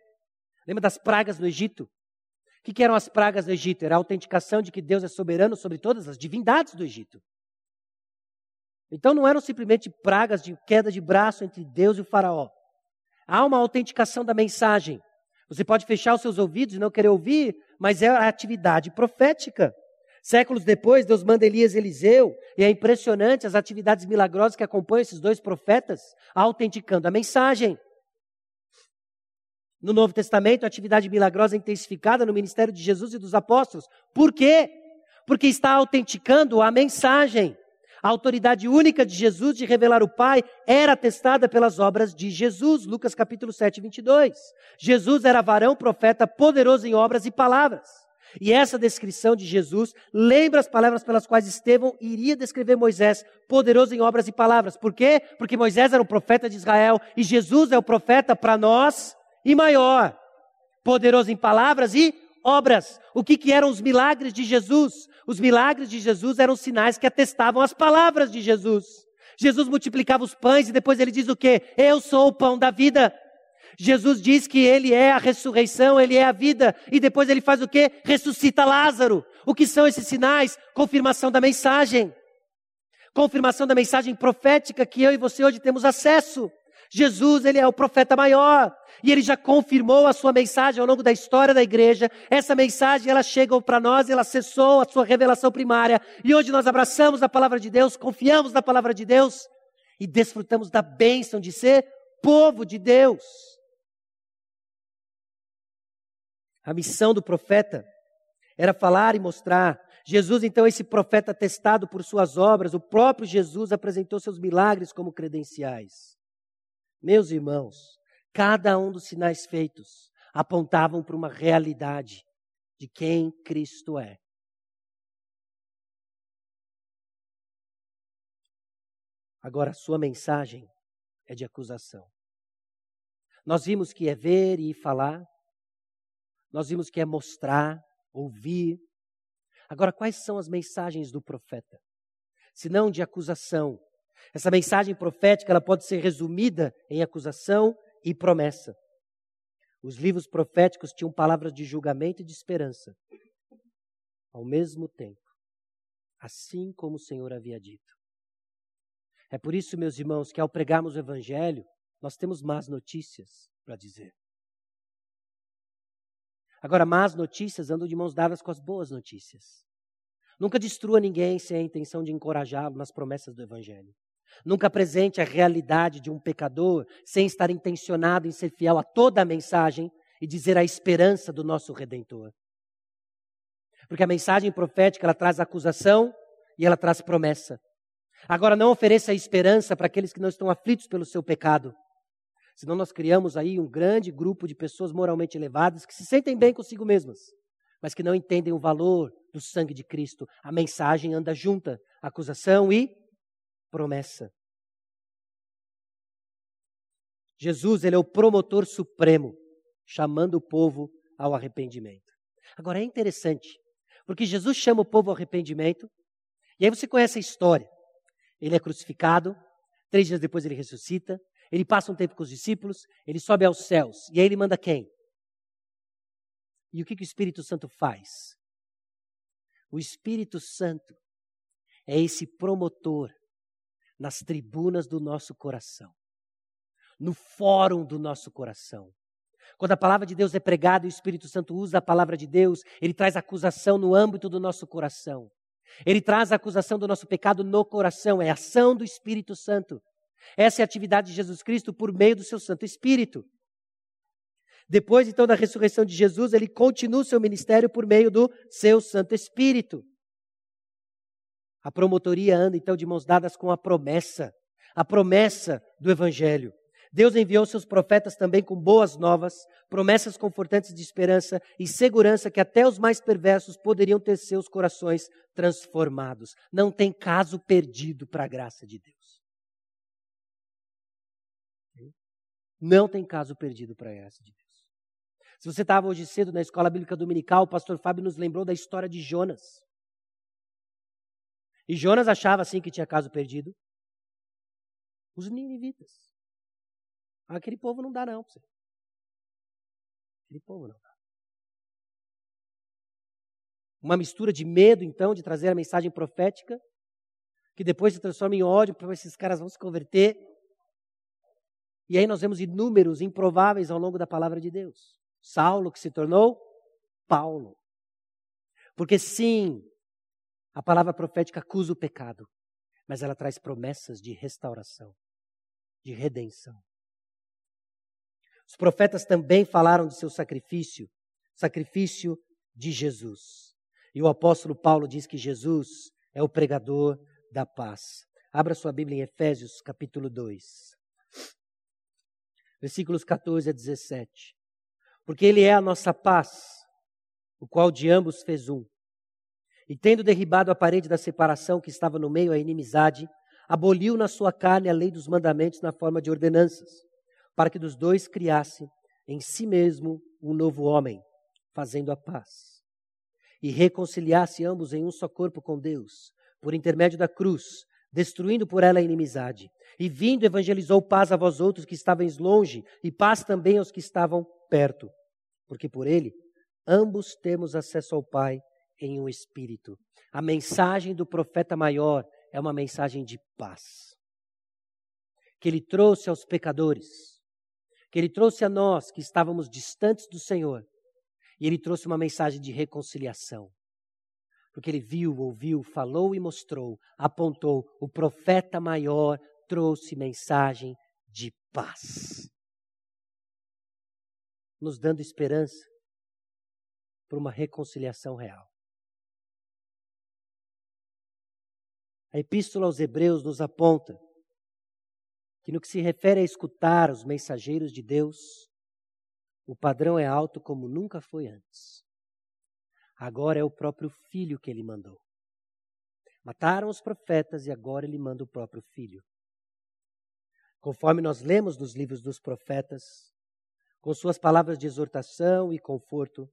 Lembra 0.66 0.80
das 0.80 0.96
pragas 0.96 1.38
no 1.38 1.46
Egito? 1.46 1.82
O 2.66 2.72
que 2.72 2.82
eram 2.82 2.94
as 2.94 3.06
pragas 3.06 3.46
no 3.46 3.52
Egito? 3.52 3.84
Era 3.84 3.96
a 3.96 3.98
autenticação 3.98 4.62
de 4.62 4.72
que 4.72 4.80
Deus 4.80 5.04
é 5.04 5.08
soberano 5.08 5.56
sobre 5.56 5.76
todas 5.76 6.08
as 6.08 6.16
divindades 6.16 6.74
do 6.74 6.84
Egito. 6.84 7.20
Então 8.90 9.12
não 9.12 9.26
eram 9.26 9.40
simplesmente 9.40 9.90
pragas 9.90 10.42
de 10.42 10.56
queda 10.66 10.90
de 10.90 11.00
braço 11.00 11.44
entre 11.44 11.64
Deus 11.64 11.98
e 11.98 12.00
o 12.00 12.04
Faraó. 12.04 12.48
Há 13.26 13.44
uma 13.44 13.58
autenticação 13.58 14.24
da 14.24 14.32
mensagem. 14.32 15.00
Você 15.48 15.64
pode 15.64 15.86
fechar 15.86 16.14
os 16.14 16.22
seus 16.22 16.38
ouvidos 16.38 16.74
e 16.74 16.78
não 16.78 16.90
querer 16.90 17.08
ouvir, 17.08 17.54
mas 17.78 18.02
é 18.02 18.08
a 18.08 18.28
atividade 18.28 18.90
profética. 18.90 19.74
Séculos 20.22 20.64
depois, 20.64 21.06
Deus 21.06 21.22
manda 21.22 21.46
Elias 21.46 21.74
e 21.74 21.78
Eliseu, 21.78 22.34
e 22.56 22.64
é 22.64 22.68
impressionante 22.68 23.46
as 23.46 23.54
atividades 23.54 24.04
milagrosas 24.04 24.56
que 24.56 24.64
acompanham 24.64 25.02
esses 25.02 25.20
dois 25.20 25.40
profetas, 25.40 26.00
autenticando 26.34 27.08
a 27.08 27.10
mensagem. 27.10 27.78
No 29.80 29.92
Novo 29.92 30.12
Testamento, 30.12 30.64
a 30.64 30.66
atividade 30.66 31.08
milagrosa 31.08 31.54
é 31.54 31.58
intensificada 31.58 32.26
no 32.26 32.32
ministério 32.32 32.72
de 32.72 32.82
Jesus 32.82 33.14
e 33.14 33.18
dos 33.18 33.32
apóstolos. 33.32 33.86
Por 34.12 34.32
quê? 34.32 34.70
Porque 35.26 35.46
está 35.46 35.70
autenticando 35.72 36.60
a 36.60 36.70
mensagem. 36.70 37.56
A 38.02 38.08
autoridade 38.08 38.68
única 38.68 39.04
de 39.04 39.14
Jesus 39.14 39.56
de 39.56 39.64
revelar 39.64 40.02
o 40.02 40.08
Pai 40.08 40.42
era 40.66 40.92
atestada 40.92 41.48
pelas 41.48 41.78
obras 41.78 42.14
de 42.14 42.30
Jesus, 42.30 42.86
Lucas 42.86 43.14
capítulo 43.14 43.52
7, 43.52 43.80
22. 43.80 44.36
Jesus 44.78 45.24
era 45.24 45.42
varão, 45.42 45.74
profeta, 45.74 46.26
poderoso 46.26 46.86
em 46.86 46.94
obras 46.94 47.26
e 47.26 47.30
palavras. 47.30 48.08
E 48.40 48.52
essa 48.52 48.78
descrição 48.78 49.34
de 49.34 49.44
Jesus 49.44 49.94
lembra 50.12 50.60
as 50.60 50.68
palavras 50.68 51.02
pelas 51.02 51.26
quais 51.26 51.46
Estevão 51.46 51.96
iria 52.00 52.36
descrever 52.36 52.76
Moisés, 52.76 53.24
poderoso 53.48 53.94
em 53.94 54.00
obras 54.00 54.28
e 54.28 54.32
palavras. 54.32 54.76
Por 54.76 54.92
quê? 54.92 55.22
Porque 55.38 55.56
Moisés 55.56 55.92
era 55.92 56.02
o 56.02 56.06
profeta 56.06 56.48
de 56.48 56.56
Israel 56.56 57.00
e 57.16 57.22
Jesus 57.22 57.72
é 57.72 57.78
o 57.78 57.82
profeta 57.82 58.36
para 58.36 58.56
nós 58.56 59.16
e 59.44 59.54
maior, 59.54 60.16
poderoso 60.84 61.30
em 61.30 61.36
palavras 61.36 61.94
e 61.94 62.14
obras. 62.48 63.00
O 63.14 63.22
que, 63.22 63.36
que 63.36 63.52
eram 63.52 63.68
os 63.68 63.80
milagres 63.80 64.32
de 64.32 64.44
Jesus? 64.44 65.08
Os 65.26 65.38
milagres 65.38 65.90
de 65.90 65.98
Jesus 65.98 66.38
eram 66.38 66.56
sinais 66.56 66.96
que 66.96 67.06
atestavam 67.06 67.60
as 67.60 67.74
palavras 67.74 68.30
de 68.32 68.40
Jesus. 68.40 68.86
Jesus 69.38 69.68
multiplicava 69.68 70.24
os 70.24 70.34
pães 70.34 70.68
e 70.68 70.72
depois 70.72 70.98
ele 70.98 71.10
diz 71.10 71.28
o 71.28 71.36
quê? 71.36 71.62
Eu 71.76 72.00
sou 72.00 72.28
o 72.28 72.32
pão 72.32 72.58
da 72.58 72.70
vida. 72.70 73.14
Jesus 73.78 74.20
diz 74.20 74.48
que 74.48 74.58
ele 74.58 74.92
é 74.92 75.12
a 75.12 75.18
ressurreição, 75.18 76.00
ele 76.00 76.16
é 76.16 76.24
a 76.24 76.32
vida, 76.32 76.74
e 76.90 76.98
depois 76.98 77.28
ele 77.28 77.40
faz 77.40 77.62
o 77.62 77.68
quê? 77.68 77.92
Ressuscita 78.04 78.64
Lázaro. 78.64 79.24
O 79.46 79.54
que 79.54 79.68
são 79.68 79.86
esses 79.86 80.06
sinais? 80.06 80.58
Confirmação 80.74 81.30
da 81.30 81.40
mensagem. 81.40 82.12
Confirmação 83.14 83.66
da 83.66 83.74
mensagem 83.74 84.14
profética 84.16 84.84
que 84.84 85.02
eu 85.02 85.12
e 85.12 85.16
você 85.16 85.44
hoje 85.44 85.60
temos 85.60 85.84
acesso. 85.84 86.50
Jesus, 86.90 87.44
ele 87.44 87.58
é 87.58 87.66
o 87.66 87.72
profeta 87.72 88.16
maior. 88.16 88.74
E 89.02 89.12
ele 89.12 89.20
já 89.20 89.36
confirmou 89.36 90.06
a 90.06 90.12
sua 90.12 90.32
mensagem 90.32 90.80
ao 90.80 90.86
longo 90.86 91.02
da 91.02 91.12
história 91.12 91.54
da 91.54 91.62
igreja. 91.62 92.10
Essa 92.30 92.54
mensagem, 92.54 93.10
ela 93.10 93.22
chegou 93.22 93.60
para 93.62 93.78
nós, 93.78 94.08
ela 94.08 94.22
acessou 94.22 94.80
a 94.80 94.88
sua 94.88 95.04
revelação 95.04 95.52
primária. 95.52 96.00
E 96.24 96.34
hoje 96.34 96.50
nós 96.50 96.66
abraçamos 96.66 97.22
a 97.22 97.28
palavra 97.28 97.60
de 97.60 97.70
Deus, 97.70 97.96
confiamos 97.96 98.52
na 98.52 98.62
palavra 98.62 98.92
de 98.92 99.04
Deus 99.04 99.46
e 100.00 100.06
desfrutamos 100.06 100.70
da 100.70 100.82
bênção 100.82 101.38
de 101.38 101.52
ser 101.52 101.86
povo 102.22 102.64
de 102.64 102.78
Deus. 102.78 103.22
A 106.64 106.74
missão 106.74 107.14
do 107.14 107.22
profeta 107.22 107.84
era 108.56 108.74
falar 108.74 109.14
e 109.14 109.20
mostrar. 109.20 109.80
Jesus, 110.04 110.42
então, 110.42 110.66
esse 110.66 110.82
profeta 110.82 111.32
testado 111.32 111.86
por 111.86 112.02
suas 112.02 112.36
obras, 112.36 112.74
o 112.74 112.80
próprio 112.80 113.26
Jesus 113.26 113.72
apresentou 113.72 114.18
seus 114.18 114.38
milagres 114.38 114.92
como 114.92 115.12
credenciais. 115.12 116.17
Meus 117.00 117.30
irmãos, 117.30 117.98
cada 118.32 118.78
um 118.78 118.90
dos 118.90 119.04
sinais 119.04 119.46
feitos 119.46 120.10
apontavam 120.32 121.02
para 121.02 121.16
uma 121.16 121.28
realidade 121.28 122.24
de 122.78 122.88
quem 122.88 123.30
Cristo 123.44 123.98
é. 123.98 124.18
Agora, 129.40 129.70
a 129.70 129.74
sua 129.74 129.98
mensagem 129.98 130.68
é 131.26 131.34
de 131.34 131.44
acusação. 131.44 132.06
Nós 133.46 133.64
vimos 133.64 133.92
que 133.92 134.08
é 134.08 134.14
ver 134.14 134.58
e 134.58 134.74
falar, 134.74 135.24
nós 136.52 136.68
vimos 136.68 136.90
que 136.90 137.00
é 137.00 137.04
mostrar, 137.04 137.80
ouvir. 138.12 138.78
Agora, 139.68 139.92
quais 139.92 140.24
são 140.24 140.38
as 140.38 140.48
mensagens 140.48 141.10
do 141.10 141.22
profeta? 141.22 141.80
Se 142.54 142.68
não 142.68 142.90
de 142.90 143.02
acusação, 143.02 143.78
essa 144.34 144.50
mensagem 144.50 144.94
profética 144.94 145.52
ela 145.52 145.60
pode 145.60 145.84
ser 145.84 145.98
resumida 145.98 146.74
em 146.90 147.02
acusação 147.02 147.76
e 148.04 148.14
promessa. 148.14 148.74
Os 149.82 149.96
livros 149.96 150.26
proféticos 150.26 150.92
tinham 150.92 151.12
palavras 151.12 151.52
de 151.52 151.64
julgamento 151.64 152.22
e 152.22 152.24
de 152.24 152.32
esperança 152.32 152.96
ao 154.32 154.44
mesmo 154.44 154.88
tempo, 154.88 155.20
assim 156.20 156.72
como 156.72 156.96
o 156.96 157.00
Senhor 157.00 157.32
havia 157.32 157.58
dito. 157.58 157.96
É 159.30 159.38
por 159.38 159.54
isso, 159.54 159.76
meus 159.76 159.98
irmãos, 159.98 160.32
que 160.32 160.40
ao 160.40 160.48
pregarmos 160.48 160.96
o 160.96 160.98
Evangelho, 160.98 161.64
nós 162.00 162.16
temos 162.16 162.40
más 162.42 162.68
notícias 162.68 163.50
para 163.64 163.76
dizer. 163.76 164.14
Agora, 166.62 166.86
más 166.86 167.14
notícias 167.14 167.70
andam 167.70 167.86
de 167.86 167.94
mãos 167.94 168.14
dadas 168.14 168.40
com 168.40 168.50
as 168.50 168.58
boas 168.58 168.90
notícias. 168.90 169.64
Nunca 170.38 170.58
destrua 170.58 171.00
ninguém 171.00 171.38
sem 171.38 171.56
a 171.56 171.62
intenção 171.62 172.02
de 172.02 172.12
encorajá-lo 172.12 172.76
nas 172.76 172.90
promessas 172.90 173.34
do 173.34 173.42
Evangelho. 173.42 173.94
Nunca 174.44 174.66
apresente 174.66 175.20
a 175.20 175.24
realidade 175.24 176.00
de 176.00 176.10
um 176.10 176.18
pecador 176.18 176.86
sem 177.04 177.26
estar 177.26 177.50
intencionado 177.50 178.26
em 178.26 178.32
ser 178.32 178.50
fiel 178.50 178.78
a 178.78 178.82
toda 178.82 179.22
a 179.22 179.24
mensagem 179.24 179.90
e 180.20 180.26
dizer 180.26 180.56
a 180.56 180.64
esperança 180.64 181.32
do 181.32 181.44
nosso 181.44 181.72
Redentor. 181.72 182.32
Porque 183.88 184.02
a 184.02 184.06
mensagem 184.06 184.52
profética 184.52 185.06
ela 185.06 185.14
traz 185.14 185.40
acusação 185.40 186.12
e 186.58 186.66
ela 186.66 186.76
traz 186.76 187.00
promessa. 187.00 187.58
Agora 188.28 188.56
não 188.56 188.70
ofereça 188.70 189.14
esperança 189.14 189.76
para 189.76 189.86
aqueles 189.86 190.12
que 190.12 190.20
não 190.20 190.28
estão 190.28 190.50
aflitos 190.50 190.86
pelo 190.86 191.04
seu 191.04 191.22
pecado. 191.22 191.74
Senão 192.56 192.74
nós 192.74 192.90
criamos 192.90 193.36
aí 193.36 193.60
um 193.60 193.68
grande 193.68 194.10
grupo 194.10 194.48
de 194.48 194.54
pessoas 194.54 194.92
moralmente 194.92 195.38
elevadas 195.38 195.86
que 195.86 195.94
se 195.94 196.04
sentem 196.04 196.36
bem 196.36 196.52
consigo 196.52 196.84
mesmas, 196.84 197.18
mas 197.80 197.94
que 197.94 198.02
não 198.02 198.14
entendem 198.14 198.52
o 198.52 198.58
valor 198.58 199.12
do 199.32 199.40
sangue 199.40 199.72
de 199.72 199.84
Cristo. 199.84 200.26
A 200.42 200.50
mensagem 200.50 201.14
anda 201.14 201.32
junta, 201.32 201.80
acusação 202.02 202.72
e 202.72 202.90
promessa. 203.70 204.32
Jesus, 207.38 207.84
ele 207.84 207.94
é 207.94 207.98
o 207.98 208.04
promotor 208.04 208.66
supremo, 208.66 209.34
chamando 209.86 210.34
o 210.34 210.40
povo 210.40 210.90
ao 211.16 211.34
arrependimento. 211.34 212.12
Agora 212.56 212.80
é 212.80 212.82
interessante, 212.82 213.58
porque 214.06 214.26
Jesus 214.26 214.56
chama 214.56 214.82
o 214.82 214.84
povo 214.84 215.10
ao 215.10 215.16
arrependimento, 215.16 215.88
e 216.58 216.64
aí 216.64 216.70
você 216.70 216.88
conhece 216.88 217.18
a 217.18 217.20
história. 217.20 217.68
Ele 218.40 218.56
é 218.56 218.60
crucificado, 218.60 219.36
três 219.90 220.08
dias 220.08 220.20
depois 220.20 220.44
ele 220.44 220.54
ressuscita, 220.54 221.20
ele 221.50 221.64
passa 221.64 221.92
um 221.92 221.96
tempo 221.96 222.14
com 222.14 222.22
os 222.22 222.28
discípulos, 222.28 222.86
ele 223.06 223.20
sobe 223.20 223.44
aos 223.44 223.66
céus, 223.66 224.08
e 224.12 224.20
aí 224.20 224.26
ele 224.26 224.36
manda 224.36 224.58
quem? 224.58 224.90
E 226.72 226.82
o 226.82 226.84
que, 226.84 226.96
que 226.96 227.02
o 227.02 227.04
Espírito 227.04 227.42
Santo 227.42 227.68
faz? 227.68 228.36
O 229.70 229.78
Espírito 229.78 230.40
Santo 230.40 230.94
é 231.86 231.98
esse 231.98 232.26
promotor 232.26 233.10
nas 233.98 234.18
tribunas 234.20 234.86
do 234.86 235.00
nosso 235.00 235.34
coração, 235.34 235.92
no 236.98 237.12
fórum 237.12 237.84
do 237.84 237.98
nosso 237.98 238.30
coração. 238.30 238.92
Quando 239.56 239.72
a 239.72 239.76
palavra 239.76 240.06
de 240.06 240.14
Deus 240.14 240.34
é 240.34 240.40
pregada 240.40 240.86
e 240.86 240.88
o 240.88 240.90
Espírito 240.90 241.28
Santo 241.28 241.54
usa 241.54 241.78
a 241.78 241.82
palavra 241.82 242.16
de 242.16 242.26
Deus, 242.26 242.62
ele 242.80 242.94
traz 242.94 243.16
acusação 243.16 243.78
no 243.78 243.94
âmbito 243.94 244.28
do 244.28 244.38
nosso 244.38 244.66
coração. 244.66 245.30
Ele 245.84 246.00
traz 246.00 246.32
a 246.32 246.36
acusação 246.36 246.78
do 246.78 246.88
nosso 246.88 247.06
pecado 247.06 247.44
no 247.44 247.64
coração, 247.64 248.22
é 248.22 248.30
a 248.30 248.34
ação 248.34 248.74
do 248.74 248.84
Espírito 248.84 249.34
Santo. 249.34 249.82
Essa 250.36 250.60
é 250.60 250.62
a 250.62 250.64
atividade 250.64 251.08
de 251.08 251.16
Jesus 251.16 251.42
Cristo 251.42 251.72
por 251.72 251.92
meio 251.92 252.16
do 252.16 252.24
seu 252.24 252.38
Santo 252.38 252.64
Espírito. 252.64 253.24
Depois, 254.68 255.08
então, 255.08 255.26
da 255.26 255.34
ressurreição 255.34 255.84
de 255.84 255.94
Jesus, 255.94 256.32
ele 256.32 256.46
continua 256.46 257.00
o 257.00 257.04
seu 257.04 257.18
ministério 257.18 257.70
por 257.70 257.86
meio 257.86 258.10
do 258.10 258.30
seu 258.50 258.80
Santo 258.80 259.14
Espírito. 259.14 259.82
A 261.68 261.70
promotoria 261.70 262.34
anda 262.34 262.56
então 262.56 262.74
de 262.74 262.86
mãos 262.86 263.04
dadas 263.04 263.36
com 263.36 263.50
a 263.50 263.58
promessa, 263.58 264.34
a 264.74 264.82
promessa 264.82 265.62
do 265.78 265.90
Evangelho. 265.90 266.50
Deus 266.90 267.14
enviou 267.14 267.44
seus 267.44 267.66
profetas 267.66 268.16
também 268.16 268.42
com 268.42 268.56
boas 268.56 268.96
novas, 268.96 269.34
promessas 269.68 270.16
confortantes 270.16 270.72
de 270.72 270.80
esperança 270.80 271.42
e 271.58 271.66
segurança 271.66 272.30
que 272.30 272.40
até 272.40 272.66
os 272.66 272.78
mais 272.78 273.02
perversos 273.02 273.58
poderiam 273.58 274.00
ter 274.00 274.16
seus 274.16 274.48
corações 274.48 275.10
transformados. 275.34 276.34
Não 276.50 276.72
tem 276.72 276.90
caso 276.90 277.38
perdido 277.38 278.06
para 278.06 278.24
a 278.24 278.28
graça 278.28 278.66
de 278.66 278.78
Deus. 278.78 279.20
Não 282.58 282.88
tem 282.88 283.04
caso 283.04 283.36
perdido 283.36 283.76
para 283.76 283.90
a 283.90 283.94
graça 283.94 284.24
de 284.24 284.32
Deus. 284.32 284.64
Se 285.38 285.52
você 285.52 285.60
estava 285.60 285.86
hoje 285.86 286.06
cedo 286.06 286.32
na 286.32 286.40
escola 286.40 286.70
bíblica 286.70 286.96
dominical, 286.96 287.42
o 287.42 287.46
pastor 287.46 287.78
Fábio 287.78 288.02
nos 288.02 288.16
lembrou 288.16 288.42
da 288.42 288.54
história 288.54 288.88
de 288.88 289.02
Jonas. 289.02 289.67
E 291.68 291.76
Jonas 291.76 292.08
achava 292.08 292.40
assim 292.42 292.60
que 292.62 292.70
tinha 292.70 292.86
caso 292.86 293.10
perdido. 293.10 293.54
Os 295.14 295.28
ninivitas. 295.28 295.90
Aquele 297.28 297.58
povo 297.58 297.82
não 297.82 297.92
dá 297.92 298.06
não. 298.06 298.20
Aquele 300.24 300.40
povo 300.40 300.66
não 300.66 300.78
dá. 300.78 300.94
Uma 303.82 303.96
mistura 303.96 304.32
de 304.32 304.44
medo, 304.44 304.82
então, 304.82 305.14
de 305.14 305.22
trazer 305.22 305.48
a 305.48 305.54
mensagem 305.54 305.90
profética, 305.90 306.58
que 307.54 307.62
depois 307.62 307.92
se 307.92 308.00
transforma 308.00 308.34
em 308.34 308.42
ódio, 308.42 308.74
para 308.74 308.92
esses 308.92 309.14
caras 309.14 309.38
vão 309.38 309.48
se 309.48 309.58
converter. 309.58 310.16
E 311.88 311.98
aí 311.98 312.06
nós 312.06 312.20
vemos 312.20 312.40
inúmeros 312.40 313.00
improváveis 313.00 313.70
ao 313.70 313.78
longo 313.78 313.98
da 313.98 314.06
palavra 314.06 314.40
de 314.40 314.50
Deus. 314.50 314.98
Saulo, 315.20 315.70
que 315.70 315.78
se 315.78 315.90
tornou 315.90 316.40
Paulo. 317.06 317.56
Porque 318.74 318.98
sim, 318.98 319.62
a 320.58 320.62
palavra 320.62 320.92
profética 320.92 321.38
acusa 321.38 321.72
o 321.72 321.76
pecado, 321.76 322.28
mas 322.84 323.00
ela 323.00 323.14
traz 323.14 323.38
promessas 323.38 324.00
de 324.00 324.12
restauração, 324.12 324.92
de 325.84 325.92
redenção. 325.92 326.60
Os 328.44 328.56
profetas 328.56 329.04
também 329.04 329.44
falaram 329.44 329.86
de 329.86 329.96
seu 329.96 330.10
sacrifício, 330.10 330.90
sacrifício 331.36 332.18
de 332.56 332.72
Jesus. 332.72 333.54
E 333.94 334.02
o 334.02 334.08
apóstolo 334.08 334.52
Paulo 334.52 334.88
diz 334.88 335.06
que 335.06 335.16
Jesus 335.16 335.92
é 336.12 336.24
o 336.24 336.28
pregador 336.28 336.98
da 337.30 337.46
paz. 337.46 338.04
Abra 338.32 338.52
sua 338.52 338.72
Bíblia 338.72 338.98
em 338.98 339.02
Efésios, 339.02 339.62
capítulo 339.62 340.10
2. 340.10 340.42
Versículos 342.60 343.04
14 343.04 343.50
a 343.50 343.52
17. 343.52 344.34
Porque 345.06 345.24
ele 345.24 345.42
é 345.42 345.54
a 345.54 345.60
nossa 345.60 345.94
paz, 345.94 346.64
o 347.38 347.46
qual 347.46 347.70
de 347.70 347.88
ambos 347.88 348.24
fez 348.24 348.48
um 348.48 348.66
e 349.68 349.76
tendo 349.76 350.02
derribado 350.02 350.50
a 350.50 350.54
parede 350.54 350.88
da 350.88 350.96
separação 350.96 351.60
que 351.60 351.68
estava 351.68 351.98
no 351.98 352.08
meio, 352.08 352.32
a 352.32 352.38
inimizade, 352.38 353.06
aboliu 353.46 353.96
na 353.96 354.08
sua 354.08 354.32
carne 354.32 354.68
a 354.68 354.72
lei 354.72 354.90
dos 354.90 355.06
mandamentos 355.06 355.60
na 355.60 355.72
forma 355.72 356.00
de 356.00 356.10
ordenanças, 356.10 356.70
para 357.36 357.50
que 357.50 357.58
dos 357.58 357.76
dois 357.76 358.08
criasse 358.08 358.66
em 359.06 359.20
si 359.20 359.46
mesmo 359.46 360.00
um 360.22 360.32
novo 360.32 360.62
homem, 360.62 361.02
fazendo 361.54 361.92
a 361.92 361.96
paz. 361.96 362.62
E 363.42 363.50
reconciliasse 363.50 364.44
ambos 364.44 364.72
em 364.72 364.84
um 364.84 364.90
só 364.90 365.08
corpo 365.08 365.42
com 365.42 365.58
Deus, 365.58 366.12
por 366.40 366.54
intermédio 366.54 366.98
da 366.98 367.06
cruz, 367.06 367.64
destruindo 367.92 368.46
por 368.46 368.62
ela 368.62 368.78
a 368.78 368.82
inimizade. 368.82 369.50
E 369.78 369.88
vindo, 369.88 370.24
evangelizou 370.24 370.80
paz 370.80 371.12
a 371.12 371.16
vós 371.16 371.40
outros 371.40 371.64
que 371.64 371.74
estavais 371.74 372.18
longe, 372.18 372.64
e 372.82 372.90
paz 372.90 373.22
também 373.22 373.58
aos 373.58 373.70
que 373.70 373.80
estavam 373.80 374.26
perto. 374.48 374.90
Porque 375.46 375.68
por 375.68 375.86
ele, 375.86 376.12
ambos 376.66 377.14
temos 377.14 377.54
acesso 377.54 377.94
ao 377.94 378.02
Pai 378.02 378.40
em 378.80 379.00
um 379.00 379.08
espírito. 379.08 379.78
A 380.12 380.22
mensagem 380.22 380.94
do 380.94 381.06
profeta 381.06 381.56
maior 381.56 382.04
é 382.32 382.40
uma 382.40 382.52
mensagem 382.52 383.04
de 383.04 383.18
paz. 383.36 383.96
Que 385.40 385.48
ele 385.48 385.60
trouxe 385.60 386.08
aos 386.08 386.24
pecadores, 386.24 386.86
que 387.90 387.98
ele 387.98 388.08
trouxe 388.08 388.44
a 388.44 388.48
nós 388.48 388.90
que 388.90 389.00
estávamos 389.00 389.48
distantes 389.48 390.06
do 390.08 390.18
Senhor, 390.18 390.64
e 391.40 391.46
ele 391.46 391.58
trouxe 391.58 391.86
uma 391.86 391.98
mensagem 391.98 392.40
de 392.40 392.50
reconciliação. 392.50 393.50
Porque 394.52 394.70
ele 394.70 394.80
viu, 394.80 395.16
ouviu, 395.16 395.62
falou 395.62 396.14
e 396.14 396.20
mostrou, 396.20 396.78
apontou, 396.96 397.64
o 397.80 397.88
profeta 397.88 398.60
maior 398.60 399.18
trouxe 399.46 399.94
mensagem 399.94 400.74
de 401.06 401.32
paz. 401.52 402.28
Nos 404.60 404.78
dando 404.78 405.00
esperança 405.00 405.64
para 407.08 407.18
uma 407.18 407.30
reconciliação 407.30 408.16
real. 408.16 408.46
A 412.18 412.20
Epístola 412.20 412.66
aos 412.66 412.80
Hebreus 412.80 413.22
nos 413.22 413.40
aponta 413.40 413.96
que, 415.44 415.52
no 415.52 415.60
que 415.60 415.68
se 415.68 415.80
refere 415.80 416.18
a 416.18 416.24
escutar 416.24 416.90
os 416.90 417.04
mensageiros 417.04 417.72
de 417.72 417.80
Deus, 417.80 418.50
o 419.46 419.54
padrão 419.54 419.96
é 419.96 420.04
alto 420.04 420.40
como 420.40 420.68
nunca 420.68 421.00
foi 421.00 421.28
antes. 421.28 421.84
Agora 422.96 423.38
é 423.38 423.44
o 423.44 423.50
próprio 423.52 423.88
filho 424.10 424.36
que 424.40 424.50
ele 424.50 424.64
mandou. 424.64 424.98
Mataram 426.24 426.68
os 426.68 426.80
profetas 426.80 427.46
e 427.46 427.52
agora 427.52 427.86
ele 427.86 427.98
manda 427.98 428.24
o 428.24 428.28
próprio 428.28 428.62
filho. 428.74 429.00
Conforme 430.58 431.00
nós 431.00 431.22
lemos 431.22 431.56
nos 431.56 431.76
livros 431.76 432.02
dos 432.02 432.18
profetas, 432.18 432.82
com 433.80 433.94
suas 433.94 434.18
palavras 434.18 434.58
de 434.58 434.66
exortação 434.66 435.52
e 435.52 435.60
conforto, 435.60 436.28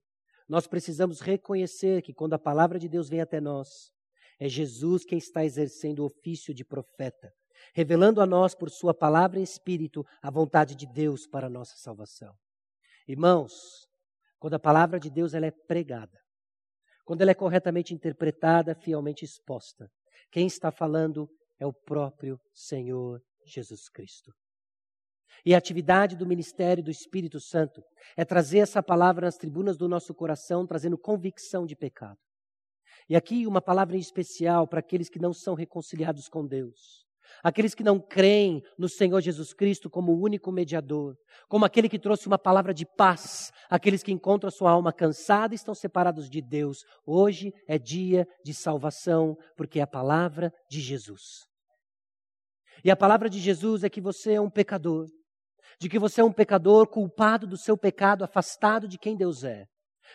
nós 0.48 0.66
precisamos 0.66 1.20
reconhecer 1.20 2.02
que 2.02 2.12
quando 2.12 2.34
a 2.34 2.40
palavra 2.40 2.76
de 2.76 2.88
Deus 2.88 3.08
vem 3.08 3.20
até 3.20 3.40
nós, 3.40 3.94
é 4.38 4.48
Jesus 4.48 5.04
quem 5.04 5.18
está 5.18 5.44
exercendo 5.44 6.00
o 6.00 6.06
ofício 6.06 6.54
de 6.54 6.64
profeta, 6.64 7.32
revelando 7.74 8.20
a 8.20 8.26
nós, 8.26 8.54
por 8.54 8.70
Sua 8.70 8.94
palavra 8.94 9.40
e 9.40 9.42
Espírito, 9.42 10.04
a 10.22 10.30
vontade 10.30 10.74
de 10.74 10.86
Deus 10.86 11.26
para 11.26 11.46
a 11.46 11.50
nossa 11.50 11.76
salvação. 11.76 12.34
Irmãos, 13.08 13.52
quando 14.38 14.54
a 14.54 14.58
palavra 14.58 14.98
de 15.00 15.10
Deus 15.10 15.34
ela 15.34 15.46
é 15.46 15.50
pregada, 15.50 16.18
quando 17.04 17.22
ela 17.22 17.30
é 17.30 17.34
corretamente 17.34 17.94
interpretada, 17.94 18.74
fielmente 18.74 19.24
exposta, 19.24 19.88
quem 20.30 20.46
está 20.46 20.70
falando 20.70 21.28
é 21.58 21.64
o 21.64 21.72
próprio 21.72 22.38
Senhor 22.52 23.22
Jesus 23.44 23.88
Cristo. 23.88 24.32
E 25.44 25.54
a 25.54 25.58
atividade 25.58 26.16
do 26.16 26.26
ministério 26.26 26.82
do 26.82 26.90
Espírito 26.90 27.38
Santo 27.40 27.82
é 28.16 28.24
trazer 28.24 28.58
essa 28.58 28.82
palavra 28.82 29.26
nas 29.26 29.36
tribunas 29.36 29.76
do 29.76 29.88
nosso 29.88 30.14
coração, 30.14 30.66
trazendo 30.66 30.98
convicção 30.98 31.64
de 31.64 31.76
pecado. 31.76 32.18
E 33.08 33.14
aqui 33.14 33.46
uma 33.46 33.62
palavra 33.62 33.96
em 33.96 34.00
especial 34.00 34.66
para 34.66 34.80
aqueles 34.80 35.08
que 35.08 35.18
não 35.18 35.32
são 35.32 35.54
reconciliados 35.54 36.28
com 36.28 36.46
Deus. 36.46 37.06
Aqueles 37.42 37.74
que 37.74 37.82
não 37.82 38.00
creem 38.00 38.62
no 38.78 38.88
Senhor 38.88 39.20
Jesus 39.20 39.52
Cristo 39.52 39.90
como 39.90 40.12
o 40.12 40.20
único 40.20 40.50
mediador, 40.50 41.16
como 41.48 41.64
aquele 41.64 41.88
que 41.88 41.98
trouxe 41.98 42.26
uma 42.26 42.38
palavra 42.38 42.72
de 42.72 42.86
paz, 42.86 43.52
aqueles 43.68 44.02
que 44.02 44.12
encontram 44.12 44.48
a 44.48 44.52
sua 44.52 44.70
alma 44.70 44.92
cansada 44.92 45.54
e 45.54 45.56
estão 45.56 45.74
separados 45.74 46.28
de 46.28 46.40
Deus. 46.40 46.84
Hoje 47.04 47.52
é 47.68 47.78
dia 47.78 48.26
de 48.44 48.54
salvação, 48.54 49.36
porque 49.56 49.78
é 49.78 49.82
a 49.82 49.88
palavra 49.88 50.52
de 50.70 50.80
Jesus. 50.80 51.46
E 52.84 52.90
a 52.90 52.96
palavra 52.96 53.28
de 53.28 53.38
Jesus 53.38 53.84
é 53.84 53.90
que 53.90 54.00
você 54.00 54.34
é 54.34 54.40
um 54.40 54.50
pecador, 54.50 55.06
de 55.80 55.88
que 55.88 55.98
você 55.98 56.20
é 56.20 56.24
um 56.24 56.32
pecador 56.32 56.86
culpado 56.88 57.46
do 57.46 57.56
seu 57.56 57.76
pecado, 57.76 58.24
afastado 58.24 58.88
de 58.88 58.98
quem 58.98 59.16
Deus 59.16 59.44
é 59.44 59.66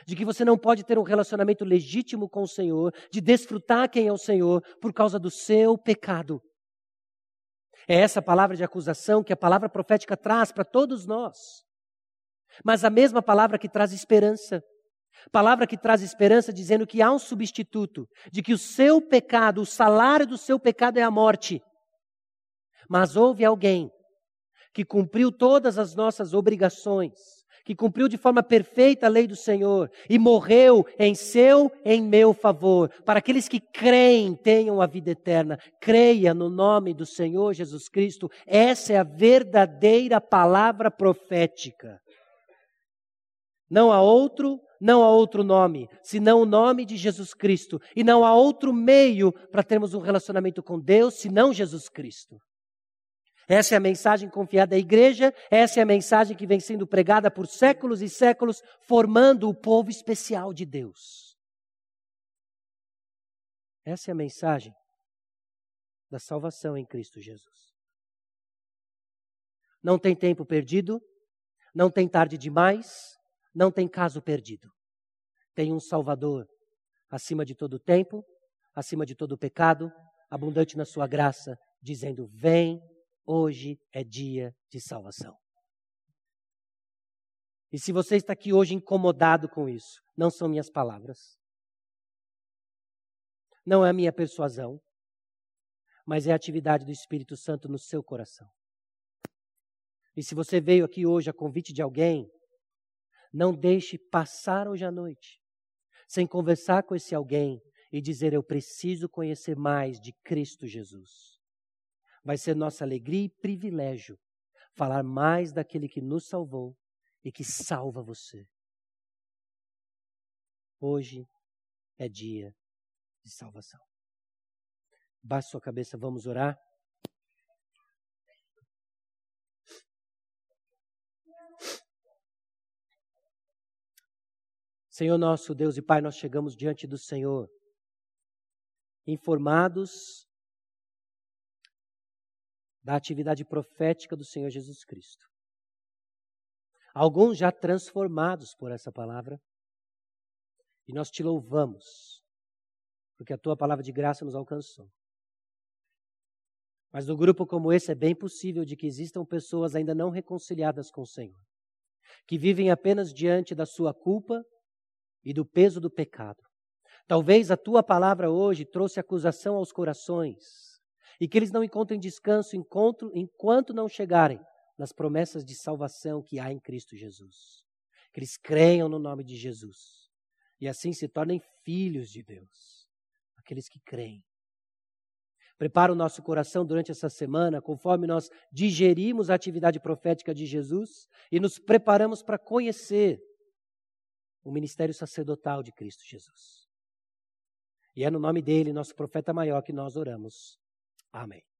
de 0.05 0.15
que 0.15 0.25
você 0.25 0.43
não 0.43 0.57
pode 0.57 0.83
ter 0.83 0.97
um 0.97 1.03
relacionamento 1.03 1.63
legítimo 1.63 2.29
com 2.29 2.43
o 2.43 2.47
Senhor, 2.47 2.93
de 3.11 3.21
desfrutar 3.21 3.89
quem 3.89 4.07
é 4.07 4.13
o 4.13 4.17
Senhor 4.17 4.61
por 4.79 4.93
causa 4.93 5.19
do 5.19 5.29
seu 5.29 5.77
pecado. 5.77 6.41
É 7.87 7.95
essa 7.95 8.21
palavra 8.21 8.55
de 8.55 8.63
acusação 8.63 9.23
que 9.23 9.33
a 9.33 9.37
palavra 9.37 9.69
profética 9.69 10.15
traz 10.15 10.51
para 10.51 10.63
todos 10.63 11.05
nós. 11.05 11.63
Mas 12.63 12.83
a 12.83 12.89
mesma 12.89 13.21
palavra 13.21 13.57
que 13.57 13.69
traz 13.69 13.91
esperança. 13.91 14.61
Palavra 15.31 15.67
que 15.67 15.77
traz 15.77 16.01
esperança 16.01 16.51
dizendo 16.51 16.87
que 16.87 17.01
há 17.01 17.11
um 17.11 17.19
substituto, 17.19 18.07
de 18.31 18.41
que 18.41 18.53
o 18.53 18.57
seu 18.57 19.01
pecado, 19.01 19.61
o 19.61 19.65
salário 19.65 20.25
do 20.25 20.37
seu 20.37 20.59
pecado 20.59 20.97
é 20.97 21.03
a 21.03 21.11
morte. 21.11 21.61
Mas 22.89 23.15
houve 23.15 23.45
alguém 23.45 23.91
que 24.73 24.85
cumpriu 24.85 25.31
todas 25.31 25.77
as 25.77 25.95
nossas 25.95 26.33
obrigações, 26.33 27.40
que 27.71 27.75
cumpriu 27.75 28.09
de 28.09 28.17
forma 28.17 28.43
perfeita 28.43 29.05
a 29.05 29.09
lei 29.09 29.25
do 29.25 29.35
Senhor 29.35 29.89
e 30.09 30.19
morreu 30.19 30.85
em 30.99 31.15
seu, 31.15 31.71
em 31.85 32.01
meu 32.01 32.33
favor, 32.33 32.89
para 33.05 33.19
aqueles 33.19 33.47
que 33.47 33.61
creem 33.61 34.35
tenham 34.35 34.81
a 34.81 34.85
vida 34.85 35.11
eterna. 35.11 35.57
Creia 35.79 36.33
no 36.33 36.49
nome 36.49 36.93
do 36.93 37.05
Senhor 37.05 37.53
Jesus 37.53 37.87
Cristo. 37.87 38.29
Essa 38.45 38.91
é 38.91 38.97
a 38.97 39.03
verdadeira 39.03 40.19
palavra 40.19 40.91
profética. 40.91 41.97
Não 43.69 43.89
há 43.89 44.01
outro, 44.01 44.59
não 44.81 45.01
há 45.01 45.09
outro 45.09 45.41
nome, 45.41 45.87
senão 46.03 46.41
o 46.41 46.45
nome 46.45 46.83
de 46.83 46.97
Jesus 46.97 47.33
Cristo. 47.33 47.79
E 47.95 48.03
não 48.03 48.25
há 48.25 48.35
outro 48.35 48.73
meio 48.73 49.31
para 49.49 49.63
termos 49.63 49.93
um 49.93 50.01
relacionamento 50.01 50.61
com 50.61 50.77
Deus, 50.77 51.13
senão 51.13 51.53
Jesus 51.53 51.87
Cristo. 51.87 52.35
Essa 53.47 53.75
é 53.75 53.77
a 53.77 53.81
mensagem 53.81 54.29
confiada 54.29 54.75
à 54.75 54.79
igreja, 54.79 55.33
essa 55.49 55.79
é 55.79 55.83
a 55.83 55.85
mensagem 55.85 56.35
que 56.35 56.47
vem 56.47 56.59
sendo 56.59 56.87
pregada 56.87 57.29
por 57.29 57.47
séculos 57.47 58.01
e 58.01 58.09
séculos, 58.09 58.61
formando 58.87 59.49
o 59.49 59.53
povo 59.53 59.89
especial 59.89 60.53
de 60.53 60.65
Deus. 60.65 61.37
Essa 63.83 64.11
é 64.11 64.13
a 64.13 64.15
mensagem 64.15 64.73
da 66.09 66.19
salvação 66.19 66.77
em 66.77 66.85
Cristo 66.85 67.19
Jesus. 67.19 67.71
Não 69.81 69.97
tem 69.97 70.15
tempo 70.15 70.45
perdido, 70.45 71.01
não 71.73 71.89
tem 71.89 72.07
tarde 72.07 72.37
demais, 72.37 73.17
não 73.53 73.71
tem 73.71 73.87
caso 73.87 74.21
perdido. 74.21 74.69
Tem 75.55 75.73
um 75.73 75.79
Salvador 75.79 76.47
acima 77.09 77.45
de 77.45 77.55
todo 77.55 77.79
tempo, 77.79 78.23
acima 78.75 79.05
de 79.05 79.15
todo 79.15 79.37
pecado, 79.37 79.91
abundante 80.29 80.77
na 80.77 80.85
sua 80.85 81.07
graça, 81.07 81.57
dizendo: 81.81 82.27
Vem 82.27 82.81
Hoje 83.25 83.79
é 83.91 84.03
dia 84.03 84.55
de 84.69 84.79
salvação. 84.79 85.35
E 87.71 87.79
se 87.79 87.91
você 87.91 88.17
está 88.17 88.33
aqui 88.33 88.51
hoje 88.51 88.73
incomodado 88.73 89.47
com 89.47 89.69
isso, 89.69 90.01
não 90.17 90.29
são 90.29 90.49
minhas 90.49 90.69
palavras, 90.69 91.37
não 93.65 93.85
é 93.85 93.89
a 93.89 93.93
minha 93.93 94.11
persuasão, 94.11 94.81
mas 96.05 96.27
é 96.27 96.33
a 96.33 96.35
atividade 96.35 96.83
do 96.83 96.91
Espírito 96.91 97.37
Santo 97.37 97.69
no 97.69 97.79
seu 97.79 98.03
coração. 98.03 98.49
E 100.15 100.23
se 100.23 100.35
você 100.35 100.59
veio 100.59 100.83
aqui 100.83 101.05
hoje 101.05 101.29
a 101.29 101.33
convite 101.33 101.71
de 101.71 101.81
alguém, 101.81 102.29
não 103.31 103.53
deixe 103.53 103.97
passar 103.97 104.67
hoje 104.67 104.83
à 104.83 104.91
noite 104.91 105.41
sem 106.11 106.27
conversar 106.27 106.83
com 106.83 106.93
esse 106.93 107.15
alguém 107.15 107.61
e 107.89 108.01
dizer: 108.01 108.33
Eu 108.33 108.43
preciso 108.43 109.07
conhecer 109.07 109.55
mais 109.55 109.97
de 109.97 110.11
Cristo 110.25 110.67
Jesus. 110.67 111.40
Vai 112.23 112.37
ser 112.37 112.55
nossa 112.55 112.83
alegria 112.83 113.25
e 113.25 113.29
privilégio 113.29 114.19
falar 114.73 115.03
mais 115.03 115.51
daquele 115.51 115.87
que 115.87 116.01
nos 116.01 116.27
salvou 116.27 116.77
e 117.23 117.31
que 117.31 117.43
salva 117.43 118.01
você. 118.01 118.47
Hoje 120.79 121.27
é 121.97 122.07
dia 122.07 122.55
de 123.23 123.31
salvação. 123.31 123.79
Baixe 125.23 125.49
sua 125.49 125.61
cabeça, 125.61 125.97
vamos 125.97 126.25
orar. 126.25 126.59
Senhor 134.89 135.17
nosso 135.17 135.55
Deus 135.55 135.77
e 135.77 135.81
Pai, 135.81 136.01
nós 136.01 136.15
chegamos 136.15 136.55
diante 136.55 136.85
do 136.85 136.97
Senhor, 136.97 137.49
informados 139.07 140.27
da 142.83 142.95
atividade 142.95 143.45
profética 143.45 144.15
do 144.15 144.25
Senhor 144.25 144.49
Jesus 144.49 144.83
Cristo. 144.83 145.25
Alguns 146.93 147.37
já 147.37 147.51
transformados 147.51 148.53
por 148.55 148.71
essa 148.71 148.91
palavra, 148.91 149.39
e 150.87 150.93
nós 150.93 151.09
te 151.09 151.23
louvamos, 151.23 152.21
porque 153.15 153.33
a 153.33 153.37
tua 153.37 153.55
palavra 153.55 153.83
de 153.83 153.91
graça 153.91 154.25
nos 154.25 154.35
alcançou. 154.35 154.89
Mas 156.91 157.07
no 157.07 157.15
grupo 157.15 157.45
como 157.45 157.71
esse 157.71 157.91
é 157.91 157.95
bem 157.95 158.13
possível 158.13 158.65
de 158.65 158.75
que 158.75 158.85
existam 158.85 159.25
pessoas 159.25 159.75
ainda 159.75 159.95
não 159.95 160.09
reconciliadas 160.09 160.91
com 160.91 161.01
o 161.01 161.07
Senhor, 161.07 161.39
que 162.27 162.37
vivem 162.37 162.69
apenas 162.69 163.13
diante 163.13 163.55
da 163.55 163.65
sua 163.65 163.93
culpa 163.93 164.43
e 165.23 165.33
do 165.33 165.45
peso 165.45 165.79
do 165.79 165.89
pecado. 165.89 166.43
Talvez 167.07 167.51
a 167.51 167.57
tua 167.57 167.81
palavra 167.81 168.29
hoje 168.29 168.65
trouxe 168.65 168.99
acusação 168.99 169.55
aos 169.55 169.71
corações, 169.71 170.70
e 171.21 171.27
que 171.27 171.37
eles 171.37 171.51
não 171.51 171.63
encontrem 171.63 171.99
descanso 171.99 172.55
enquanto 172.55 173.75
não 173.75 173.87
chegarem 173.87 174.41
nas 174.75 174.91
promessas 174.91 175.45
de 175.45 175.53
salvação 175.53 176.23
que 176.23 176.39
há 176.39 176.51
em 176.51 176.59
Cristo 176.59 176.97
Jesus. 176.97 177.63
Que 178.11 178.19
eles 178.19 178.37
creiam 178.37 178.89
no 178.89 178.97
nome 178.97 179.23
de 179.23 179.37
Jesus 179.37 180.09
e 180.59 180.67
assim 180.67 180.91
se 180.93 181.07
tornem 181.07 181.39
filhos 181.63 182.09
de 182.09 182.23
Deus, 182.23 182.87
aqueles 183.37 183.69
que 183.69 183.79
creem. 183.79 184.23
Prepara 185.59 185.91
o 185.91 185.95
nosso 185.95 186.23
coração 186.23 186.65
durante 186.65 186.89
essa 186.89 187.07
semana, 187.07 187.61
conforme 187.61 188.07
nós 188.07 188.27
digerimos 188.51 189.29
a 189.29 189.35
atividade 189.35 189.79
profética 189.79 190.33
de 190.33 190.47
Jesus 190.47 191.07
e 191.31 191.39
nos 191.39 191.59
preparamos 191.59 192.23
para 192.23 192.39
conhecer 192.39 193.21
o 194.43 194.51
ministério 194.51 194.93
sacerdotal 194.93 195.61
de 195.61 195.71
Cristo 195.71 196.03
Jesus. 196.03 196.67
E 197.95 198.03
é 198.03 198.09
no 198.09 198.17
nome 198.17 198.41
dele, 198.41 198.73
nosso 198.73 198.95
profeta 198.95 199.31
maior, 199.31 199.61
que 199.61 199.71
nós 199.71 199.95
oramos. 199.95 200.60
Amém. 201.13 201.43